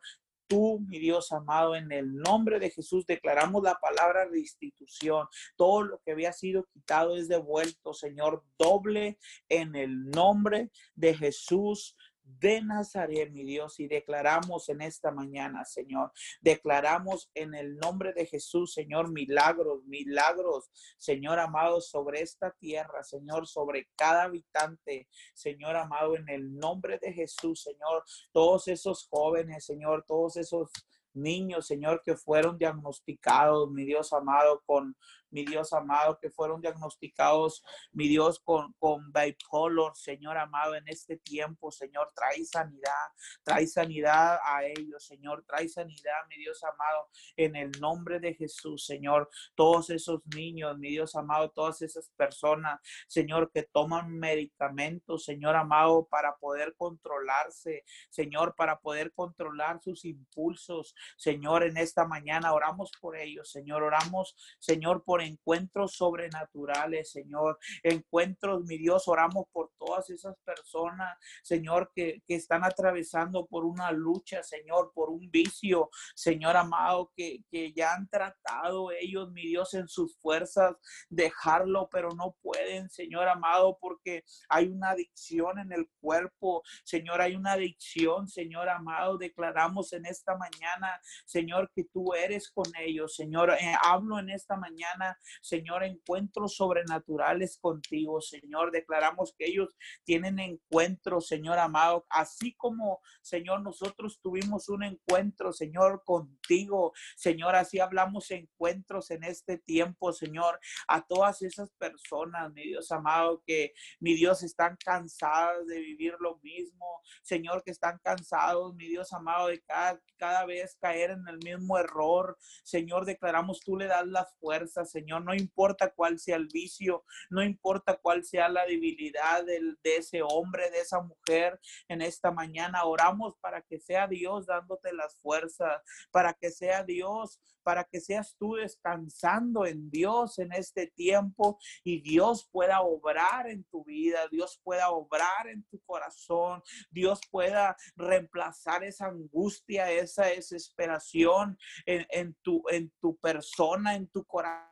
tú, 0.53 0.80
mi 0.86 0.98
Dios 0.98 1.32
amado, 1.32 1.74
en 1.74 1.90
el 1.92 2.12
nombre 2.12 2.59
de 2.59 2.70
Jesús 2.70 3.07
declaramos 3.07 3.62
la 3.62 3.78
palabra 3.80 4.26
restitución. 4.26 5.26
Todo 5.57 5.82
lo 5.82 5.98
que 6.05 6.12
había 6.12 6.32
sido 6.34 6.64
quitado 6.74 7.16
es 7.16 7.26
devuelto, 7.26 7.94
Señor, 7.94 8.44
doble 8.59 9.18
en 9.48 9.74
el 9.74 10.11
nombre 10.11 10.70
de 10.94 11.14
Jesús 11.14 11.96
de 12.25 12.62
Nazaret, 12.62 13.31
mi 13.31 13.45
Dios, 13.45 13.79
y 13.81 13.87
declaramos 13.87 14.68
en 14.68 14.81
esta 14.81 15.11
mañana, 15.11 15.64
Señor, 15.64 16.12
declaramos 16.41 17.31
en 17.35 17.55
el 17.55 17.77
nombre 17.77 18.12
de 18.12 18.27
Jesús, 18.27 18.73
Señor, 18.73 19.11
milagros, 19.11 19.85
milagros, 19.85 20.70
Señor 20.99 21.39
amado, 21.39 21.81
sobre 21.81 22.20
esta 22.20 22.51
tierra, 22.53 23.05
Señor, 23.05 23.47
sobre 23.47 23.89
cada 23.97 24.25
habitante, 24.25 25.09
Señor 25.35 25.77
amado, 25.77 26.16
en 26.16 26.29
el 26.29 26.55
nombre 26.57 26.99
de 26.99 27.12
Jesús, 27.12 27.62
Señor, 27.62 28.05
todos 28.33 28.68
esos 28.68 29.07
jóvenes, 29.09 29.64
Señor, 29.64 30.05
todos 30.07 30.37
esos 30.37 30.70
niños, 31.14 31.66
Señor, 31.66 32.03
que 32.05 32.16
fueron 32.16 32.59
diagnosticados, 32.59 33.70
mi 33.70 33.85
Dios 33.85 34.12
amado, 34.12 34.62
con 34.64 34.97
mi 35.33 35.45
Dios 35.45 35.72
amado, 35.72 36.18
que 36.18 36.30
fueron 36.30 36.61
diagnosticados, 36.61 37.64
mi 37.93 38.09
Dios, 38.09 38.39
con, 38.41 38.72
con 38.74 39.12
bipolar, 39.12 39.95
Señor 39.95 40.37
amado, 40.37 40.74
en 40.74 40.87
este 40.87 41.16
tiempo, 41.16 41.70
Señor, 41.70 42.12
trae 42.14 42.45
sanidad, 42.45 43.09
trae 43.43 43.66
sanidad 43.66 44.39
a 44.45 44.64
ellos, 44.64 45.05
Señor, 45.05 45.45
trae 45.47 45.68
sanidad, 45.68 46.26
mi 46.28 46.37
Dios 46.37 46.62
amado, 46.62 47.09
en 47.37 47.57
el 47.57 47.70
nombre 47.80 48.20
de 48.20 48.35
Jesús, 48.35 48.85
Señor, 48.87 49.30
todos 49.55 49.91
esos 49.91 50.20
niños, 50.35 50.78
mi 50.78 50.91
Dios 50.91 51.14
amado, 51.16 51.51
todas 51.51 51.83
esas 51.83 52.11
personas, 52.11 52.80
Señor, 53.09 53.51
que 53.51 53.62
toman 53.62 54.11
medicamentos, 54.18 55.24
Señor 55.24 55.57
amado, 55.57 56.07
para 56.07 56.37
poder 56.37 56.74
controlarse, 56.76 57.85
Señor, 58.11 58.55
para 58.55 58.78
poder 58.80 59.12
controlar 59.12 59.80
sus 59.83 60.05
impulsos, 60.05 60.95
Señor, 61.16 61.62
en 61.64 61.76
esta 61.76 62.07
mañana 62.07 62.53
oramos 62.53 62.93
por 63.01 63.16
ellos, 63.16 63.51
Señor, 63.51 63.83
oramos, 63.83 64.37
Señor, 64.59 65.05
por 65.05 65.22
encuentros 65.23 65.95
sobrenaturales, 65.95 67.11
Señor. 67.11 67.59
Encuentros, 67.83 68.64
mi 68.64 68.79
Dios, 68.79 69.09
oramos 69.09 69.47
por 69.53 69.70
todas 69.79 70.11
esas 70.11 70.37
personas, 70.45 71.16
Señor, 71.43 71.91
que, 71.95 72.23
que 72.27 72.35
están 72.35 72.64
atravesando 72.64 73.47
por 73.47 73.64
una 73.64 73.91
lucha, 73.91 74.43
Señor, 74.43 74.93
por 74.95 75.11
un 75.11 75.31
vicio, 75.31 75.91
Señor 76.14 76.57
amado, 76.57 77.12
que, 77.16 77.45
que 77.51 77.73
ya 77.73 77.95
han 77.95 78.09
tratado 78.09 78.91
ellos, 78.91 79.31
mi 79.33 79.47
Dios, 79.47 79.75
en 79.75 79.89
sus 79.89 80.16
fuerzas 80.18 80.77
dejarlo, 81.09 81.89
pero 81.91 82.11
no 82.11 82.37
pueden, 82.43 82.91
Señor 82.91 83.29
amado, 83.29 83.79
porque 83.81 84.25
hay 84.49 84.68
una 84.68 84.91
adicción 84.91 85.59
en 85.59 85.73
el 85.73 85.89
cuerpo, 86.01 86.62
Señor, 86.85 87.20
hay 87.20 87.35
una 87.35 87.53
adicción, 87.53 88.29
Señor 88.29 88.68
amado, 88.68 89.18
declaramos 89.18 89.93
en 89.93 90.07
esta 90.07 90.37
mañana, 90.37 91.01
Señor, 91.27 91.70
que 91.75 91.85
tú 91.85 92.14
eres 92.14 92.51
con 92.51 92.66
ellos, 92.81 93.14
Señor, 93.14 93.51
eh, 93.51 93.75
hablo 93.85 94.18
en 94.18 94.31
esta 94.31 94.57
mañana 94.57 95.12
Señor, 95.41 95.85
encuentros 95.85 96.57
sobrenaturales 96.57 97.59
contigo, 97.59 98.21
Señor. 98.21 98.71
Declaramos 98.71 99.35
que 99.37 99.47
ellos 99.47 99.77
tienen 100.05 100.39
encuentros, 100.39 101.27
Señor 101.27 101.59
amado, 101.59 102.07
así 102.09 102.55
como, 102.55 103.01
Señor, 103.23 103.63
nosotros 103.63 104.21
tuvimos 104.23 104.69
un 104.69 104.85
encuentro, 104.85 105.53
Señor, 105.53 106.03
contigo, 106.05 106.93
Señor, 107.17 107.55
así 107.55 107.79
hablamos 107.79 108.31
encuentros 108.31 109.11
en 109.11 109.25
este 109.25 109.59
tiempo, 109.59 110.13
Señor, 110.13 110.59
a 110.89 111.03
todas 111.03 111.43
esas 111.43 111.71
personas, 111.73 112.53
mi 112.53 112.65
Dios 112.65 112.91
amado, 112.91 113.43
que 113.47 113.73
mi 114.01 114.15
Dios 114.15 114.43
están 114.43 114.77
cansadas 114.85 115.67
de 115.67 115.81
vivir 115.81 116.15
lo 116.21 116.39
mismo, 116.43 117.01
Señor, 117.23 117.63
que 117.63 117.71
están 117.71 117.99
cansados, 118.03 118.75
mi 118.75 118.89
Dios 118.89 119.13
amado, 119.13 119.49
de 119.49 119.61
cada, 119.63 120.01
cada 120.17 120.45
vez 120.47 120.77
caer 120.81 121.11
en 121.11 121.27
el 121.29 121.39
mismo 121.39 121.79
error, 121.79 122.37
Señor, 122.65 123.05
declaramos 123.05 123.61
tú 123.61 123.77
le 123.77 123.87
das 123.87 124.07
las 124.07 124.35
fuerzas, 124.39 124.91
Señor, 124.91 125.01
no 125.07 125.34
importa 125.34 125.92
cuál 125.92 126.18
sea 126.18 126.36
el 126.36 126.48
vicio, 126.48 127.05
no 127.30 127.42
importa 127.42 127.98
cuál 128.00 128.24
sea 128.24 128.48
la 128.48 128.64
debilidad 128.66 129.44
de 129.44 129.76
ese 129.82 130.22
hombre, 130.22 130.70
de 130.70 130.80
esa 130.80 131.00
mujer 131.00 131.59
en 131.88 132.03
esta 132.03 132.30
mañana, 132.30 132.84
oramos 132.84 133.36
para 133.40 133.62
que 133.62 133.78
sea 133.78 134.07
Dios 134.07 134.46
dándote 134.46 134.92
las 134.92 135.20
fuerzas, 135.20 135.82
para 136.11 136.34
que 136.34 136.50
sea 136.50 136.84
Dios 136.84 137.40
para 137.62 137.84
que 137.84 138.00
seas 138.00 138.36
tú 138.38 138.55
descansando 138.55 139.66
en 139.66 139.90
Dios 139.90 140.38
en 140.38 140.53
este 140.53 140.88
tiempo 140.88 141.59
y 141.84 142.00
Dios 142.00 142.48
pueda 142.50 142.80
obrar 142.82 143.48
en 143.48 143.64
tu 143.64 143.84
vida, 143.84 144.28
Dios 144.30 144.61
pueda 144.62 144.90
obrar 144.90 145.46
en 145.46 145.64
tu 145.64 145.80
corazón, 145.80 146.62
Dios 146.90 147.20
pueda 147.30 147.76
reemplazar 147.96 148.84
esa 148.84 149.07
angustia, 149.07 149.90
esa 149.90 150.26
desesperación 150.26 151.59
en, 151.86 152.07
en 152.11 152.34
tu, 152.42 152.62
en 152.68 152.92
tu 153.00 153.16
persona, 153.18 153.94
en 153.94 154.09
tu 154.09 154.24
corazón 154.24 154.72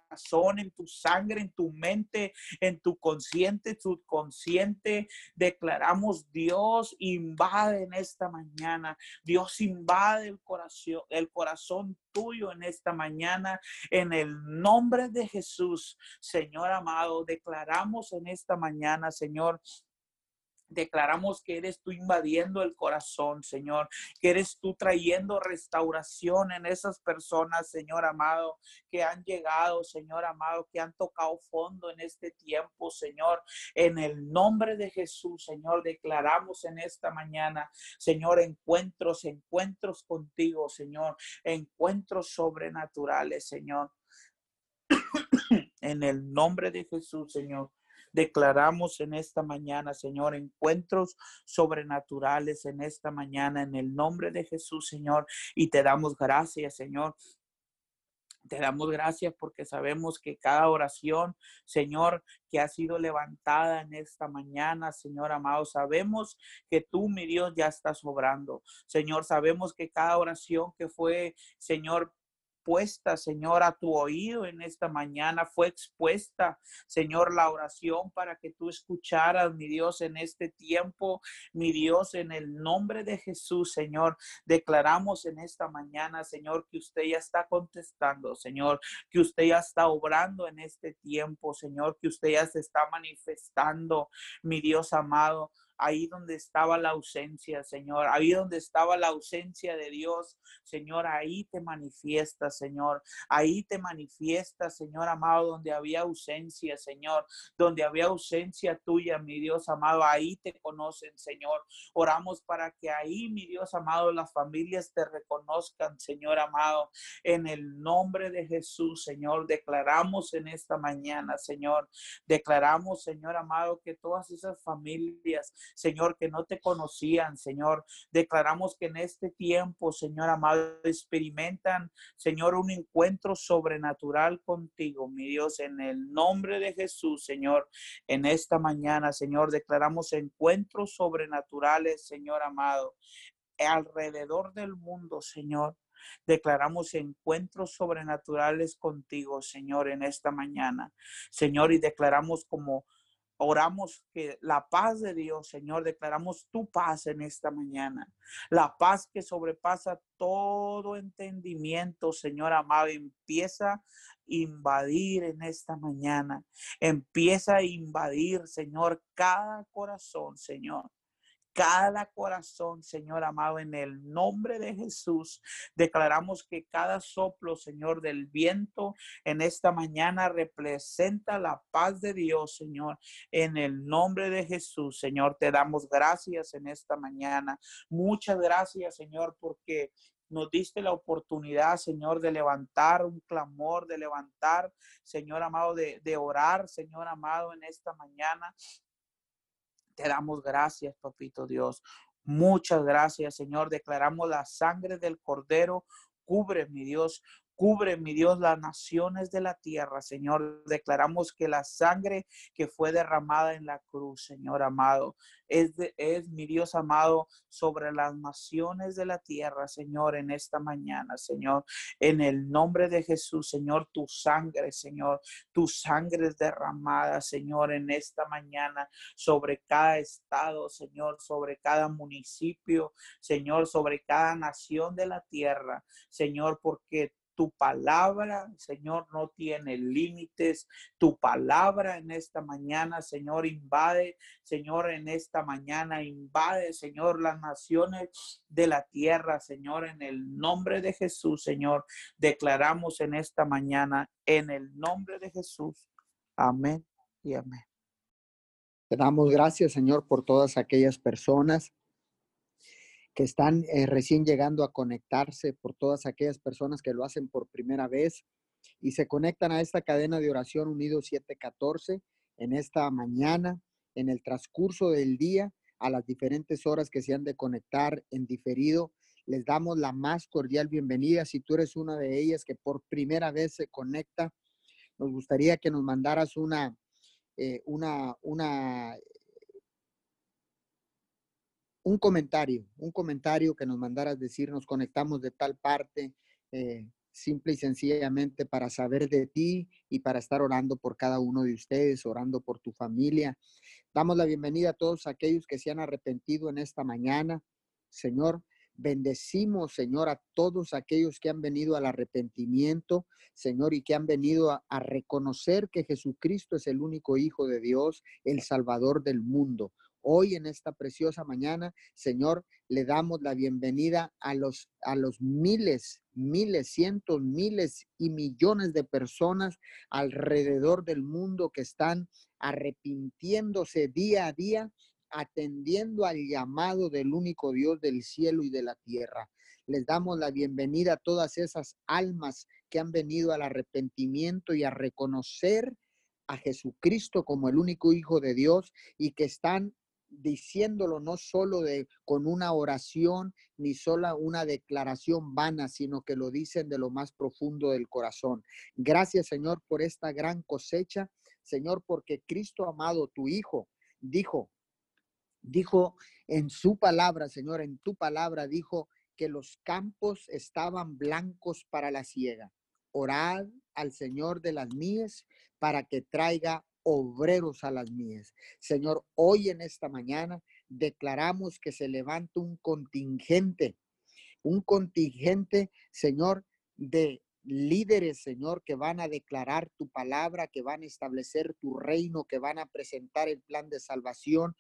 en 0.59 0.71
tu 0.73 0.87
sangre, 0.87 1.41
en 1.41 1.51
tu 1.51 1.73
mente, 1.73 2.33
en 2.61 2.81
tu 2.81 2.99
consciente, 2.99 3.79
subconsciente. 3.81 5.09
Declaramos 5.35 6.31
Dios 6.33 6.95
invade 6.99 7.85
en 7.85 7.95
esta 7.95 8.29
mañana. 8.29 8.97
Dios 9.23 9.61
invade 9.61 10.29
el 10.29 10.41
corazón, 10.41 11.03
el 11.09 11.31
corazón 11.31 11.97
tuyo 12.13 12.53
en 12.53 12.63
esta 12.63 12.93
mañana. 12.93 13.61
En 13.91 14.13
el 14.13 14.37
nombre 14.45 15.09
de 15.09 15.27
Jesús, 15.29 15.97
Señor 16.21 16.71
amado, 16.71 17.25
declaramos 17.25 18.13
en 18.13 18.27
esta 18.27 18.57
mañana, 18.57 19.11
Señor, 19.11 19.61
Declaramos 20.71 21.43
que 21.43 21.59
eres 21.59 21.81
tú 21.81 21.91
invadiendo 21.91 22.63
el 22.63 22.77
corazón, 22.77 23.43
Señor, 23.43 23.89
que 24.21 24.31
eres 24.31 24.57
tú 24.61 24.75
trayendo 24.75 25.41
restauración 25.41 26.53
en 26.53 26.65
esas 26.65 27.01
personas, 27.01 27.69
Señor 27.69 28.05
amado, 28.05 28.57
que 28.89 29.03
han 29.03 29.25
llegado, 29.25 29.83
Señor 29.83 30.25
amado, 30.25 30.69
que 30.73 30.79
han 30.79 30.93
tocado 30.93 31.39
fondo 31.51 31.91
en 31.91 32.01
este 32.01 32.31
tiempo, 32.31 32.91
Señor. 32.91 33.43
En 33.75 33.99
el 33.99 34.31
nombre 34.33 34.77
de 34.77 34.91
Jesús, 34.91 35.45
Señor, 35.45 35.83
declaramos 35.83 36.65
en 36.65 36.79
esta 36.79 37.11
mañana, 37.11 37.69
Señor, 37.99 38.39
encuentros, 38.39 39.25
encuentros 39.25 40.05
contigo, 40.05 40.69
Señor, 40.69 41.17
encuentros 41.43 42.31
sobrenaturales, 42.31 43.49
Señor. 43.49 43.91
en 45.81 46.03
el 46.03 46.33
nombre 46.33 46.71
de 46.71 46.85
Jesús, 46.85 47.33
Señor. 47.33 47.71
Declaramos 48.13 49.01
en 49.01 49.15
esta 49.15 49.43
mañana, 49.43 49.95
Señor, 49.95 50.35
encuentros 50.35 51.17
sobrenaturales 51.45 52.65
en 52.65 52.83
esta 52.83 53.11
mañana, 53.11 53.63
en 53.63 53.75
el 53.75 53.95
nombre 53.95 54.31
de 54.31 54.45
Jesús, 54.45 54.89
Señor. 54.89 55.27
Y 55.55 55.69
te 55.69 55.83
damos 55.83 56.17
gracias, 56.17 56.77
Señor, 56.77 57.15
te 58.49 58.59
damos 58.59 58.91
gracias 58.91 59.33
porque 59.39 59.65
sabemos 59.65 60.19
que 60.19 60.37
cada 60.37 60.69
oración, 60.69 61.37
Señor, 61.65 62.25
que 62.51 62.59
ha 62.59 62.69
sido 62.69 62.99
levantada 62.99 63.83
en 63.83 63.95
esta 63.95 64.29
mañana, 64.29 64.93
Señor 64.93 65.31
amado, 65.31 65.65
sabemos 65.65 66.37
que 66.69 66.81
tú, 66.81 67.09
mi 67.09 67.27
Dios, 67.27 67.53
ya 67.57 67.69
estás 67.69 68.05
obrando. 68.05 68.63
Señor, 68.87 69.25
sabemos 69.25 69.73
que 69.73 69.91
cada 69.91 70.19
oración 70.19 70.73
que 70.77 70.89
fue, 70.89 71.35
Señor, 71.59 72.13
puesta, 72.65 73.17
Señor, 73.17 73.63
a 73.63 73.73
tu 73.73 73.95
oído 73.97 74.47
en 74.47 74.63
esta 74.63 74.89
mañana. 74.89 75.47
Fue 75.47 75.69
expuesta, 75.69 76.59
Señor, 76.87 77.35
la 77.35 77.51
oración 77.51 78.11
para 78.13 78.37
que 78.37 78.53
tú 78.53 78.69
escucharas, 78.69 79.55
mi 79.55 79.69
Dios, 79.69 80.01
en 80.01 80.17
este 80.17 80.49
tiempo. 80.49 81.21
Mi 81.53 81.73
Dios, 81.73 82.15
en 82.15 82.33
el 82.33 82.55
nombre 82.55 83.05
de 83.05 83.19
Jesús, 83.19 83.73
Señor, 83.73 84.17
declaramos 84.45 85.27
en 85.27 85.39
esta 85.39 85.69
mañana, 85.69 86.25
Señor, 86.25 86.67
que 86.71 86.79
usted 86.79 87.03
ya 87.03 87.19
está 87.19 87.47
contestando, 87.49 88.35
Señor, 88.35 88.81
que 89.11 89.21
usted 89.21 89.45
ya 89.45 89.59
está 89.59 89.89
obrando 89.89 90.49
en 90.49 90.59
este 90.59 90.95
tiempo, 90.95 91.55
Señor, 91.55 91.99
que 92.01 92.09
usted 92.09 92.31
ya 92.31 92.47
se 92.47 92.61
está 92.61 92.89
manifestando, 92.91 94.09
mi 94.43 94.61
Dios 94.61 94.93
amado 94.93 95.51
ahí 95.81 96.07
donde 96.07 96.35
estaba 96.35 96.79
la 96.79 96.91
ausencia, 96.91 97.65
Señor, 97.65 98.07
ahí 98.09 98.33
donde 98.33 98.59
estaba 98.59 98.97
la 98.97 99.09
ausencia 99.09 99.77
de 99.77 99.91
Dios, 99.91 100.39
Señor, 100.63 101.07
ahí 101.07 101.45
te 101.45 101.61
manifiesta, 101.61 102.51
Señor, 102.51 103.03
ahí 103.29 103.65
te 103.65 103.79
manifiesta, 103.79 104.71
Señor 104.71 105.09
amado, 105.09 105.49
donde 105.49 105.73
había 105.73 106.03
ausencia, 106.03 106.77
Señor, 106.77 107.27
donde 107.57 107.83
había 107.83 108.07
ausencia 108.07 108.79
tuya, 108.85 109.19
mi 109.19 109.41
Dios 109.41 109.69
amado, 109.69 110.05
ahí 110.05 110.37
te 110.37 110.59
conocen, 110.61 111.17
Señor. 111.17 111.65
Oramos 111.95 112.43
para 112.43 112.71
que 112.73 112.91
ahí, 112.91 113.29
mi 113.31 113.47
Dios 113.47 113.75
amado, 113.75 114.13
las 114.13 114.33
familias 114.33 114.93
te 114.93 115.05
reconozcan, 115.05 115.99
Señor 115.99 116.39
amado, 116.39 116.91
en 117.23 117.47
el 117.47 117.81
nombre 117.81 118.31
de 118.31 118.47
Jesús, 118.47 119.05
Señor, 119.05 119.47
declaramos 119.47 120.35
en 120.35 120.49
esta 120.49 120.77
mañana, 120.77 121.39
Señor, 121.39 121.89
declaramos, 122.27 123.03
Señor 123.03 123.37
amado, 123.37 123.81
que 123.85 123.95
todas 123.95 124.31
esas 124.31 124.63
familias, 124.63 125.53
Señor, 125.75 126.17
que 126.19 126.29
no 126.29 126.45
te 126.45 126.61
conocían, 126.61 127.37
Señor. 127.37 127.85
Declaramos 128.11 128.77
que 128.79 128.87
en 128.87 128.97
este 128.97 129.31
tiempo, 129.31 129.93
Señor 129.93 130.29
amado, 130.29 130.81
experimentan, 130.85 131.91
Señor, 132.17 132.55
un 132.55 132.71
encuentro 132.71 133.35
sobrenatural 133.35 134.41
contigo, 134.43 135.09
mi 135.09 135.29
Dios, 135.29 135.61
en 135.61 135.81
el 135.81 136.13
nombre 136.13 136.59
de 136.61 136.75
Jesús, 136.75 137.25
Señor. 137.25 137.69
En 138.07 138.25
esta 138.25 138.59
mañana, 138.59 139.13
Señor, 139.13 139.51
declaramos 139.51 140.13
encuentros 140.13 140.95
sobrenaturales, 140.95 142.07
Señor 142.07 142.43
amado, 142.43 142.97
alrededor 143.59 144.53
del 144.55 144.75
mundo, 144.75 145.21
Señor. 145.21 145.77
Declaramos 146.27 146.95
encuentros 146.95 147.75
sobrenaturales 147.75 148.77
contigo, 148.77 149.43
Señor, 149.43 149.89
en 149.89 150.03
esta 150.03 150.31
mañana. 150.31 150.93
Señor, 151.31 151.73
y 151.73 151.79
declaramos 151.79 152.45
como 152.45 152.87
Oramos 153.43 154.05
que 154.13 154.39
la 154.43 154.69
paz 154.69 155.01
de 155.01 155.15
Dios, 155.15 155.49
Señor, 155.49 155.83
declaramos 155.83 156.47
tu 156.51 156.69
paz 156.69 157.07
en 157.07 157.23
esta 157.23 157.51
mañana. 157.51 158.07
La 158.51 158.77
paz 158.77 159.09
que 159.11 159.23
sobrepasa 159.23 159.99
todo 160.19 160.97
entendimiento, 160.97 162.13
Señor 162.13 162.53
amado, 162.53 162.89
empieza 162.89 163.73
a 163.73 163.83
invadir 164.27 165.25
en 165.25 165.43
esta 165.43 165.75
mañana. 165.77 166.45
Empieza 166.81 167.57
a 167.57 167.63
invadir, 167.63 168.47
Señor, 168.47 169.03
cada 169.15 169.65
corazón, 169.73 170.37
Señor 170.37 170.91
cada 171.53 172.07
corazón, 172.07 172.83
Señor 172.83 173.25
amado, 173.25 173.59
en 173.59 173.75
el 173.75 174.03
nombre 174.11 174.59
de 174.59 174.75
Jesús. 174.75 175.43
Declaramos 175.75 176.47
que 176.49 176.65
cada 176.67 177.01
soplo, 177.01 177.57
Señor, 177.57 178.01
del 178.01 178.27
viento 178.27 178.95
en 179.25 179.41
esta 179.41 179.73
mañana 179.73 180.29
representa 180.29 181.39
la 181.39 181.63
paz 181.71 182.01
de 182.01 182.15
Dios, 182.15 182.57
Señor, 182.57 182.99
en 183.31 183.57
el 183.57 183.85
nombre 183.85 184.31
de 184.31 184.47
Jesús. 184.47 184.99
Señor, 184.99 185.37
te 185.39 185.51
damos 185.51 185.89
gracias 185.89 186.55
en 186.55 186.69
esta 186.69 186.97
mañana. 186.97 187.59
Muchas 187.89 188.39
gracias, 188.39 188.97
Señor, 188.97 189.37
porque 189.41 189.93
nos 190.31 190.49
diste 190.51 190.81
la 190.81 190.93
oportunidad, 190.93 191.77
Señor, 191.77 192.21
de 192.21 192.31
levantar 192.31 193.05
un 193.05 193.21
clamor, 193.27 193.87
de 193.87 193.99
levantar, 193.99 194.73
Señor 195.03 195.43
amado, 195.43 195.75
de, 195.75 196.01
de 196.05 196.17
orar, 196.17 196.69
Señor 196.69 197.09
amado, 197.09 197.53
en 197.53 197.65
esta 197.65 197.93
mañana. 197.95 198.55
Te 200.01 200.09
damos 200.09 200.43
gracias, 200.43 200.95
papito 200.99 201.47
Dios. 201.47 201.83
Muchas 202.25 202.83
gracias, 202.85 203.35
Señor. 203.37 203.69
Declaramos 203.69 204.29
la 204.31 204.47
sangre 204.47 204.97
del 204.97 205.19
Cordero. 205.21 205.85
Cubre, 206.25 206.67
mi 206.69 206.85
Dios, 206.85 207.23
Cubre, 207.61 207.99
mi 207.99 208.15
Dios, 208.15 208.39
las 208.41 208.59
naciones 208.59 209.31
de 209.31 209.43
la 209.43 209.53
tierra, 209.53 210.01
Señor. 210.01 210.65
Declaramos 210.65 211.35
que 211.35 211.47
la 211.47 211.63
sangre 211.63 212.27
que 212.55 212.69
fue 212.69 212.91
derramada 212.91 213.53
en 213.53 213.67
la 213.67 213.83
cruz, 213.91 214.25
Señor 214.25 214.63
amado, 214.63 215.15
es, 215.47 215.75
es 215.99 216.31
mi 216.31 216.47
Dios 216.47 216.75
amado 216.75 217.29
sobre 217.51 217.93
las 217.93 218.17
naciones 218.17 218.97
de 218.97 219.05
la 219.05 219.19
tierra, 219.19 219.69
Señor, 219.69 220.17
en 220.17 220.31
esta 220.31 220.59
mañana, 220.59 221.19
Señor. 221.19 221.67
En 221.99 222.23
el 222.23 222.49
nombre 222.49 222.89
de 222.89 223.03
Jesús, 223.03 223.51
Señor, 223.51 223.91
tu 223.93 224.07
sangre, 224.09 224.73
Señor, 224.73 225.21
tu 225.53 225.69
sangre 225.69 226.29
es 226.29 226.39
derramada, 226.39 227.21
Señor, 227.21 227.75
en 227.75 227.91
esta 227.91 228.27
mañana 228.29 228.89
sobre 229.15 229.63
cada 229.67 229.99
estado, 229.99 230.71
Señor, 230.71 231.19
sobre 231.21 231.59
cada 231.59 231.91
municipio, 231.91 232.95
Señor, 233.21 233.67
sobre 233.67 234.03
cada 234.03 234.35
nación 234.35 234.97
de 234.97 235.05
la 235.05 235.21
tierra, 235.29 235.85
Señor, 236.09 236.59
porque 236.63 237.13
tu 237.41 237.51
palabra, 237.53 238.53
Señor, 238.59 239.07
no 239.15 239.29
tiene 239.29 239.79
límites. 239.79 240.69
Tu 240.99 241.19
palabra 241.19 241.97
en 241.97 242.11
esta 242.11 242.43
mañana, 242.43 243.01
Señor, 243.01 243.47
invade, 243.47 244.19
Señor, 244.43 244.91
en 244.91 245.09
esta 245.09 245.43
mañana 245.43 246.03
invade, 246.03 246.75
Señor, 246.75 247.23
las 247.23 247.41
naciones 247.41 248.43
de 248.47 248.67
la 248.67 248.87
tierra, 248.91 249.41
Señor, 249.41 249.87
en 249.87 250.03
el 250.03 250.37
nombre 250.37 250.83
de 250.83 250.93
Jesús, 250.93 251.43
Señor. 251.43 251.87
Declaramos 252.19 253.01
en 253.01 253.15
esta 253.15 253.47
mañana, 253.47 254.11
en 254.27 254.51
el 254.51 254.79
nombre 254.79 255.19
de 255.19 255.31
Jesús. 255.31 255.89
Amén 256.37 256.85
y 257.23 257.33
amén. 257.33 257.65
Te 258.91 258.99
damos 258.99 259.31
gracias, 259.31 259.73
Señor, 259.73 260.07
por 260.07 260.27
todas 260.27 260.59
aquellas 260.59 260.99
personas 260.99 261.73
que 263.21 263.25
están 263.25 263.67
eh, 263.69 263.85
recién 263.85 264.25
llegando 264.25 264.65
a 264.65 264.73
conectarse, 264.73 265.53
por 265.53 265.75
todas 265.75 266.07
aquellas 266.07 266.39
personas 266.39 266.81
que 266.81 266.95
lo 266.95 267.05
hacen 267.05 267.29
por 267.29 267.51
primera 267.51 267.87
vez 267.87 268.25
y 268.81 268.93
se 268.93 269.07
conectan 269.07 269.53
a 269.53 269.61
esta 269.61 269.83
cadena 269.83 270.21
de 270.21 270.31
oración 270.31 270.69
Unido 270.69 271.03
714 271.03 272.01
en 272.39 272.55
esta 272.55 272.91
mañana, 272.91 273.61
en 273.95 274.09
el 274.09 274.23
transcurso 274.23 274.89
del 274.89 275.19
día, 275.19 275.53
a 275.81 275.91
las 275.91 276.07
diferentes 276.07 276.65
horas 276.65 276.89
que 276.89 277.03
se 277.03 277.13
han 277.13 277.23
de 277.23 277.37
conectar 277.37 278.03
en 278.11 278.25
diferido. 278.25 278.91
Les 279.27 279.45
damos 279.45 279.77
la 279.77 279.93
más 279.93 280.27
cordial 280.27 280.69
bienvenida. 280.69 281.27
Si 281.27 281.41
tú 281.41 281.57
eres 281.57 281.77
una 281.77 281.99
de 281.99 282.19
ellas 282.19 282.43
que 282.43 282.55
por 282.55 282.81
primera 282.89 283.31
vez 283.33 283.53
se 283.53 283.67
conecta, 283.67 284.33
nos 284.97 285.11
gustaría 285.11 285.59
que 285.59 285.71
nos 285.71 285.83
mandaras 285.83 286.39
una, 286.39 286.75
eh, 287.37 287.61
una, 287.67 288.17
una 288.23 288.97
un 291.83 291.99
comentario, 291.99 292.67
un 292.77 292.93
comentario 292.93 293.55
que 293.55 293.67
nos 293.67 293.79
mandaras 293.79 294.19
decir, 294.19 294.51
nos 294.51 294.67
conectamos 294.67 295.21
de 295.21 295.31
tal 295.31 295.57
parte, 295.57 296.13
eh, 296.53 296.87
simple 297.13 297.55
y 297.55 297.57
sencillamente 297.57 298.47
para 298.47 298.71
saber 298.71 299.09
de 299.09 299.27
ti 299.27 299.69
y 299.89 300.01
para 300.01 300.19
estar 300.19 300.43
orando 300.43 300.77
por 300.77 300.97
cada 300.97 301.19
uno 301.19 301.43
de 301.43 301.55
ustedes, 301.55 302.07
orando 302.07 302.41
por 302.41 302.61
tu 302.61 302.73
familia. 302.73 303.37
Damos 303.93 304.17
la 304.17 304.25
bienvenida 304.25 304.71
a 304.71 304.75
todos 304.75 305.07
aquellos 305.07 305.47
que 305.47 305.59
se 305.59 305.71
han 305.71 305.81
arrepentido 305.81 306.51
en 306.51 306.59
esta 306.59 306.85
mañana. 306.85 307.43
Señor, 307.89 308.43
bendecimos, 308.75 309.75
Señor, 309.75 310.09
a 310.09 310.21
todos 310.35 310.75
aquellos 310.75 311.19
que 311.19 311.31
han 311.31 311.41
venido 311.41 311.77
al 311.77 311.87
arrepentimiento, 311.87 313.07
Señor, 313.35 313.75
y 313.75 313.83
que 313.83 313.95
han 313.95 314.07
venido 314.07 314.51
a, 314.51 314.65
a 314.69 314.81
reconocer 314.81 315.69
que 315.71 315.85
Jesucristo 315.85 316.57
es 316.57 316.67
el 316.67 316.81
único 316.81 317.17
Hijo 317.17 317.47
de 317.47 317.61
Dios, 317.61 318.03
el 318.25 318.43
Salvador 318.43 319.03
del 319.03 319.21
mundo. 319.21 319.73
Hoy 320.03 320.35
en 320.35 320.47
esta 320.47 320.73
preciosa 320.73 321.25
mañana, 321.25 321.75
Señor, 321.95 322.45
le 322.69 322.85
damos 322.85 323.21
la 323.21 323.35
bienvenida 323.35 324.15
a 324.21 324.35
los, 324.35 324.71
a 324.83 324.97
los 324.97 325.21
miles, 325.21 326.01
miles, 326.15 326.69
cientos, 326.73 327.21
miles 327.21 327.87
y 327.99 328.09
millones 328.09 328.73
de 328.73 328.85
personas 328.85 329.59
alrededor 329.91 330.85
del 330.85 331.03
mundo 331.03 331.51
que 331.51 331.61
están 331.61 332.09
arrepintiéndose 332.39 333.89
día 333.89 334.27
a 334.27 334.33
día, 334.33 334.73
atendiendo 335.11 336.07
al 336.07 336.17
llamado 336.27 336.89
del 336.89 337.13
único 337.13 337.53
Dios 337.53 337.81
del 337.81 338.03
cielo 338.03 338.43
y 338.43 338.51
de 338.51 338.63
la 338.63 338.77
tierra. 338.77 339.29
Les 339.67 339.85
damos 339.85 340.19
la 340.19 340.31
bienvenida 340.31 340.95
a 340.95 340.97
todas 340.97 341.37
esas 341.37 341.77
almas 341.87 342.47
que 342.71 342.79
han 342.79 342.91
venido 342.91 343.33
al 343.33 343.43
arrepentimiento 343.43 344.55
y 344.55 344.65
a 344.65 344.71
reconocer 344.71 345.75
a 346.27 346.37
Jesucristo 346.37 347.25
como 347.25 347.49
el 347.49 347.59
único 347.59 347.93
Hijo 347.93 348.21
de 348.21 348.35
Dios 348.35 348.73
y 348.97 349.13
que 349.13 349.25
están 349.25 349.75
diciéndolo 350.11 351.01
no 351.01 351.17
solo 351.17 351.61
de 351.61 351.89
con 352.05 352.27
una 352.27 352.53
oración 352.53 353.35
ni 353.57 353.75
solo 353.75 354.17
una 354.17 354.45
declaración 354.45 355.35
vana, 355.35 355.69
sino 355.69 356.03
que 356.03 356.17
lo 356.17 356.31
dicen 356.31 356.69
de 356.69 356.79
lo 356.79 356.91
más 356.91 357.13
profundo 357.13 357.71
del 357.71 357.89
corazón. 357.89 358.43
Gracias, 358.77 359.29
Señor, 359.29 359.63
por 359.69 359.83
esta 359.83 360.13
gran 360.13 360.43
cosecha, 360.43 361.09
Señor, 361.43 361.83
porque 361.87 362.23
Cristo 362.27 362.69
amado, 362.69 363.09
tu 363.09 363.29
Hijo, 363.29 363.69
dijo, 364.01 364.51
dijo 365.43 365.97
en 366.27 366.51
su 366.51 366.77
palabra, 366.77 367.29
Señor, 367.29 367.61
en 367.61 367.79
tu 367.79 367.95
palabra 367.95 368.47
dijo 368.47 368.89
que 369.17 369.29
los 369.29 369.59
campos 369.65 370.29
estaban 370.29 370.97
blancos 370.97 371.67
para 371.71 371.91
la 371.91 372.05
siega. 372.05 372.53
Orad 372.93 373.47
al 373.75 373.93
Señor 373.93 374.41
de 374.41 374.53
las 374.53 374.75
mies 374.75 375.27
para 375.59 375.85
que 375.85 376.03
traiga 376.03 376.65
obreros 376.83 377.65
a 377.65 377.71
las 377.71 377.91
mías. 377.91 378.35
Señor, 378.59 379.05
hoy 379.15 379.51
en 379.51 379.61
esta 379.61 379.89
mañana 379.89 380.43
declaramos 380.69 381.59
que 381.59 381.73
se 381.73 381.89
levanta 381.89 382.41
un 382.41 382.57
contingente, 382.57 383.77
un 384.43 384.61
contingente, 384.63 385.71
Señor, 385.91 386.45
de 386.77 387.23
líderes, 387.45 388.23
Señor, 388.23 388.63
que 388.65 388.75
van 388.75 389.01
a 389.01 389.09
declarar 389.09 389.71
tu 389.77 389.89
palabra, 389.89 390.47
que 390.47 390.63
van 390.63 390.83
a 390.83 390.87
establecer 390.87 391.55
tu 391.61 391.79
reino, 391.79 392.25
que 392.25 392.39
van 392.39 392.59
a 392.59 392.67
presentar 392.67 393.29
el 393.29 393.41
plan 393.41 393.69
de 393.69 393.81
salvación, 393.81 394.55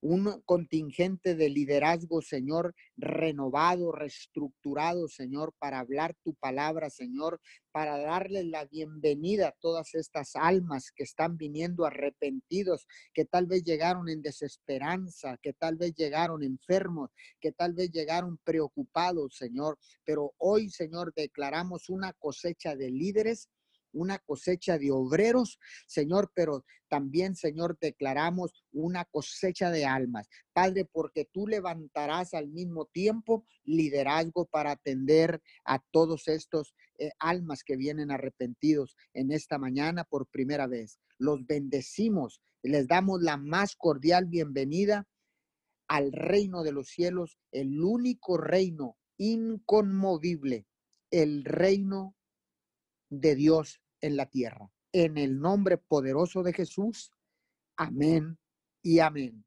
un 0.00 0.40
contingente 0.46 1.34
de 1.34 1.50
liderazgo, 1.50 2.22
Señor, 2.22 2.74
renovado, 2.96 3.92
reestructurado, 3.92 5.08
Señor, 5.08 5.54
para 5.58 5.78
hablar 5.78 6.14
tu 6.22 6.34
palabra, 6.34 6.88
Señor, 6.88 7.40
para 7.70 7.98
darle 7.98 8.44
la 8.44 8.64
bienvenida 8.64 9.48
a 9.48 9.56
todas 9.60 9.94
estas 9.94 10.36
almas 10.36 10.90
que 10.90 11.04
están 11.04 11.36
viniendo 11.36 11.84
arrepentidos, 11.84 12.86
que 13.12 13.24
tal 13.24 13.46
vez 13.46 13.62
llegaron 13.62 14.08
en 14.08 14.22
desesperanza, 14.22 15.36
que 15.42 15.52
tal 15.52 15.76
vez 15.76 15.94
llegaron 15.94 16.42
enfermos, 16.42 17.10
que 17.40 17.52
tal 17.52 17.74
vez 17.74 17.90
llegaron 17.90 18.38
preocupados, 18.42 19.36
Señor. 19.36 19.78
Pero 20.04 20.32
hoy, 20.38 20.70
Señor, 20.70 21.12
declaramos 21.14 21.90
una 21.90 22.12
cosecha 22.14 22.74
de 22.74 22.90
líderes 22.90 23.48
una 23.92 24.18
cosecha 24.18 24.78
de 24.78 24.90
obreros, 24.90 25.58
Señor, 25.86 26.30
pero 26.34 26.64
también, 26.88 27.36
Señor, 27.36 27.78
declaramos 27.80 28.64
una 28.72 29.04
cosecha 29.04 29.70
de 29.70 29.86
almas. 29.86 30.28
Padre, 30.52 30.84
porque 30.84 31.24
tú 31.24 31.46
levantarás 31.46 32.34
al 32.34 32.48
mismo 32.48 32.86
tiempo 32.86 33.46
liderazgo 33.64 34.46
para 34.46 34.72
atender 34.72 35.40
a 35.64 35.78
todos 35.90 36.26
estos 36.28 36.74
eh, 36.98 37.12
almas 37.18 37.62
que 37.64 37.76
vienen 37.76 38.10
arrepentidos 38.10 38.96
en 39.14 39.30
esta 39.30 39.56
mañana 39.58 40.04
por 40.04 40.26
primera 40.26 40.66
vez. 40.66 40.98
Los 41.18 41.46
bendecimos, 41.46 42.42
les 42.62 42.88
damos 42.88 43.22
la 43.22 43.36
más 43.36 43.76
cordial 43.76 44.26
bienvenida 44.26 45.06
al 45.88 46.12
reino 46.12 46.62
de 46.62 46.72
los 46.72 46.88
cielos, 46.88 47.38
el 47.52 47.80
único 47.82 48.36
reino 48.36 48.96
inconmovible, 49.16 50.66
el 51.10 51.44
reino 51.44 52.14
de 53.10 53.34
Dios 53.34 53.79
en 54.00 54.16
la 54.16 54.26
tierra. 54.26 54.70
En 54.92 55.18
el 55.18 55.40
nombre 55.40 55.78
poderoso 55.78 56.42
de 56.42 56.52
Jesús. 56.52 57.12
Amén 57.76 58.38
y 58.82 58.98
amén. 58.98 59.44